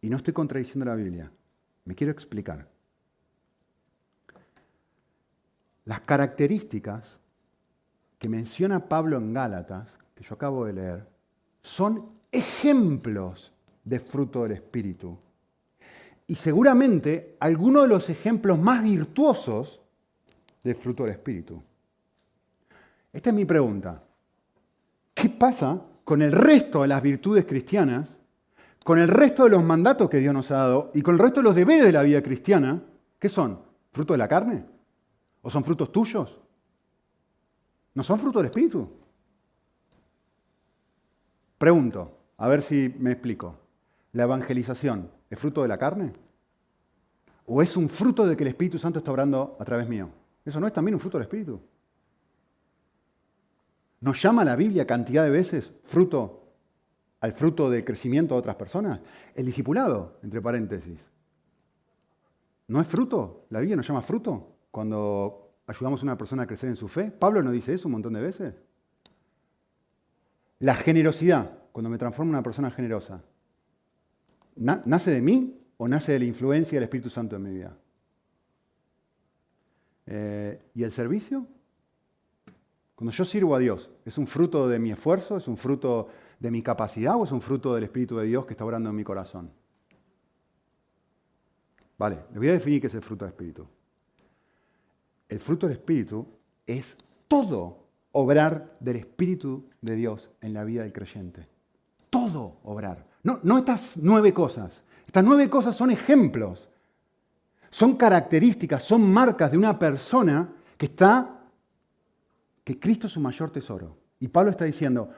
Y 0.00 0.10
no 0.10 0.16
estoy 0.16 0.34
contradiciendo 0.34 0.84
la 0.84 0.96
Biblia. 0.96 1.30
Me 1.84 1.94
quiero 1.94 2.12
explicar. 2.12 2.68
Las 5.84 6.00
características 6.00 7.18
que 8.22 8.28
menciona 8.28 8.88
Pablo 8.88 9.16
en 9.16 9.32
Gálatas, 9.32 9.88
que 10.14 10.22
yo 10.22 10.36
acabo 10.36 10.64
de 10.64 10.72
leer, 10.72 11.04
son 11.60 12.08
ejemplos 12.30 13.52
de 13.82 13.98
fruto 13.98 14.44
del 14.44 14.52
Espíritu. 14.52 15.18
Y 16.28 16.36
seguramente 16.36 17.36
algunos 17.40 17.82
de 17.82 17.88
los 17.88 18.08
ejemplos 18.08 18.60
más 18.60 18.80
virtuosos 18.80 19.80
del 20.62 20.76
fruto 20.76 21.02
del 21.02 21.14
Espíritu. 21.14 21.60
Esta 23.12 23.30
es 23.30 23.34
mi 23.34 23.44
pregunta. 23.44 24.00
¿Qué 25.12 25.28
pasa 25.28 25.82
con 26.04 26.22
el 26.22 26.30
resto 26.30 26.82
de 26.82 26.88
las 26.88 27.02
virtudes 27.02 27.44
cristianas, 27.44 28.08
con 28.84 29.00
el 29.00 29.08
resto 29.08 29.42
de 29.42 29.50
los 29.50 29.64
mandatos 29.64 30.08
que 30.08 30.18
Dios 30.18 30.32
nos 30.32 30.48
ha 30.52 30.58
dado 30.58 30.92
y 30.94 31.02
con 31.02 31.14
el 31.14 31.18
resto 31.18 31.40
de 31.40 31.44
los 31.44 31.56
deberes 31.56 31.86
de 31.86 31.92
la 31.92 32.04
vida 32.04 32.22
cristiana? 32.22 32.80
¿Qué 33.18 33.28
son? 33.28 33.58
¿Fruto 33.90 34.14
de 34.14 34.18
la 34.18 34.28
carne? 34.28 34.64
¿O 35.42 35.50
son 35.50 35.64
frutos 35.64 35.90
tuyos? 35.90 36.41
¿No 37.94 38.02
son 38.02 38.18
fruto 38.18 38.38
del 38.38 38.46
Espíritu? 38.46 38.88
Pregunto, 41.58 42.18
a 42.38 42.48
ver 42.48 42.62
si 42.62 42.94
me 42.98 43.12
explico. 43.12 43.56
¿La 44.12 44.24
evangelización 44.24 45.10
es 45.30 45.38
fruto 45.38 45.62
de 45.62 45.68
la 45.68 45.78
carne? 45.78 46.12
¿O 47.46 47.62
es 47.62 47.76
un 47.76 47.88
fruto 47.88 48.26
de 48.26 48.36
que 48.36 48.44
el 48.44 48.48
Espíritu 48.48 48.78
Santo 48.78 48.98
está 48.98 49.10
obrando 49.10 49.56
a 49.58 49.64
través 49.64 49.88
mío? 49.88 50.08
¿Eso 50.44 50.58
no 50.58 50.66
es 50.66 50.72
también 50.72 50.94
un 50.94 51.00
fruto 51.00 51.18
del 51.18 51.26
Espíritu? 51.26 51.60
¿Nos 54.00 54.20
llama 54.20 54.44
la 54.44 54.56
Biblia 54.56 54.86
cantidad 54.86 55.22
de 55.24 55.30
veces 55.30 55.72
fruto 55.84 56.40
al 57.20 57.32
fruto 57.32 57.70
del 57.70 57.84
crecimiento 57.84 58.34
de 58.34 58.40
otras 58.40 58.56
personas? 58.56 59.00
El 59.34 59.46
discipulado, 59.46 60.18
entre 60.22 60.42
paréntesis. 60.42 61.00
¿No 62.66 62.80
es 62.80 62.86
fruto? 62.86 63.46
¿La 63.50 63.60
Biblia 63.60 63.76
nos 63.76 63.86
llama 63.86 64.02
fruto 64.02 64.56
cuando 64.70 65.41
ayudamos 65.66 66.02
a 66.02 66.04
una 66.04 66.18
persona 66.18 66.42
a 66.42 66.46
crecer 66.46 66.68
en 66.68 66.76
su 66.76 66.88
fe? 66.88 67.10
Pablo 67.10 67.42
nos 67.42 67.52
dice 67.52 67.72
eso 67.72 67.88
un 67.88 67.92
montón 67.92 68.12
de 68.12 68.20
veces. 68.20 68.54
La 70.58 70.74
generosidad, 70.74 71.58
cuando 71.72 71.90
me 71.90 71.98
transformo 71.98 72.30
en 72.30 72.36
una 72.36 72.42
persona 72.42 72.70
generosa, 72.70 73.22
¿nace 74.56 75.10
de 75.10 75.20
mí 75.20 75.58
o 75.76 75.88
nace 75.88 76.12
de 76.12 76.20
la 76.20 76.24
influencia 76.24 76.76
del 76.76 76.84
Espíritu 76.84 77.10
Santo 77.10 77.36
en 77.36 77.42
mi 77.42 77.50
vida? 77.50 77.76
Eh, 80.06 80.58
¿Y 80.74 80.82
el 80.82 80.92
servicio? 80.92 81.46
Cuando 82.94 83.12
yo 83.12 83.24
sirvo 83.24 83.56
a 83.56 83.58
Dios, 83.58 83.90
¿es 84.04 84.18
un 84.18 84.26
fruto 84.26 84.68
de 84.68 84.78
mi 84.78 84.92
esfuerzo? 84.92 85.36
¿Es 85.36 85.48
un 85.48 85.56
fruto 85.56 86.08
de 86.38 86.50
mi 86.50 86.62
capacidad 86.62 87.16
o 87.16 87.24
es 87.24 87.32
un 87.32 87.40
fruto 87.40 87.74
del 87.74 87.84
Espíritu 87.84 88.16
de 88.18 88.26
Dios 88.26 88.46
que 88.46 88.52
está 88.52 88.64
orando 88.64 88.90
en 88.90 88.96
mi 88.96 89.02
corazón? 89.02 89.50
Vale, 91.98 92.18
les 92.30 92.38
voy 92.38 92.48
a 92.48 92.52
definir 92.52 92.80
qué 92.80 92.86
es 92.86 92.94
el 92.94 93.02
fruto 93.02 93.24
del 93.24 93.32
Espíritu. 93.32 93.66
El 95.32 95.40
fruto 95.40 95.66
del 95.66 95.78
Espíritu 95.78 96.26
es 96.66 96.96
todo 97.26 97.86
obrar 98.12 98.76
del 98.80 98.96
Espíritu 98.96 99.64
de 99.80 99.96
Dios 99.96 100.28
en 100.42 100.52
la 100.52 100.62
vida 100.62 100.82
del 100.82 100.92
creyente. 100.92 101.48
Todo 102.10 102.58
obrar. 102.64 103.06
No, 103.22 103.58
estas 103.58 103.96
nueve 103.96 104.34
cosas. 104.34 104.82
Estas 105.06 105.24
nueve 105.24 105.48
cosas 105.48 105.74
son 105.74 105.90
ejemplos 105.90 106.68
son 107.72 107.96
características, 107.96 108.84
son 108.84 109.10
marcas 109.10 109.50
de 109.50 109.56
una 109.56 109.78
persona 109.78 110.46
que 110.76 110.86
está, 110.86 111.40
que 112.62 112.78
Cristo 112.78 113.06
es 113.06 113.14
su 113.14 113.20
mayor 113.20 113.50
tesoro. 113.50 113.96
Y 114.20 114.28
Pablo 114.28 114.50
está 114.50 114.66
diciendo, 114.66 115.08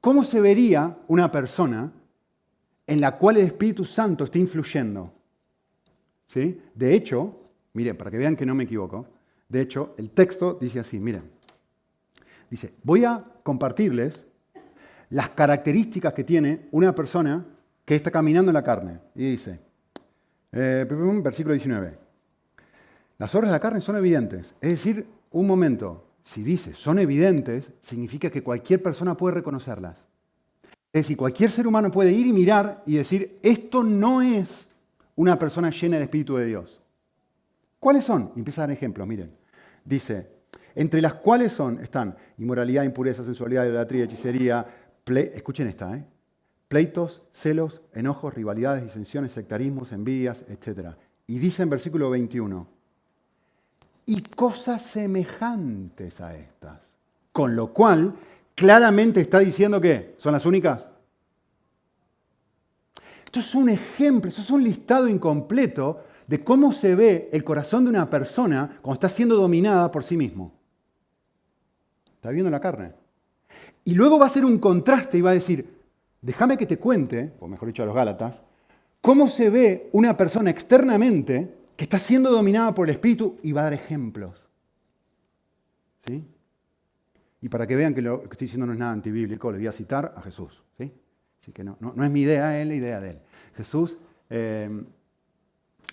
¿cómo 0.00 0.22
se 0.22 0.40
vería 0.40 0.96
una 1.08 1.32
persona 1.32 1.92
en 2.86 3.00
la 3.00 3.18
cual 3.18 3.38
el 3.38 3.46
Espíritu 3.46 3.84
Santo 3.84 4.22
está 4.22 4.38
influyendo? 4.38 5.12
¿Sí? 6.26 6.60
De 6.72 6.94
hecho, 6.94 7.36
miren, 7.72 7.96
para 7.96 8.12
que 8.12 8.18
vean 8.18 8.36
que 8.36 8.46
no 8.46 8.54
me 8.54 8.62
equivoco, 8.62 9.08
de 9.54 9.60
hecho, 9.60 9.94
el 9.98 10.10
texto 10.10 10.58
dice 10.60 10.80
así, 10.80 10.98
miren, 10.98 11.22
dice, 12.50 12.74
voy 12.82 13.04
a 13.04 13.24
compartirles 13.44 14.20
las 15.10 15.28
características 15.28 16.12
que 16.12 16.24
tiene 16.24 16.66
una 16.72 16.92
persona 16.92 17.46
que 17.84 17.94
está 17.94 18.10
caminando 18.10 18.50
en 18.50 18.54
la 18.54 18.64
carne. 18.64 18.98
Y 19.14 19.30
dice, 19.30 19.60
eh, 20.50 20.84
versículo 21.22 21.52
19, 21.52 21.96
las 23.18 23.32
obras 23.36 23.50
de 23.50 23.52
la 23.52 23.60
carne 23.60 23.80
son 23.80 23.96
evidentes. 23.96 24.56
Es 24.60 24.70
decir, 24.70 25.06
un 25.30 25.46
momento, 25.46 26.04
si 26.24 26.42
dice 26.42 26.74
son 26.74 26.98
evidentes, 26.98 27.70
significa 27.78 28.30
que 28.30 28.42
cualquier 28.42 28.82
persona 28.82 29.16
puede 29.16 29.36
reconocerlas. 29.36 30.04
Es 30.92 31.04
decir, 31.04 31.16
cualquier 31.16 31.48
ser 31.48 31.68
humano 31.68 31.92
puede 31.92 32.10
ir 32.10 32.26
y 32.26 32.32
mirar 32.32 32.82
y 32.86 32.96
decir, 32.96 33.38
esto 33.40 33.84
no 33.84 34.20
es 34.20 34.68
una 35.14 35.38
persona 35.38 35.70
llena 35.70 35.94
del 35.94 36.04
Espíritu 36.04 36.34
de 36.34 36.46
Dios. 36.46 36.80
¿Cuáles 37.78 38.04
son? 38.04 38.32
Y 38.34 38.40
empieza 38.40 38.62
a 38.62 38.66
dar 38.66 38.72
ejemplos, 38.72 39.06
miren. 39.06 39.43
Dice, 39.84 40.28
entre 40.74 41.00
las 41.00 41.14
cuales 41.14 41.52
son, 41.52 41.78
están 41.80 42.16
inmoralidad, 42.38 42.84
impureza, 42.84 43.24
sensualidad, 43.24 43.64
idolatría, 43.64 44.04
hechicería, 44.04 44.66
escuchen 45.06 45.68
esta, 45.68 45.96
¿eh? 45.96 46.04
pleitos, 46.68 47.22
celos, 47.32 47.82
enojos, 47.92 48.34
rivalidades, 48.34 48.82
disensiones, 48.82 49.32
sectarismos, 49.32 49.92
envidias, 49.92 50.44
etc. 50.48 50.88
Y 51.26 51.38
dice 51.38 51.62
en 51.62 51.70
versículo 51.70 52.10
21, 52.10 52.66
y 54.06 54.22
cosas 54.22 54.82
semejantes 54.82 56.20
a 56.20 56.34
estas. 56.34 56.80
Con 57.32 57.56
lo 57.56 57.72
cual, 57.72 58.14
claramente 58.54 59.20
está 59.20 59.38
diciendo 59.38 59.80
que 59.80 60.14
son 60.18 60.32
las 60.32 60.46
únicas. 60.46 60.88
Esto 63.24 63.40
es 63.40 63.54
un 63.54 63.68
ejemplo, 63.68 64.28
esto 64.28 64.42
es 64.42 64.50
un 64.50 64.62
listado 64.62 65.08
incompleto 65.08 66.04
de 66.26 66.42
cómo 66.42 66.72
se 66.72 66.94
ve 66.94 67.28
el 67.32 67.44
corazón 67.44 67.84
de 67.84 67.90
una 67.90 68.08
persona 68.08 68.78
cuando 68.80 68.94
está 68.94 69.08
siendo 69.08 69.36
dominada 69.36 69.90
por 69.90 70.04
sí 70.04 70.16
mismo. 70.16 70.52
Está 72.16 72.30
viendo 72.30 72.50
la 72.50 72.60
carne. 72.60 72.92
Y 73.84 73.94
luego 73.94 74.18
va 74.18 74.24
a 74.24 74.28
hacer 74.28 74.44
un 74.44 74.58
contraste 74.58 75.18
y 75.18 75.20
va 75.20 75.30
a 75.30 75.34
decir, 75.34 75.68
déjame 76.22 76.56
que 76.56 76.66
te 76.66 76.78
cuente, 76.78 77.32
o 77.40 77.46
mejor 77.46 77.68
dicho 77.68 77.82
a 77.82 77.86
los 77.86 77.94
Gálatas, 77.94 78.42
cómo 79.00 79.28
se 79.28 79.50
ve 79.50 79.90
una 79.92 80.16
persona 80.16 80.50
externamente 80.50 81.54
que 81.76 81.84
está 81.84 81.98
siendo 81.98 82.30
dominada 82.30 82.74
por 82.74 82.88
el 82.88 82.94
Espíritu 82.94 83.36
y 83.42 83.52
va 83.52 83.60
a 83.60 83.64
dar 83.64 83.74
ejemplos. 83.74 84.40
¿Sí? 86.06 86.24
Y 87.42 87.48
para 87.50 87.66
que 87.66 87.76
vean 87.76 87.94
que 87.94 88.00
lo 88.00 88.22
que 88.22 88.30
estoy 88.32 88.46
diciendo 88.46 88.66
no 88.66 88.72
es 88.72 88.78
nada 88.78 88.92
antibíblico, 88.92 89.52
le 89.52 89.58
voy 89.58 89.66
a 89.66 89.72
citar 89.72 90.14
a 90.16 90.22
Jesús. 90.22 90.62
¿sí? 90.78 90.90
Así 91.42 91.52
que 91.52 91.62
no, 91.62 91.76
no, 91.80 92.02
es 92.02 92.10
mi 92.10 92.22
idea, 92.22 92.58
es 92.58 92.66
la 92.66 92.74
idea 92.74 93.00
de 93.00 93.10
él. 93.10 93.18
Jesús 93.54 93.98
eh, 94.30 94.70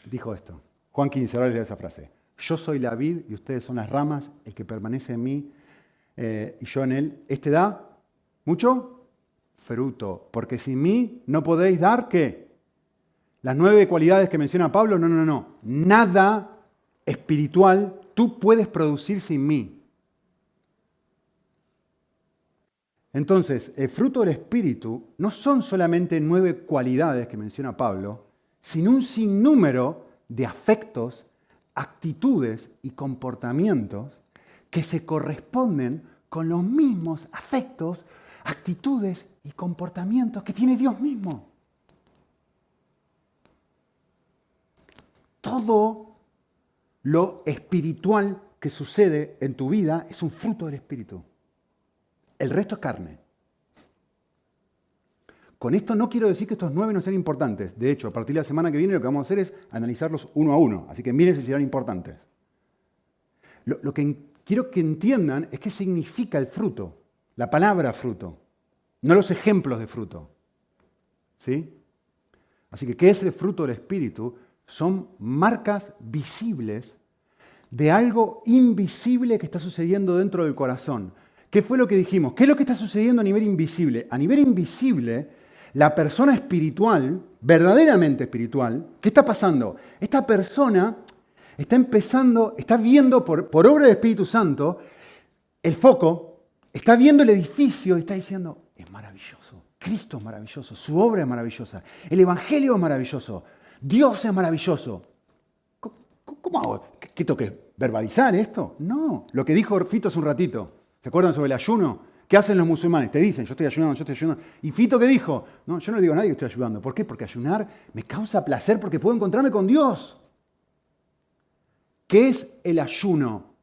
dijo 0.06 0.34
esto. 0.34 0.62
Juan 0.92 1.10
15, 1.10 1.38
ahora 1.38 1.48
les 1.48 1.56
leo 1.56 1.64
esa 1.64 1.76
frase. 1.76 2.10
Yo 2.38 2.58
soy 2.58 2.80
la 2.80 2.96
vid 2.96 3.22
y 3.30 3.34
ustedes 3.34 3.64
son 3.64 3.76
las 3.76 3.90
ramas, 3.90 4.32
el 4.46 4.54
que 4.54 4.66
permanece 4.66 5.14
en 5.14 5.24
mí 5.24 5.52
eh, 6.18 6.58
y 6.60 6.66
yo 6.66 6.84
en 6.84 6.92
él. 6.92 7.24
Este 7.28 7.50
da 7.50 7.90
mucho 8.46 9.08
fruto, 9.58 10.30
porque 10.32 10.58
sin 10.58 10.82
mí 10.82 11.22
no 11.28 11.44
podéis 11.44 11.80
dar 11.80 12.08
qué? 12.10 12.52
Las 13.44 13.56
nueve 13.56 13.88
cualidades 13.88 14.30
que 14.30 14.38
menciona 14.38 14.72
Pablo, 14.72 15.00
no, 15.00 15.08
no, 15.08 15.26
no. 15.26 15.58
Nada 15.64 16.58
espiritual 17.06 18.00
tú 18.14 18.40
puedes 18.40 18.68
producir 18.68 19.22
sin 19.22 19.46
mí. 19.46 19.82
Entonces, 23.14 23.74
el 23.76 23.90
fruto 23.90 24.22
del 24.22 24.30
Espíritu 24.30 25.10
no 25.18 25.32
son 25.32 25.62
solamente 25.62 26.20
nueve 26.20 26.60
cualidades 26.60 27.28
que 27.28 27.38
menciona 27.38 27.76
Pablo, 27.76 28.31
sino 28.62 28.92
un 28.92 29.02
sinnúmero 29.02 30.08
de 30.30 30.46
afectos, 30.46 31.26
actitudes 31.76 32.70
y 32.82 32.92
comportamientos 32.92 34.18
que 34.70 34.84
se 34.84 35.06
corresponden 35.06 36.04
con 36.30 36.48
los 36.48 36.64
mismos 36.64 37.28
afectos, 37.32 38.06
actitudes 38.44 39.26
y 39.44 39.52
comportamientos 39.52 40.44
que 40.44 40.54
tiene 40.54 40.78
Dios 40.78 41.00
mismo. 41.00 41.52
todo 45.42 46.16
lo 47.04 47.44
espiritual 47.46 48.42
que 48.60 48.70
sucede 48.70 49.38
en 49.42 49.56
tu 49.56 49.70
vida 49.70 50.06
es 50.10 50.22
un 50.22 50.30
fruto 50.30 50.68
del 50.68 50.76
Espíritu. 50.76 51.22
El 52.38 52.52
resto 52.52 52.76
es 52.76 52.82
carne. 52.82 53.18
Con 55.62 55.76
esto 55.76 55.94
no 55.94 56.10
quiero 56.10 56.28
decir 56.28 56.48
que 56.48 56.56
estos 56.56 56.72
nueve 56.74 56.92
no 56.92 57.02
sean 57.02 57.14
importantes. 57.14 57.78
De 57.78 57.92
hecho, 57.92 58.08
a 58.08 58.12
partir 58.12 58.34
de 58.34 58.40
la 58.40 58.44
semana 58.44 58.72
que 58.72 58.80
viene 58.80 58.96
lo 58.96 59.00
que 59.00 59.06
vamos 59.06 59.20
a 59.20 59.28
hacer 59.28 59.38
es 59.38 59.54
analizarlos 59.70 60.28
uno 60.34 60.54
a 60.54 60.58
uno. 60.58 60.88
Así 60.90 61.04
que 61.04 61.14
miren 61.14 61.36
si 61.36 61.44
serán 61.44 61.62
importantes. 61.62 62.16
Lo, 63.66 63.94
que 63.94 64.18
quiero 64.44 64.72
que 64.72 64.80
entiendan 64.80 65.48
es 65.52 65.60
qué 65.60 65.70
significa 65.70 66.40
el 66.40 66.48
fruto, 66.48 66.98
la 67.36 67.48
palabra 67.52 67.94
fruto, 67.94 68.40
no 69.04 69.14
los 69.14 69.30
ejemplos 69.30 69.78
de 69.78 69.86
fruto. 69.86 70.32
¿Sí? 71.38 71.72
Así 72.72 72.88
que, 72.88 72.98
¿qué 72.98 73.12
es 73.12 73.22
el 73.22 73.32
fruto 73.32 73.62
del 73.62 73.74
Espíritu? 73.74 74.36
Son 74.66 75.10
marcas 75.20 75.94
visibles 76.00 76.96
de 77.70 77.92
algo 77.92 78.42
invisible 78.48 79.38
que 79.38 79.46
está 79.46 79.60
sucediendo 79.60 80.18
dentro 80.18 80.44
del 80.44 80.56
corazón. 80.56 81.14
¿Qué 81.52 81.62
fue 81.62 81.78
lo 81.78 81.88
que 81.88 81.98
dijimos? 81.98 82.34
¿Qué 82.34 82.46
es 82.46 82.50
lo 82.50 82.56
que 82.56 82.64
está 82.64 82.74
sucediendo 82.74 83.22
a 83.22 83.24
nivel 83.24 83.44
invisible? 83.44 84.08
A 84.10 84.18
nivel 84.18 84.40
invisible, 84.40 85.41
la 85.74 85.96
persona 85.96 86.34
espiritual, 86.34 87.22
verdaderamente 87.42 88.26
espiritual, 88.26 88.86
¿qué 89.00 89.10
está 89.10 89.24
pasando? 89.24 89.76
Esta 90.00 90.26
persona 90.26 90.98
está 91.58 91.76
empezando, 91.76 92.56
está 92.58 92.78
viendo 92.78 93.24
por, 93.24 93.50
obra 93.54 93.86
del 93.86 93.94
Espíritu 93.94 94.26
Santo 94.26 94.80
el 95.64 95.76
foco, 95.76 96.40
está 96.74 96.96
viendo 96.96 97.24
el 97.24 97.30
edificio 97.30 97.98
y 97.98 98.02
está 98.02 98.16
diciendo, 98.16 98.70
es 98.76 98.92
maravilloso, 98.92 99.64
Cristo 99.78 100.18
es 100.18 100.24
maravilloso, 100.24 100.76
su 100.76 101.00
obra 101.00 101.22
es 101.22 101.28
maravillosa, 101.28 101.84
el 102.10 102.20
Evangelio 102.20 102.76
es 102.76 102.82
maravilloso, 102.82 103.44
Dios 103.80 104.26
es 104.26 104.34
maravilloso. 104.34 105.02
¿Cómo, 105.80 106.60
hago? 106.60 106.86
¿Qué, 107.00 107.24
toque? 107.24 107.72
¿Verbalizar 107.78 108.36
esto? 108.36 108.76
No, 108.80 109.26
lo 109.32 109.46
que 109.46 109.54
dijo 109.54 109.80
Fito 109.86 110.08
hace 110.08 110.20
un 110.20 110.26
ratito. 110.26 110.72
¿Se 111.02 111.10
acuerdan 111.10 111.34
sobre 111.34 111.48
el 111.48 111.54
ayuno? 111.54 112.11
¿Qué 112.32 112.38
hacen 112.38 112.58
los 112.58 112.66
musulmanes? 112.66 113.12
Te 113.12 113.20
dicen, 113.20 113.44
yo 113.44 113.52
estoy 113.52 113.66
ayunando, 113.66 113.94
yo 113.94 114.04
estoy 114.04 114.16
ayunando. 114.16 114.42
¿Y 114.62 114.72
Fito 114.72 114.98
qué 114.98 115.06
dijo? 115.06 115.44
No, 115.66 115.80
yo 115.80 115.92
no 115.92 115.98
le 115.98 116.02
digo 116.04 116.14
a 116.14 116.16
nadie 116.16 116.30
que 116.30 116.32
estoy 116.32 116.46
ayudando. 116.46 116.80
¿Por 116.80 116.94
qué? 116.94 117.04
Porque 117.04 117.26
ayunar 117.26 117.68
me 117.92 118.04
causa 118.04 118.46
placer 118.46 118.80
porque 118.80 119.02
puedo 119.02 119.14
encontrarme 119.14 119.52
con 119.52 119.68
Dios. 119.68 120.18
¿Qué 122.08 122.30
es 122.30 122.48
el 122.64 122.80
ayuno? 122.80 123.54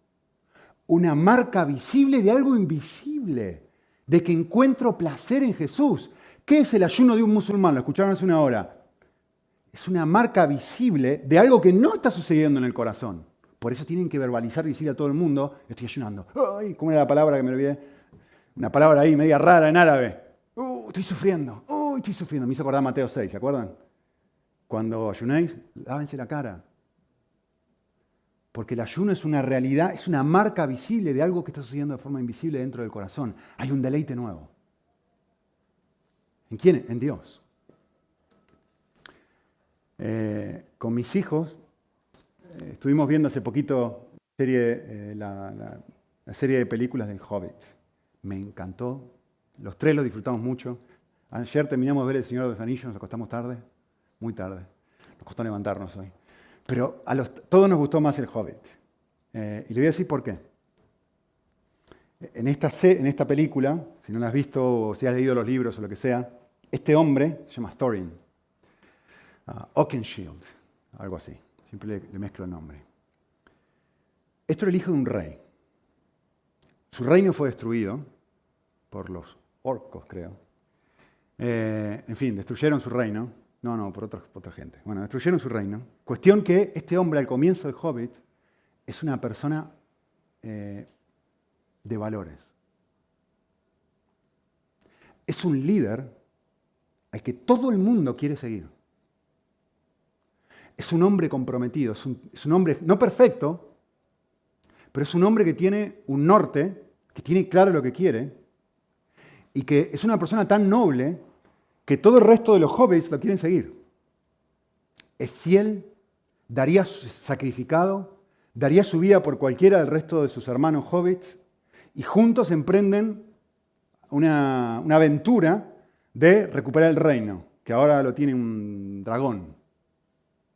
Una 0.86 1.14
marca 1.14 1.64
visible 1.64 2.20
de 2.20 2.30
algo 2.30 2.54
invisible, 2.54 3.70
de 4.06 4.22
que 4.22 4.32
encuentro 4.32 4.98
placer 4.98 5.44
en 5.44 5.54
Jesús. 5.54 6.10
¿Qué 6.44 6.58
es 6.58 6.74
el 6.74 6.82
ayuno 6.82 7.16
de 7.16 7.22
un 7.22 7.32
musulmán? 7.32 7.72
Lo 7.72 7.80
escucharon 7.80 8.12
hace 8.12 8.26
una 8.26 8.42
hora. 8.42 8.84
Es 9.72 9.88
una 9.88 10.04
marca 10.04 10.44
visible 10.44 11.22
de 11.24 11.38
algo 11.38 11.58
que 11.58 11.72
no 11.72 11.94
está 11.94 12.10
sucediendo 12.10 12.58
en 12.58 12.66
el 12.66 12.74
corazón. 12.74 13.24
Por 13.58 13.72
eso 13.72 13.86
tienen 13.86 14.10
que 14.10 14.18
verbalizar 14.18 14.66
y 14.66 14.68
decir 14.68 14.90
a 14.90 14.94
todo 14.94 15.08
el 15.08 15.14
mundo, 15.14 15.60
estoy 15.70 15.86
ayunando. 15.86 16.26
Ay, 16.58 16.74
¿Cómo 16.74 16.90
era 16.90 17.00
la 17.00 17.06
palabra 17.06 17.38
que 17.38 17.42
me 17.42 17.52
olvidé? 17.52 17.96
Una 18.58 18.72
palabra 18.72 19.02
ahí 19.02 19.14
media 19.14 19.38
rara 19.38 19.68
en 19.68 19.76
árabe. 19.76 20.20
Uh, 20.56 20.88
estoy 20.88 21.04
sufriendo. 21.04 21.62
Uh, 21.68 21.96
estoy 21.96 22.12
sufriendo. 22.12 22.44
Me 22.44 22.54
hizo 22.54 22.62
acordar 22.62 22.82
Mateo 22.82 23.06
6, 23.06 23.30
¿se 23.30 23.36
acuerdan? 23.36 23.70
Cuando 24.66 25.08
ayunéis, 25.08 25.56
lávense 25.76 26.16
la 26.16 26.26
cara. 26.26 26.64
Porque 28.50 28.74
el 28.74 28.80
ayuno 28.80 29.12
es 29.12 29.24
una 29.24 29.42
realidad, 29.42 29.94
es 29.94 30.08
una 30.08 30.24
marca 30.24 30.66
visible 30.66 31.14
de 31.14 31.22
algo 31.22 31.44
que 31.44 31.52
está 31.52 31.62
sucediendo 31.62 31.94
de 31.94 32.02
forma 32.02 32.18
invisible 32.18 32.58
dentro 32.58 32.82
del 32.82 32.90
corazón. 32.90 33.36
Hay 33.58 33.70
un 33.70 33.80
deleite 33.80 34.16
nuevo. 34.16 34.50
¿En 36.50 36.56
quién? 36.56 36.84
En 36.88 36.98
Dios. 36.98 37.40
Eh, 39.98 40.64
con 40.78 40.94
mis 40.94 41.14
hijos 41.14 41.56
eh, 42.60 42.70
estuvimos 42.72 43.06
viendo 43.06 43.28
hace 43.28 43.40
poquito 43.40 44.08
eh, 44.36 45.14
la, 45.16 45.80
serie 46.32 46.58
de 46.58 46.66
películas 46.66 47.06
del 47.06 47.20
Hobbit. 47.20 47.77
Me 48.22 48.36
encantó. 48.36 49.12
Los 49.58 49.76
tres 49.76 49.94
lo 49.94 50.02
disfrutamos 50.02 50.40
mucho. 50.40 50.78
Ayer 51.30 51.66
terminamos 51.66 52.04
de 52.04 52.06
ver 52.06 52.16
El 52.16 52.24
Señor 52.24 52.44
de 52.44 52.50
los 52.50 52.60
Anillos, 52.60 52.84
nos 52.86 52.96
acostamos 52.96 53.28
tarde, 53.28 53.58
muy 54.20 54.32
tarde. 54.32 54.64
Nos 55.16 55.24
costó 55.24 55.44
levantarnos 55.44 55.94
hoy. 55.96 56.10
Pero 56.66 57.02
a 57.06 57.14
los, 57.14 57.34
todos 57.48 57.68
nos 57.68 57.78
gustó 57.78 58.00
más 58.00 58.18
el 58.18 58.28
Hobbit. 58.32 58.64
y 59.32 59.38
le 59.38 59.74
voy 59.74 59.84
a 59.84 59.86
decir 59.86 60.06
por 60.06 60.22
qué. 60.22 60.38
En 62.20 62.48
esta, 62.48 63.26
película, 63.26 63.80
si 64.04 64.12
no 64.12 64.18
la 64.18 64.28
has 64.28 64.32
visto 64.32 64.88
o 64.88 64.94
si 64.94 65.06
has 65.06 65.14
leído 65.14 65.34
los 65.36 65.46
libros 65.46 65.78
o 65.78 65.80
lo 65.80 65.88
que 65.88 65.94
sea, 65.94 66.28
este 66.70 66.96
hombre 66.96 67.44
se 67.48 67.54
llama 67.54 67.70
Thorin, 67.70 68.12
uh, 69.46 69.52
Oakenshield, 69.74 70.42
algo 70.98 71.16
así. 71.16 71.32
Siempre 71.68 72.00
le, 72.10 72.18
mezclo 72.18 72.44
el 72.44 72.50
nombre. 72.50 72.82
Esto 74.48 74.64
era 74.64 74.70
el 74.70 74.76
hijo 74.76 74.90
de 74.90 74.98
un 74.98 75.06
rey. 75.06 75.40
Su 76.90 77.04
reino 77.04 77.32
fue 77.32 77.48
destruido 77.48 78.00
por 78.90 79.10
los 79.10 79.36
orcos, 79.62 80.04
creo. 80.06 80.36
Eh, 81.38 82.04
en 82.06 82.16
fin, 82.16 82.36
destruyeron 82.36 82.80
su 82.80 82.90
reino. 82.90 83.30
No, 83.62 83.76
no, 83.76 83.92
por, 83.92 84.04
otra 84.04 84.52
gente. 84.52 84.80
Bueno, 84.84 85.00
destruyeron 85.00 85.38
su 85.40 85.48
reino. 85.48 85.82
Cuestión 86.04 86.42
que 86.42 86.72
este 86.74 86.96
hombre 86.96 87.18
al 87.18 87.26
comienzo 87.26 87.68
del 87.68 87.76
Hobbit 87.80 88.12
es 88.86 89.02
una 89.02 89.20
persona 89.20 89.70
eh, 90.42 90.86
de 91.84 91.96
valores. 91.96 92.38
Es 95.26 95.44
un 95.44 95.66
líder 95.66 96.16
al 97.10 97.22
que 97.22 97.32
todo 97.32 97.70
el 97.70 97.78
mundo 97.78 98.16
quiere 98.16 98.36
seguir. 98.36 98.68
Es 100.76 100.92
un 100.92 101.02
hombre 101.02 101.28
comprometido, 101.28 101.92
es 101.92 102.06
un, 102.06 102.52
hombre 102.52 102.78
no 102.82 102.98
perfecto, 102.98 103.67
pero 104.98 105.06
es 105.06 105.14
un 105.14 105.22
hombre 105.22 105.44
que 105.44 105.54
tiene 105.54 106.00
un 106.08 106.26
norte, 106.26 106.82
que 107.14 107.22
tiene 107.22 107.48
claro 107.48 107.70
lo 107.70 107.80
que 107.80 107.92
quiere, 107.92 108.34
y 109.54 109.62
que 109.62 109.90
es 109.92 110.02
una 110.02 110.18
persona 110.18 110.48
tan 110.48 110.68
noble 110.68 111.20
que 111.84 111.98
todo 111.98 112.18
el 112.18 112.24
resto 112.24 112.54
de 112.54 112.58
los 112.58 112.72
hobbits 112.72 113.08
lo 113.08 113.20
quieren 113.20 113.38
seguir. 113.38 113.80
Es 115.16 115.30
fiel, 115.30 115.86
daría 116.48 116.84
sacrificado, 116.84 118.18
daría 118.54 118.82
su 118.82 118.98
vida 118.98 119.22
por 119.22 119.38
cualquiera 119.38 119.78
del 119.78 119.86
resto 119.86 120.24
de 120.24 120.28
sus 120.28 120.48
hermanos 120.48 120.84
hobbits, 120.90 121.38
y 121.94 122.02
juntos 122.02 122.50
emprenden 122.50 123.22
una, 124.10 124.78
aventura 124.78 125.76
de 126.12 126.48
recuperar 126.48 126.90
el 126.90 126.96
reino, 126.96 127.44
que 127.62 127.72
ahora 127.72 128.02
lo 128.02 128.12
tiene 128.14 128.34
un 128.34 129.04
dragón. 129.04 129.54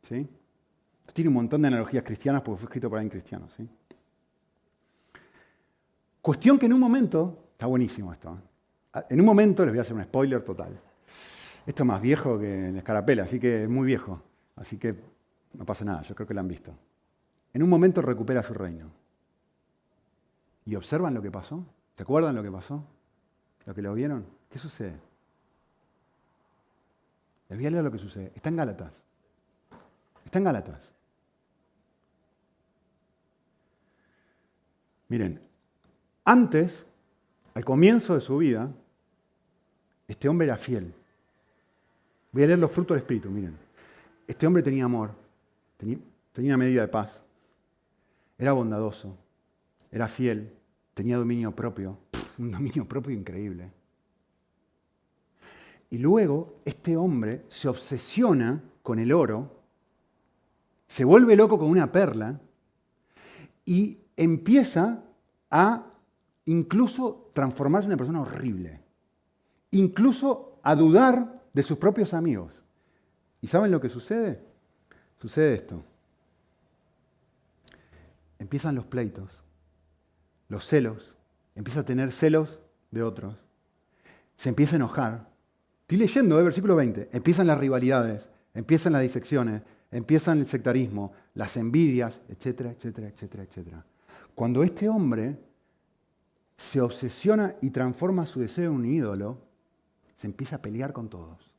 ¿sí? 0.01 0.27
tiene 1.13 1.29
un 1.29 1.35
montón 1.35 1.61
de 1.61 1.69
analogías 1.69 2.03
cristianas 2.03 2.41
porque 2.41 2.59
fue 2.59 2.65
escrito 2.65 2.89
por 2.89 2.99
alguien 2.99 3.11
cristiano. 3.11 3.47
¿sí? 3.55 3.65
Cuestión 6.23 6.57
que 6.57 6.67
en 6.67 6.73
un 6.73 6.79
momento, 6.79 7.49
está 7.51 7.65
buenísimo 7.65 8.13
esto, 8.13 8.39
¿eh? 8.95 9.01
en 9.09 9.19
un 9.19 9.25
momento, 9.25 9.65
les 9.65 9.73
voy 9.73 9.79
a 9.79 9.81
hacer 9.81 9.93
un 9.93 10.03
spoiler 10.03 10.41
total. 10.41 10.79
Esto 11.65 11.83
es 11.83 11.85
más 11.85 12.01
viejo 12.01 12.39
que 12.39 12.71
la 12.71 12.77
escarapela, 12.77 13.23
así 13.23 13.41
que 13.41 13.63
es 13.63 13.69
muy 13.69 13.85
viejo. 13.85 14.21
Así 14.55 14.77
que 14.77 14.95
no 15.53 15.65
pasa 15.65 15.83
nada, 15.83 16.01
yo 16.03 16.15
creo 16.15 16.25
que 16.25 16.33
lo 16.33 16.39
han 16.39 16.47
visto. 16.47 16.73
En 17.51 17.61
un 17.61 17.69
momento 17.69 18.01
recupera 18.01 18.41
su 18.41 18.53
reino. 18.53 18.89
¿Y 20.65 20.75
observan 20.75 21.13
lo 21.13 21.21
que 21.21 21.29
pasó? 21.29 21.65
¿Se 21.97 22.03
acuerdan 22.03 22.35
lo 22.35 22.41
que 22.41 22.51
pasó? 22.51 22.85
¿Lo 23.65 23.75
que 23.75 23.81
lo 23.81 23.93
vieron? 23.93 24.25
¿Qué 24.49 24.59
sucede? 24.59 24.97
Les 27.49 27.59
voy 27.59 27.67
a 27.67 27.69
leer 27.69 27.83
lo 27.83 27.91
que 27.91 27.99
sucede. 27.99 28.31
Está 28.33 28.47
en 28.47 28.55
Gálatas. 28.55 28.93
Está 30.23 30.37
en 30.37 30.45
Gálatas. 30.45 30.93
Miren, 35.09 35.52
antes, 36.25 36.85
al 37.53 37.65
comienzo 37.65 38.15
de 38.15 38.21
su 38.21 38.37
vida, 38.37 38.71
este 40.07 40.29
hombre 40.29 40.47
era 40.47 40.57
fiel. 40.57 40.93
Voy 42.31 42.43
a 42.43 42.47
leer 42.47 42.59
los 42.59 42.71
frutos 42.71 42.95
del 42.95 43.03
Espíritu, 43.03 43.29
miren. 43.29 43.57
Este 44.27 44.47
hombre 44.47 44.63
tenía 44.63 44.85
amor, 44.85 45.11
tenía, 45.77 45.97
tenía 46.31 46.51
una 46.51 46.65
medida 46.65 46.81
de 46.81 46.87
paz, 46.87 47.23
era 48.37 48.53
bondadoso, 48.53 49.15
era 49.91 50.07
fiel, 50.07 50.51
tenía 50.93 51.17
dominio 51.17 51.51
propio, 51.51 51.97
un 52.39 52.51
dominio 52.51 52.87
propio 52.87 53.13
increíble. 53.13 53.69
Y 55.89 55.99
luego 55.99 56.55
este 56.65 56.97
hombre 56.97 57.43
se 57.49 57.67
obsesiona 57.67 58.63
con 58.81 58.97
el 58.97 59.11
oro, 59.11 59.59
se 60.87 61.05
vuelve 61.05 61.35
loco 61.35 61.59
con 61.59 61.69
una 61.69 61.91
perla 61.91 62.39
y 63.65 63.99
empieza 64.17 65.03
a 65.51 65.92
incluso 66.45 67.29
transformarse 67.33 67.85
en 67.85 67.91
una 67.91 67.97
persona 67.97 68.21
horrible, 68.21 68.81
incluso 69.71 70.59
a 70.63 70.75
dudar 70.75 71.41
de 71.53 71.63
sus 71.63 71.77
propios 71.77 72.13
amigos. 72.13 72.61
¿Y 73.41 73.47
saben 73.47 73.71
lo 73.71 73.81
que 73.81 73.89
sucede? 73.89 74.41
Sucede 75.19 75.55
esto. 75.55 75.83
Empiezan 78.39 78.75
los 78.75 78.85
pleitos, 78.85 79.29
los 80.49 80.65
celos, 80.65 81.15
empieza 81.55 81.81
a 81.81 81.85
tener 81.85 82.11
celos 82.11 82.59
de 82.91 83.03
otros, 83.03 83.35
se 84.37 84.49
empieza 84.49 84.75
a 84.75 84.77
enojar. 84.77 85.29
Estoy 85.81 85.97
leyendo, 85.97 86.39
eh, 86.39 86.43
versículo 86.43 86.75
20, 86.75 87.09
empiezan 87.13 87.47
las 87.47 87.57
rivalidades, 87.57 88.29
empiezan 88.53 88.93
las 88.93 89.01
disecciones, 89.01 89.61
empiezan 89.91 90.39
el 90.39 90.47
sectarismo, 90.47 91.13
las 91.35 91.55
envidias, 91.55 92.21
etcétera, 92.27 92.71
etcétera, 92.71 93.07
etcétera, 93.07 93.43
etcétera. 93.43 93.85
Cuando 94.35 94.63
este 94.63 94.89
hombre 94.89 95.37
se 96.57 96.81
obsesiona 96.81 97.55
y 97.61 97.71
transforma 97.71 98.25
su 98.25 98.39
deseo 98.39 98.71
en 98.71 98.77
un 98.77 98.85
ídolo, 98.85 99.37
se 100.15 100.27
empieza 100.27 100.57
a 100.57 100.61
pelear 100.61 100.93
con 100.93 101.09
todos, 101.09 101.51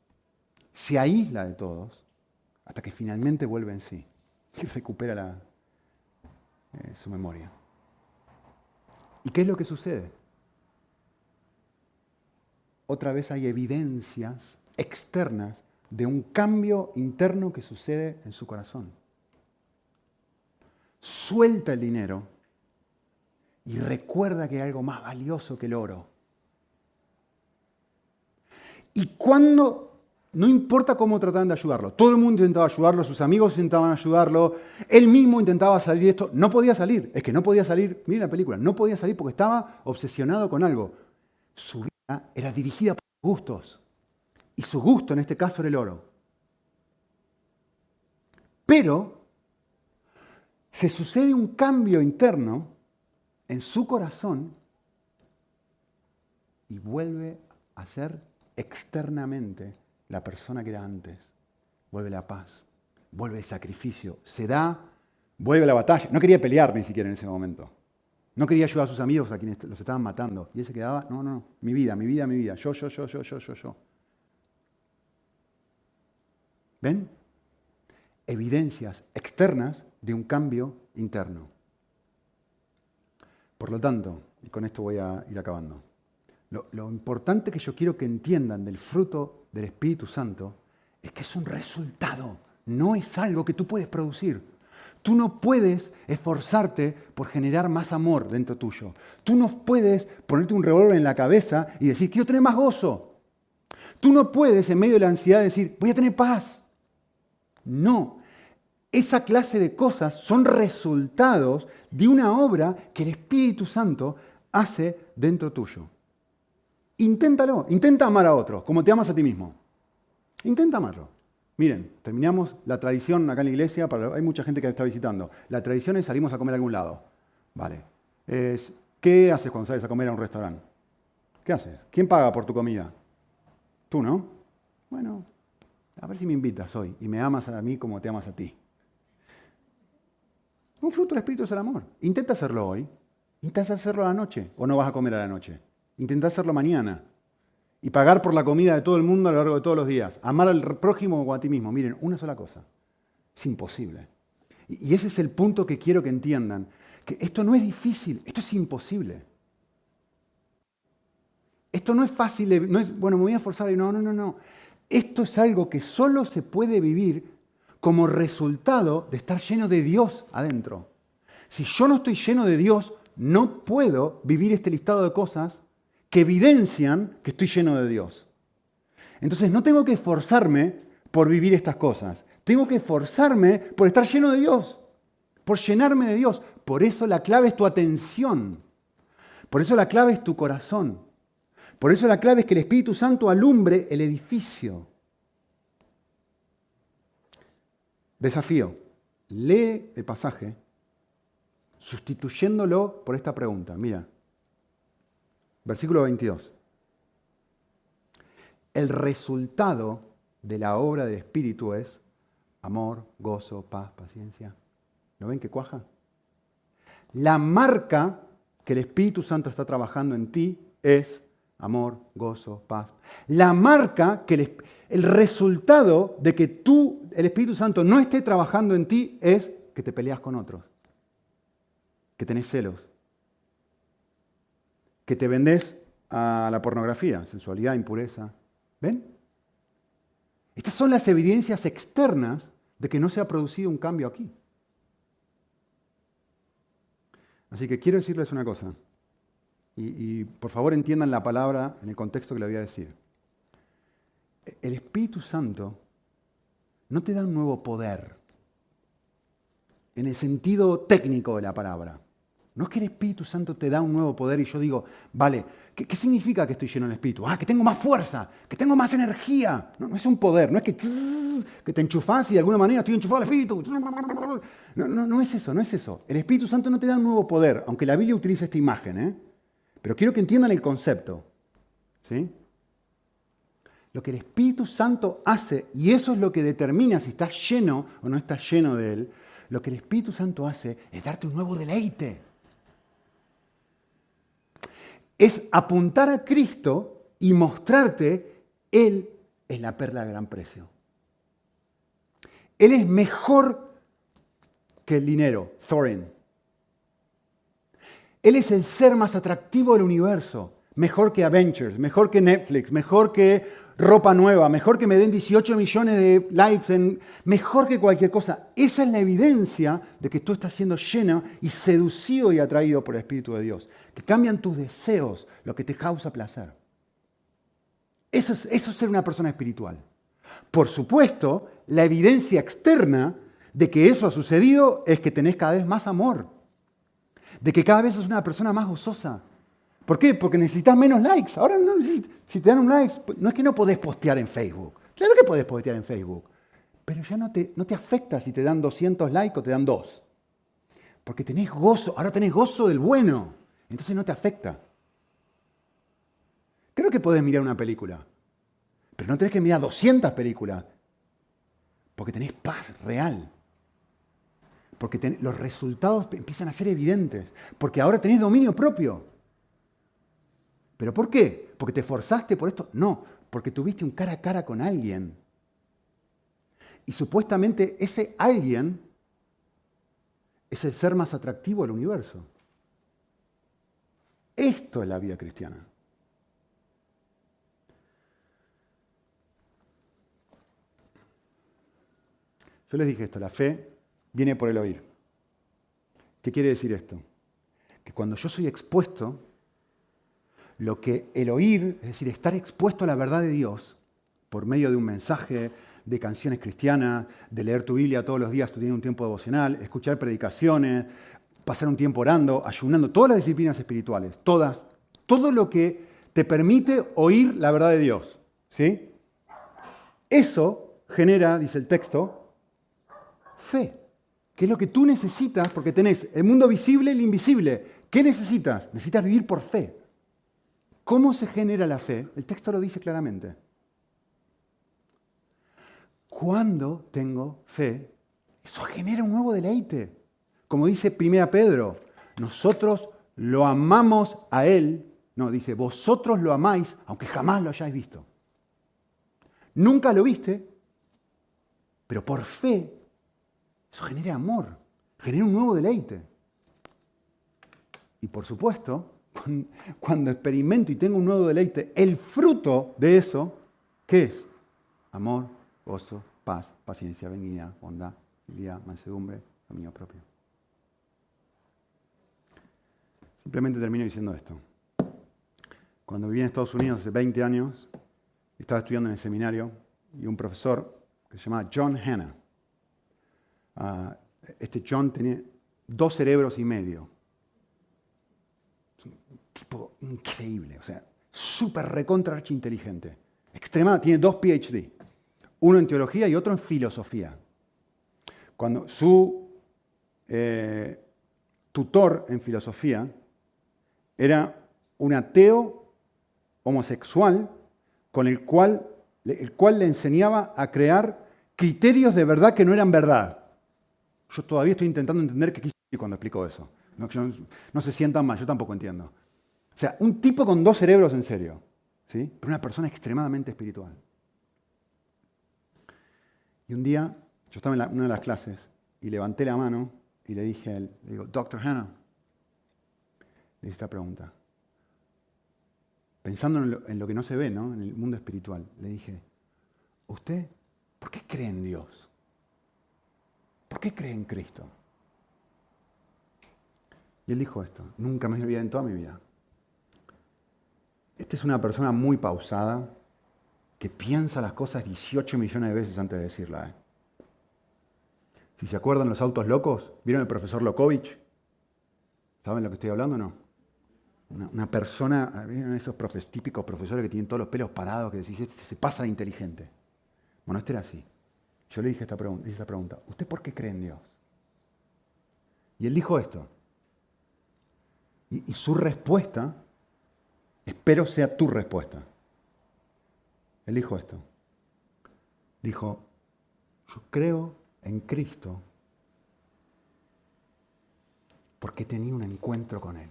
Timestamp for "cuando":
29.16-29.98, 129.51-129.66, 397.92-398.16, 436.09-436.89, 459.81-460.12, 475.85-476.07, 498.36-498.68, 515.78-515.96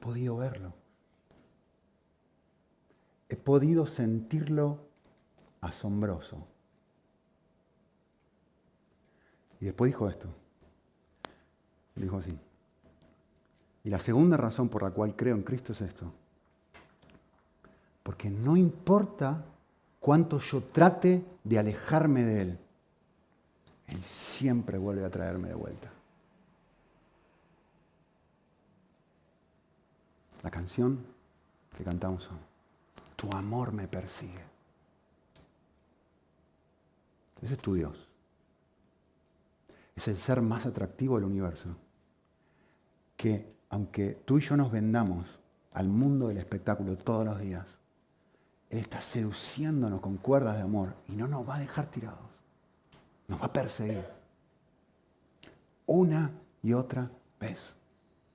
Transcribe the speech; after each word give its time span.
podido 0.00 0.36
verlo. 0.36 0.81
He 3.32 3.36
podido 3.36 3.86
sentirlo 3.86 4.78
asombroso. 5.62 6.46
Y 9.58 9.64
después 9.64 9.90
dijo 9.90 10.06
esto. 10.06 10.28
Dijo 11.94 12.18
así. 12.18 12.38
Y 13.84 13.88
la 13.88 13.98
segunda 14.00 14.36
razón 14.36 14.68
por 14.68 14.82
la 14.82 14.90
cual 14.90 15.16
creo 15.16 15.34
en 15.34 15.44
Cristo 15.44 15.72
es 15.72 15.80
esto. 15.80 16.12
Porque 18.02 18.28
no 18.28 18.54
importa 18.54 19.42
cuánto 19.98 20.38
yo 20.38 20.64
trate 20.64 21.24
de 21.42 21.58
alejarme 21.58 22.24
de 22.24 22.40
Él, 22.42 22.58
Él 23.86 24.02
siempre 24.02 24.76
vuelve 24.76 25.06
a 25.06 25.10
traerme 25.10 25.48
de 25.48 25.54
vuelta. 25.54 25.90
La 30.42 30.50
canción 30.50 31.02
que 31.74 31.82
cantamos 31.82 32.30
hoy. 32.30 32.51
Tu 33.22 33.30
amor 33.36 33.72
me 33.72 33.86
persigue. 33.86 34.42
Ese 37.40 37.54
es 37.54 37.62
tu 37.62 37.74
Dios. 37.74 38.08
Es 39.94 40.08
el 40.08 40.18
ser 40.18 40.42
más 40.42 40.66
atractivo 40.66 41.14
del 41.14 41.26
universo. 41.26 41.68
Que 43.16 43.54
aunque 43.68 44.20
tú 44.24 44.38
y 44.38 44.40
yo 44.40 44.56
nos 44.56 44.72
vendamos 44.72 45.38
al 45.72 45.88
mundo 45.88 46.26
del 46.26 46.38
espectáculo 46.38 46.98
todos 46.98 47.24
los 47.24 47.38
días, 47.38 47.78
Él 48.70 48.80
está 48.80 49.00
seduciéndonos 49.00 50.00
con 50.00 50.16
cuerdas 50.16 50.56
de 50.56 50.62
amor 50.62 50.96
y 51.06 51.12
no 51.12 51.28
nos 51.28 51.48
va 51.48 51.54
a 51.54 51.60
dejar 51.60 51.92
tirados. 51.92 52.18
Nos 53.28 53.40
va 53.40 53.46
a 53.46 53.52
perseguir. 53.52 54.04
Una 55.86 56.32
y 56.60 56.72
otra 56.72 57.08
vez. 57.38 57.76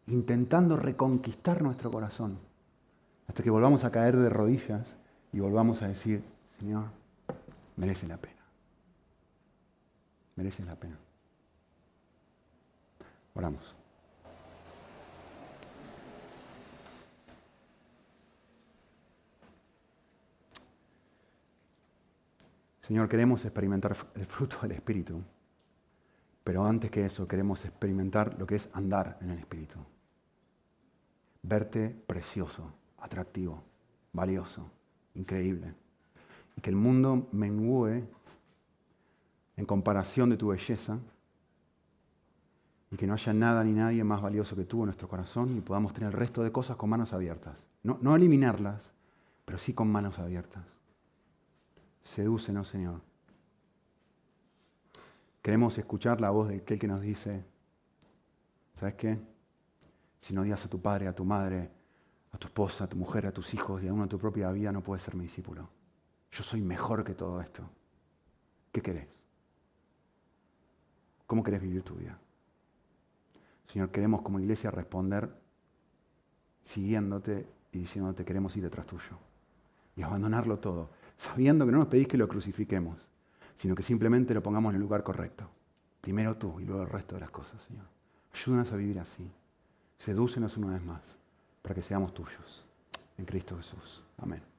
Intentando 0.05 0.77
reconquistar 0.77 1.61
nuestro 1.61 1.91
corazón. 1.91 2.39
Hasta 3.27 3.43
que 3.43 3.49
volvamos 3.49 3.83
a 3.83 3.91
caer 3.91 4.15
de 4.15 4.29
rodillas 4.29 4.95
y 5.33 5.39
volvamos 5.39 5.81
a 5.81 5.87
decir, 5.87 6.23
Señor, 6.59 6.85
merece 7.75 8.07
la 8.07 8.17
pena. 8.17 8.35
Merece 10.35 10.63
la 10.63 10.75
pena. 10.75 10.97
Oramos. 13.33 13.75
Señor, 22.87 23.09
queremos 23.09 23.43
experimentar 23.43 23.97
el 24.15 24.25
fruto 24.25 24.59
del 24.61 24.71
Espíritu, 24.71 25.21
pero 26.41 26.63
antes 26.63 26.89
que 26.89 27.05
eso 27.05 27.27
queremos 27.27 27.65
experimentar 27.65 28.39
lo 28.39 28.47
que 28.47 28.55
es 28.55 28.69
andar 28.71 29.17
en 29.19 29.31
el 29.31 29.39
Espíritu. 29.39 29.77
Verte 31.43 31.89
precioso, 31.89 32.71
atractivo, 33.07 33.63
valioso, 34.13 34.69
increíble. 35.15 35.73
Y 36.55 36.61
que 36.61 36.69
el 36.69 36.75
mundo 36.75 37.27
mengüe 37.31 38.07
en 39.55 39.65
comparación 39.65 40.29
de 40.29 40.37
tu 40.37 40.49
belleza 40.49 40.99
y 42.91 42.95
que 42.95 43.07
no 43.07 43.13
haya 43.13 43.33
nada 43.33 43.63
ni 43.63 43.73
nadie 43.73 44.03
más 44.03 44.21
valioso 44.21 44.55
que 44.55 44.63
tú 44.63 44.79
en 44.79 44.85
nuestro 44.85 45.07
corazón 45.07 45.57
y 45.57 45.61
podamos 45.61 45.93
tener 45.93 46.11
el 46.11 46.17
resto 46.17 46.43
de 46.43 46.51
cosas 46.51 46.77
con 46.77 46.89
manos 46.89 47.11
abiertas. 47.11 47.57
No, 47.83 47.97
no 48.01 48.15
eliminarlas, 48.15 48.91
pero 49.45 49.57
sí 49.57 49.73
con 49.73 49.91
manos 49.91 50.19
abiertas. 50.19 50.65
Sedúcenos, 52.03 52.67
Señor. 52.69 53.01
Queremos 55.41 55.77
escuchar 55.77 56.21
la 56.21 56.29
voz 56.29 56.49
de 56.49 56.57
aquel 56.57 56.79
que 56.79 56.87
nos 56.87 57.01
dice, 57.01 57.43
¿sabes 58.73 58.95
qué? 58.95 59.19
Si 60.21 60.33
no 60.33 60.41
odias 60.41 60.65
a 60.65 60.69
tu 60.69 60.81
padre, 60.81 61.07
a 61.07 61.15
tu 61.15 61.25
madre, 61.25 61.71
a 62.31 62.37
tu 62.37 62.47
esposa, 62.47 62.83
a 62.83 62.87
tu 62.87 62.97
mujer, 62.97 63.25
a 63.25 63.31
tus 63.31 63.53
hijos 63.53 63.81
y 63.83 63.87
aún 63.87 64.01
a 64.01 64.07
tu 64.07 64.17
propia 64.17 64.51
vida, 64.51 64.71
no 64.71 64.81
puedes 64.81 65.03
ser 65.03 65.15
mi 65.15 65.23
discípulo. 65.23 65.69
Yo 66.31 66.43
soy 66.43 66.61
mejor 66.61 67.03
que 67.03 67.13
todo 67.13 67.41
esto. 67.41 67.63
¿Qué 68.71 68.81
querés? 68.81 69.07
¿Cómo 71.25 71.43
querés 71.43 71.61
vivir 71.61 71.83
tu 71.83 71.95
vida? 71.95 72.19
Señor, 73.67 73.91
queremos 73.91 74.21
como 74.21 74.39
iglesia 74.39 74.71
responder 74.71 75.29
siguiéndote 76.63 77.47
y 77.71 77.79
diciéndote 77.79 78.25
queremos 78.25 78.55
ir 78.55 78.63
detrás 78.63 78.85
tuyo. 78.85 79.17
Y 79.95 80.03
abandonarlo 80.03 80.59
todo 80.59 80.89
sabiendo 81.17 81.65
que 81.65 81.71
no 81.71 81.79
nos 81.79 81.87
pedís 81.87 82.07
que 82.07 82.17
lo 82.17 82.27
crucifiquemos, 82.27 83.09
sino 83.57 83.75
que 83.75 83.83
simplemente 83.83 84.33
lo 84.33 84.43
pongamos 84.43 84.69
en 84.69 84.75
el 84.75 84.81
lugar 84.81 85.03
correcto. 85.03 85.49
Primero 85.99 86.37
tú 86.37 86.59
y 86.59 86.65
luego 86.65 86.83
el 86.83 86.89
resto 86.89 87.15
de 87.15 87.21
las 87.21 87.31
cosas, 87.31 87.61
Señor. 87.63 87.85
Ayúdanos 88.33 88.71
a 88.71 88.75
vivir 88.75 88.99
así. 88.99 89.29
Sedúcenos 89.97 90.55
una 90.57 90.73
vez 90.73 90.83
más 90.83 91.17
para 91.61 91.75
que 91.75 91.81
seamos 91.81 92.13
tuyos. 92.13 92.65
En 93.17 93.25
Cristo 93.25 93.57
Jesús. 93.57 94.03
Amén. 94.17 94.56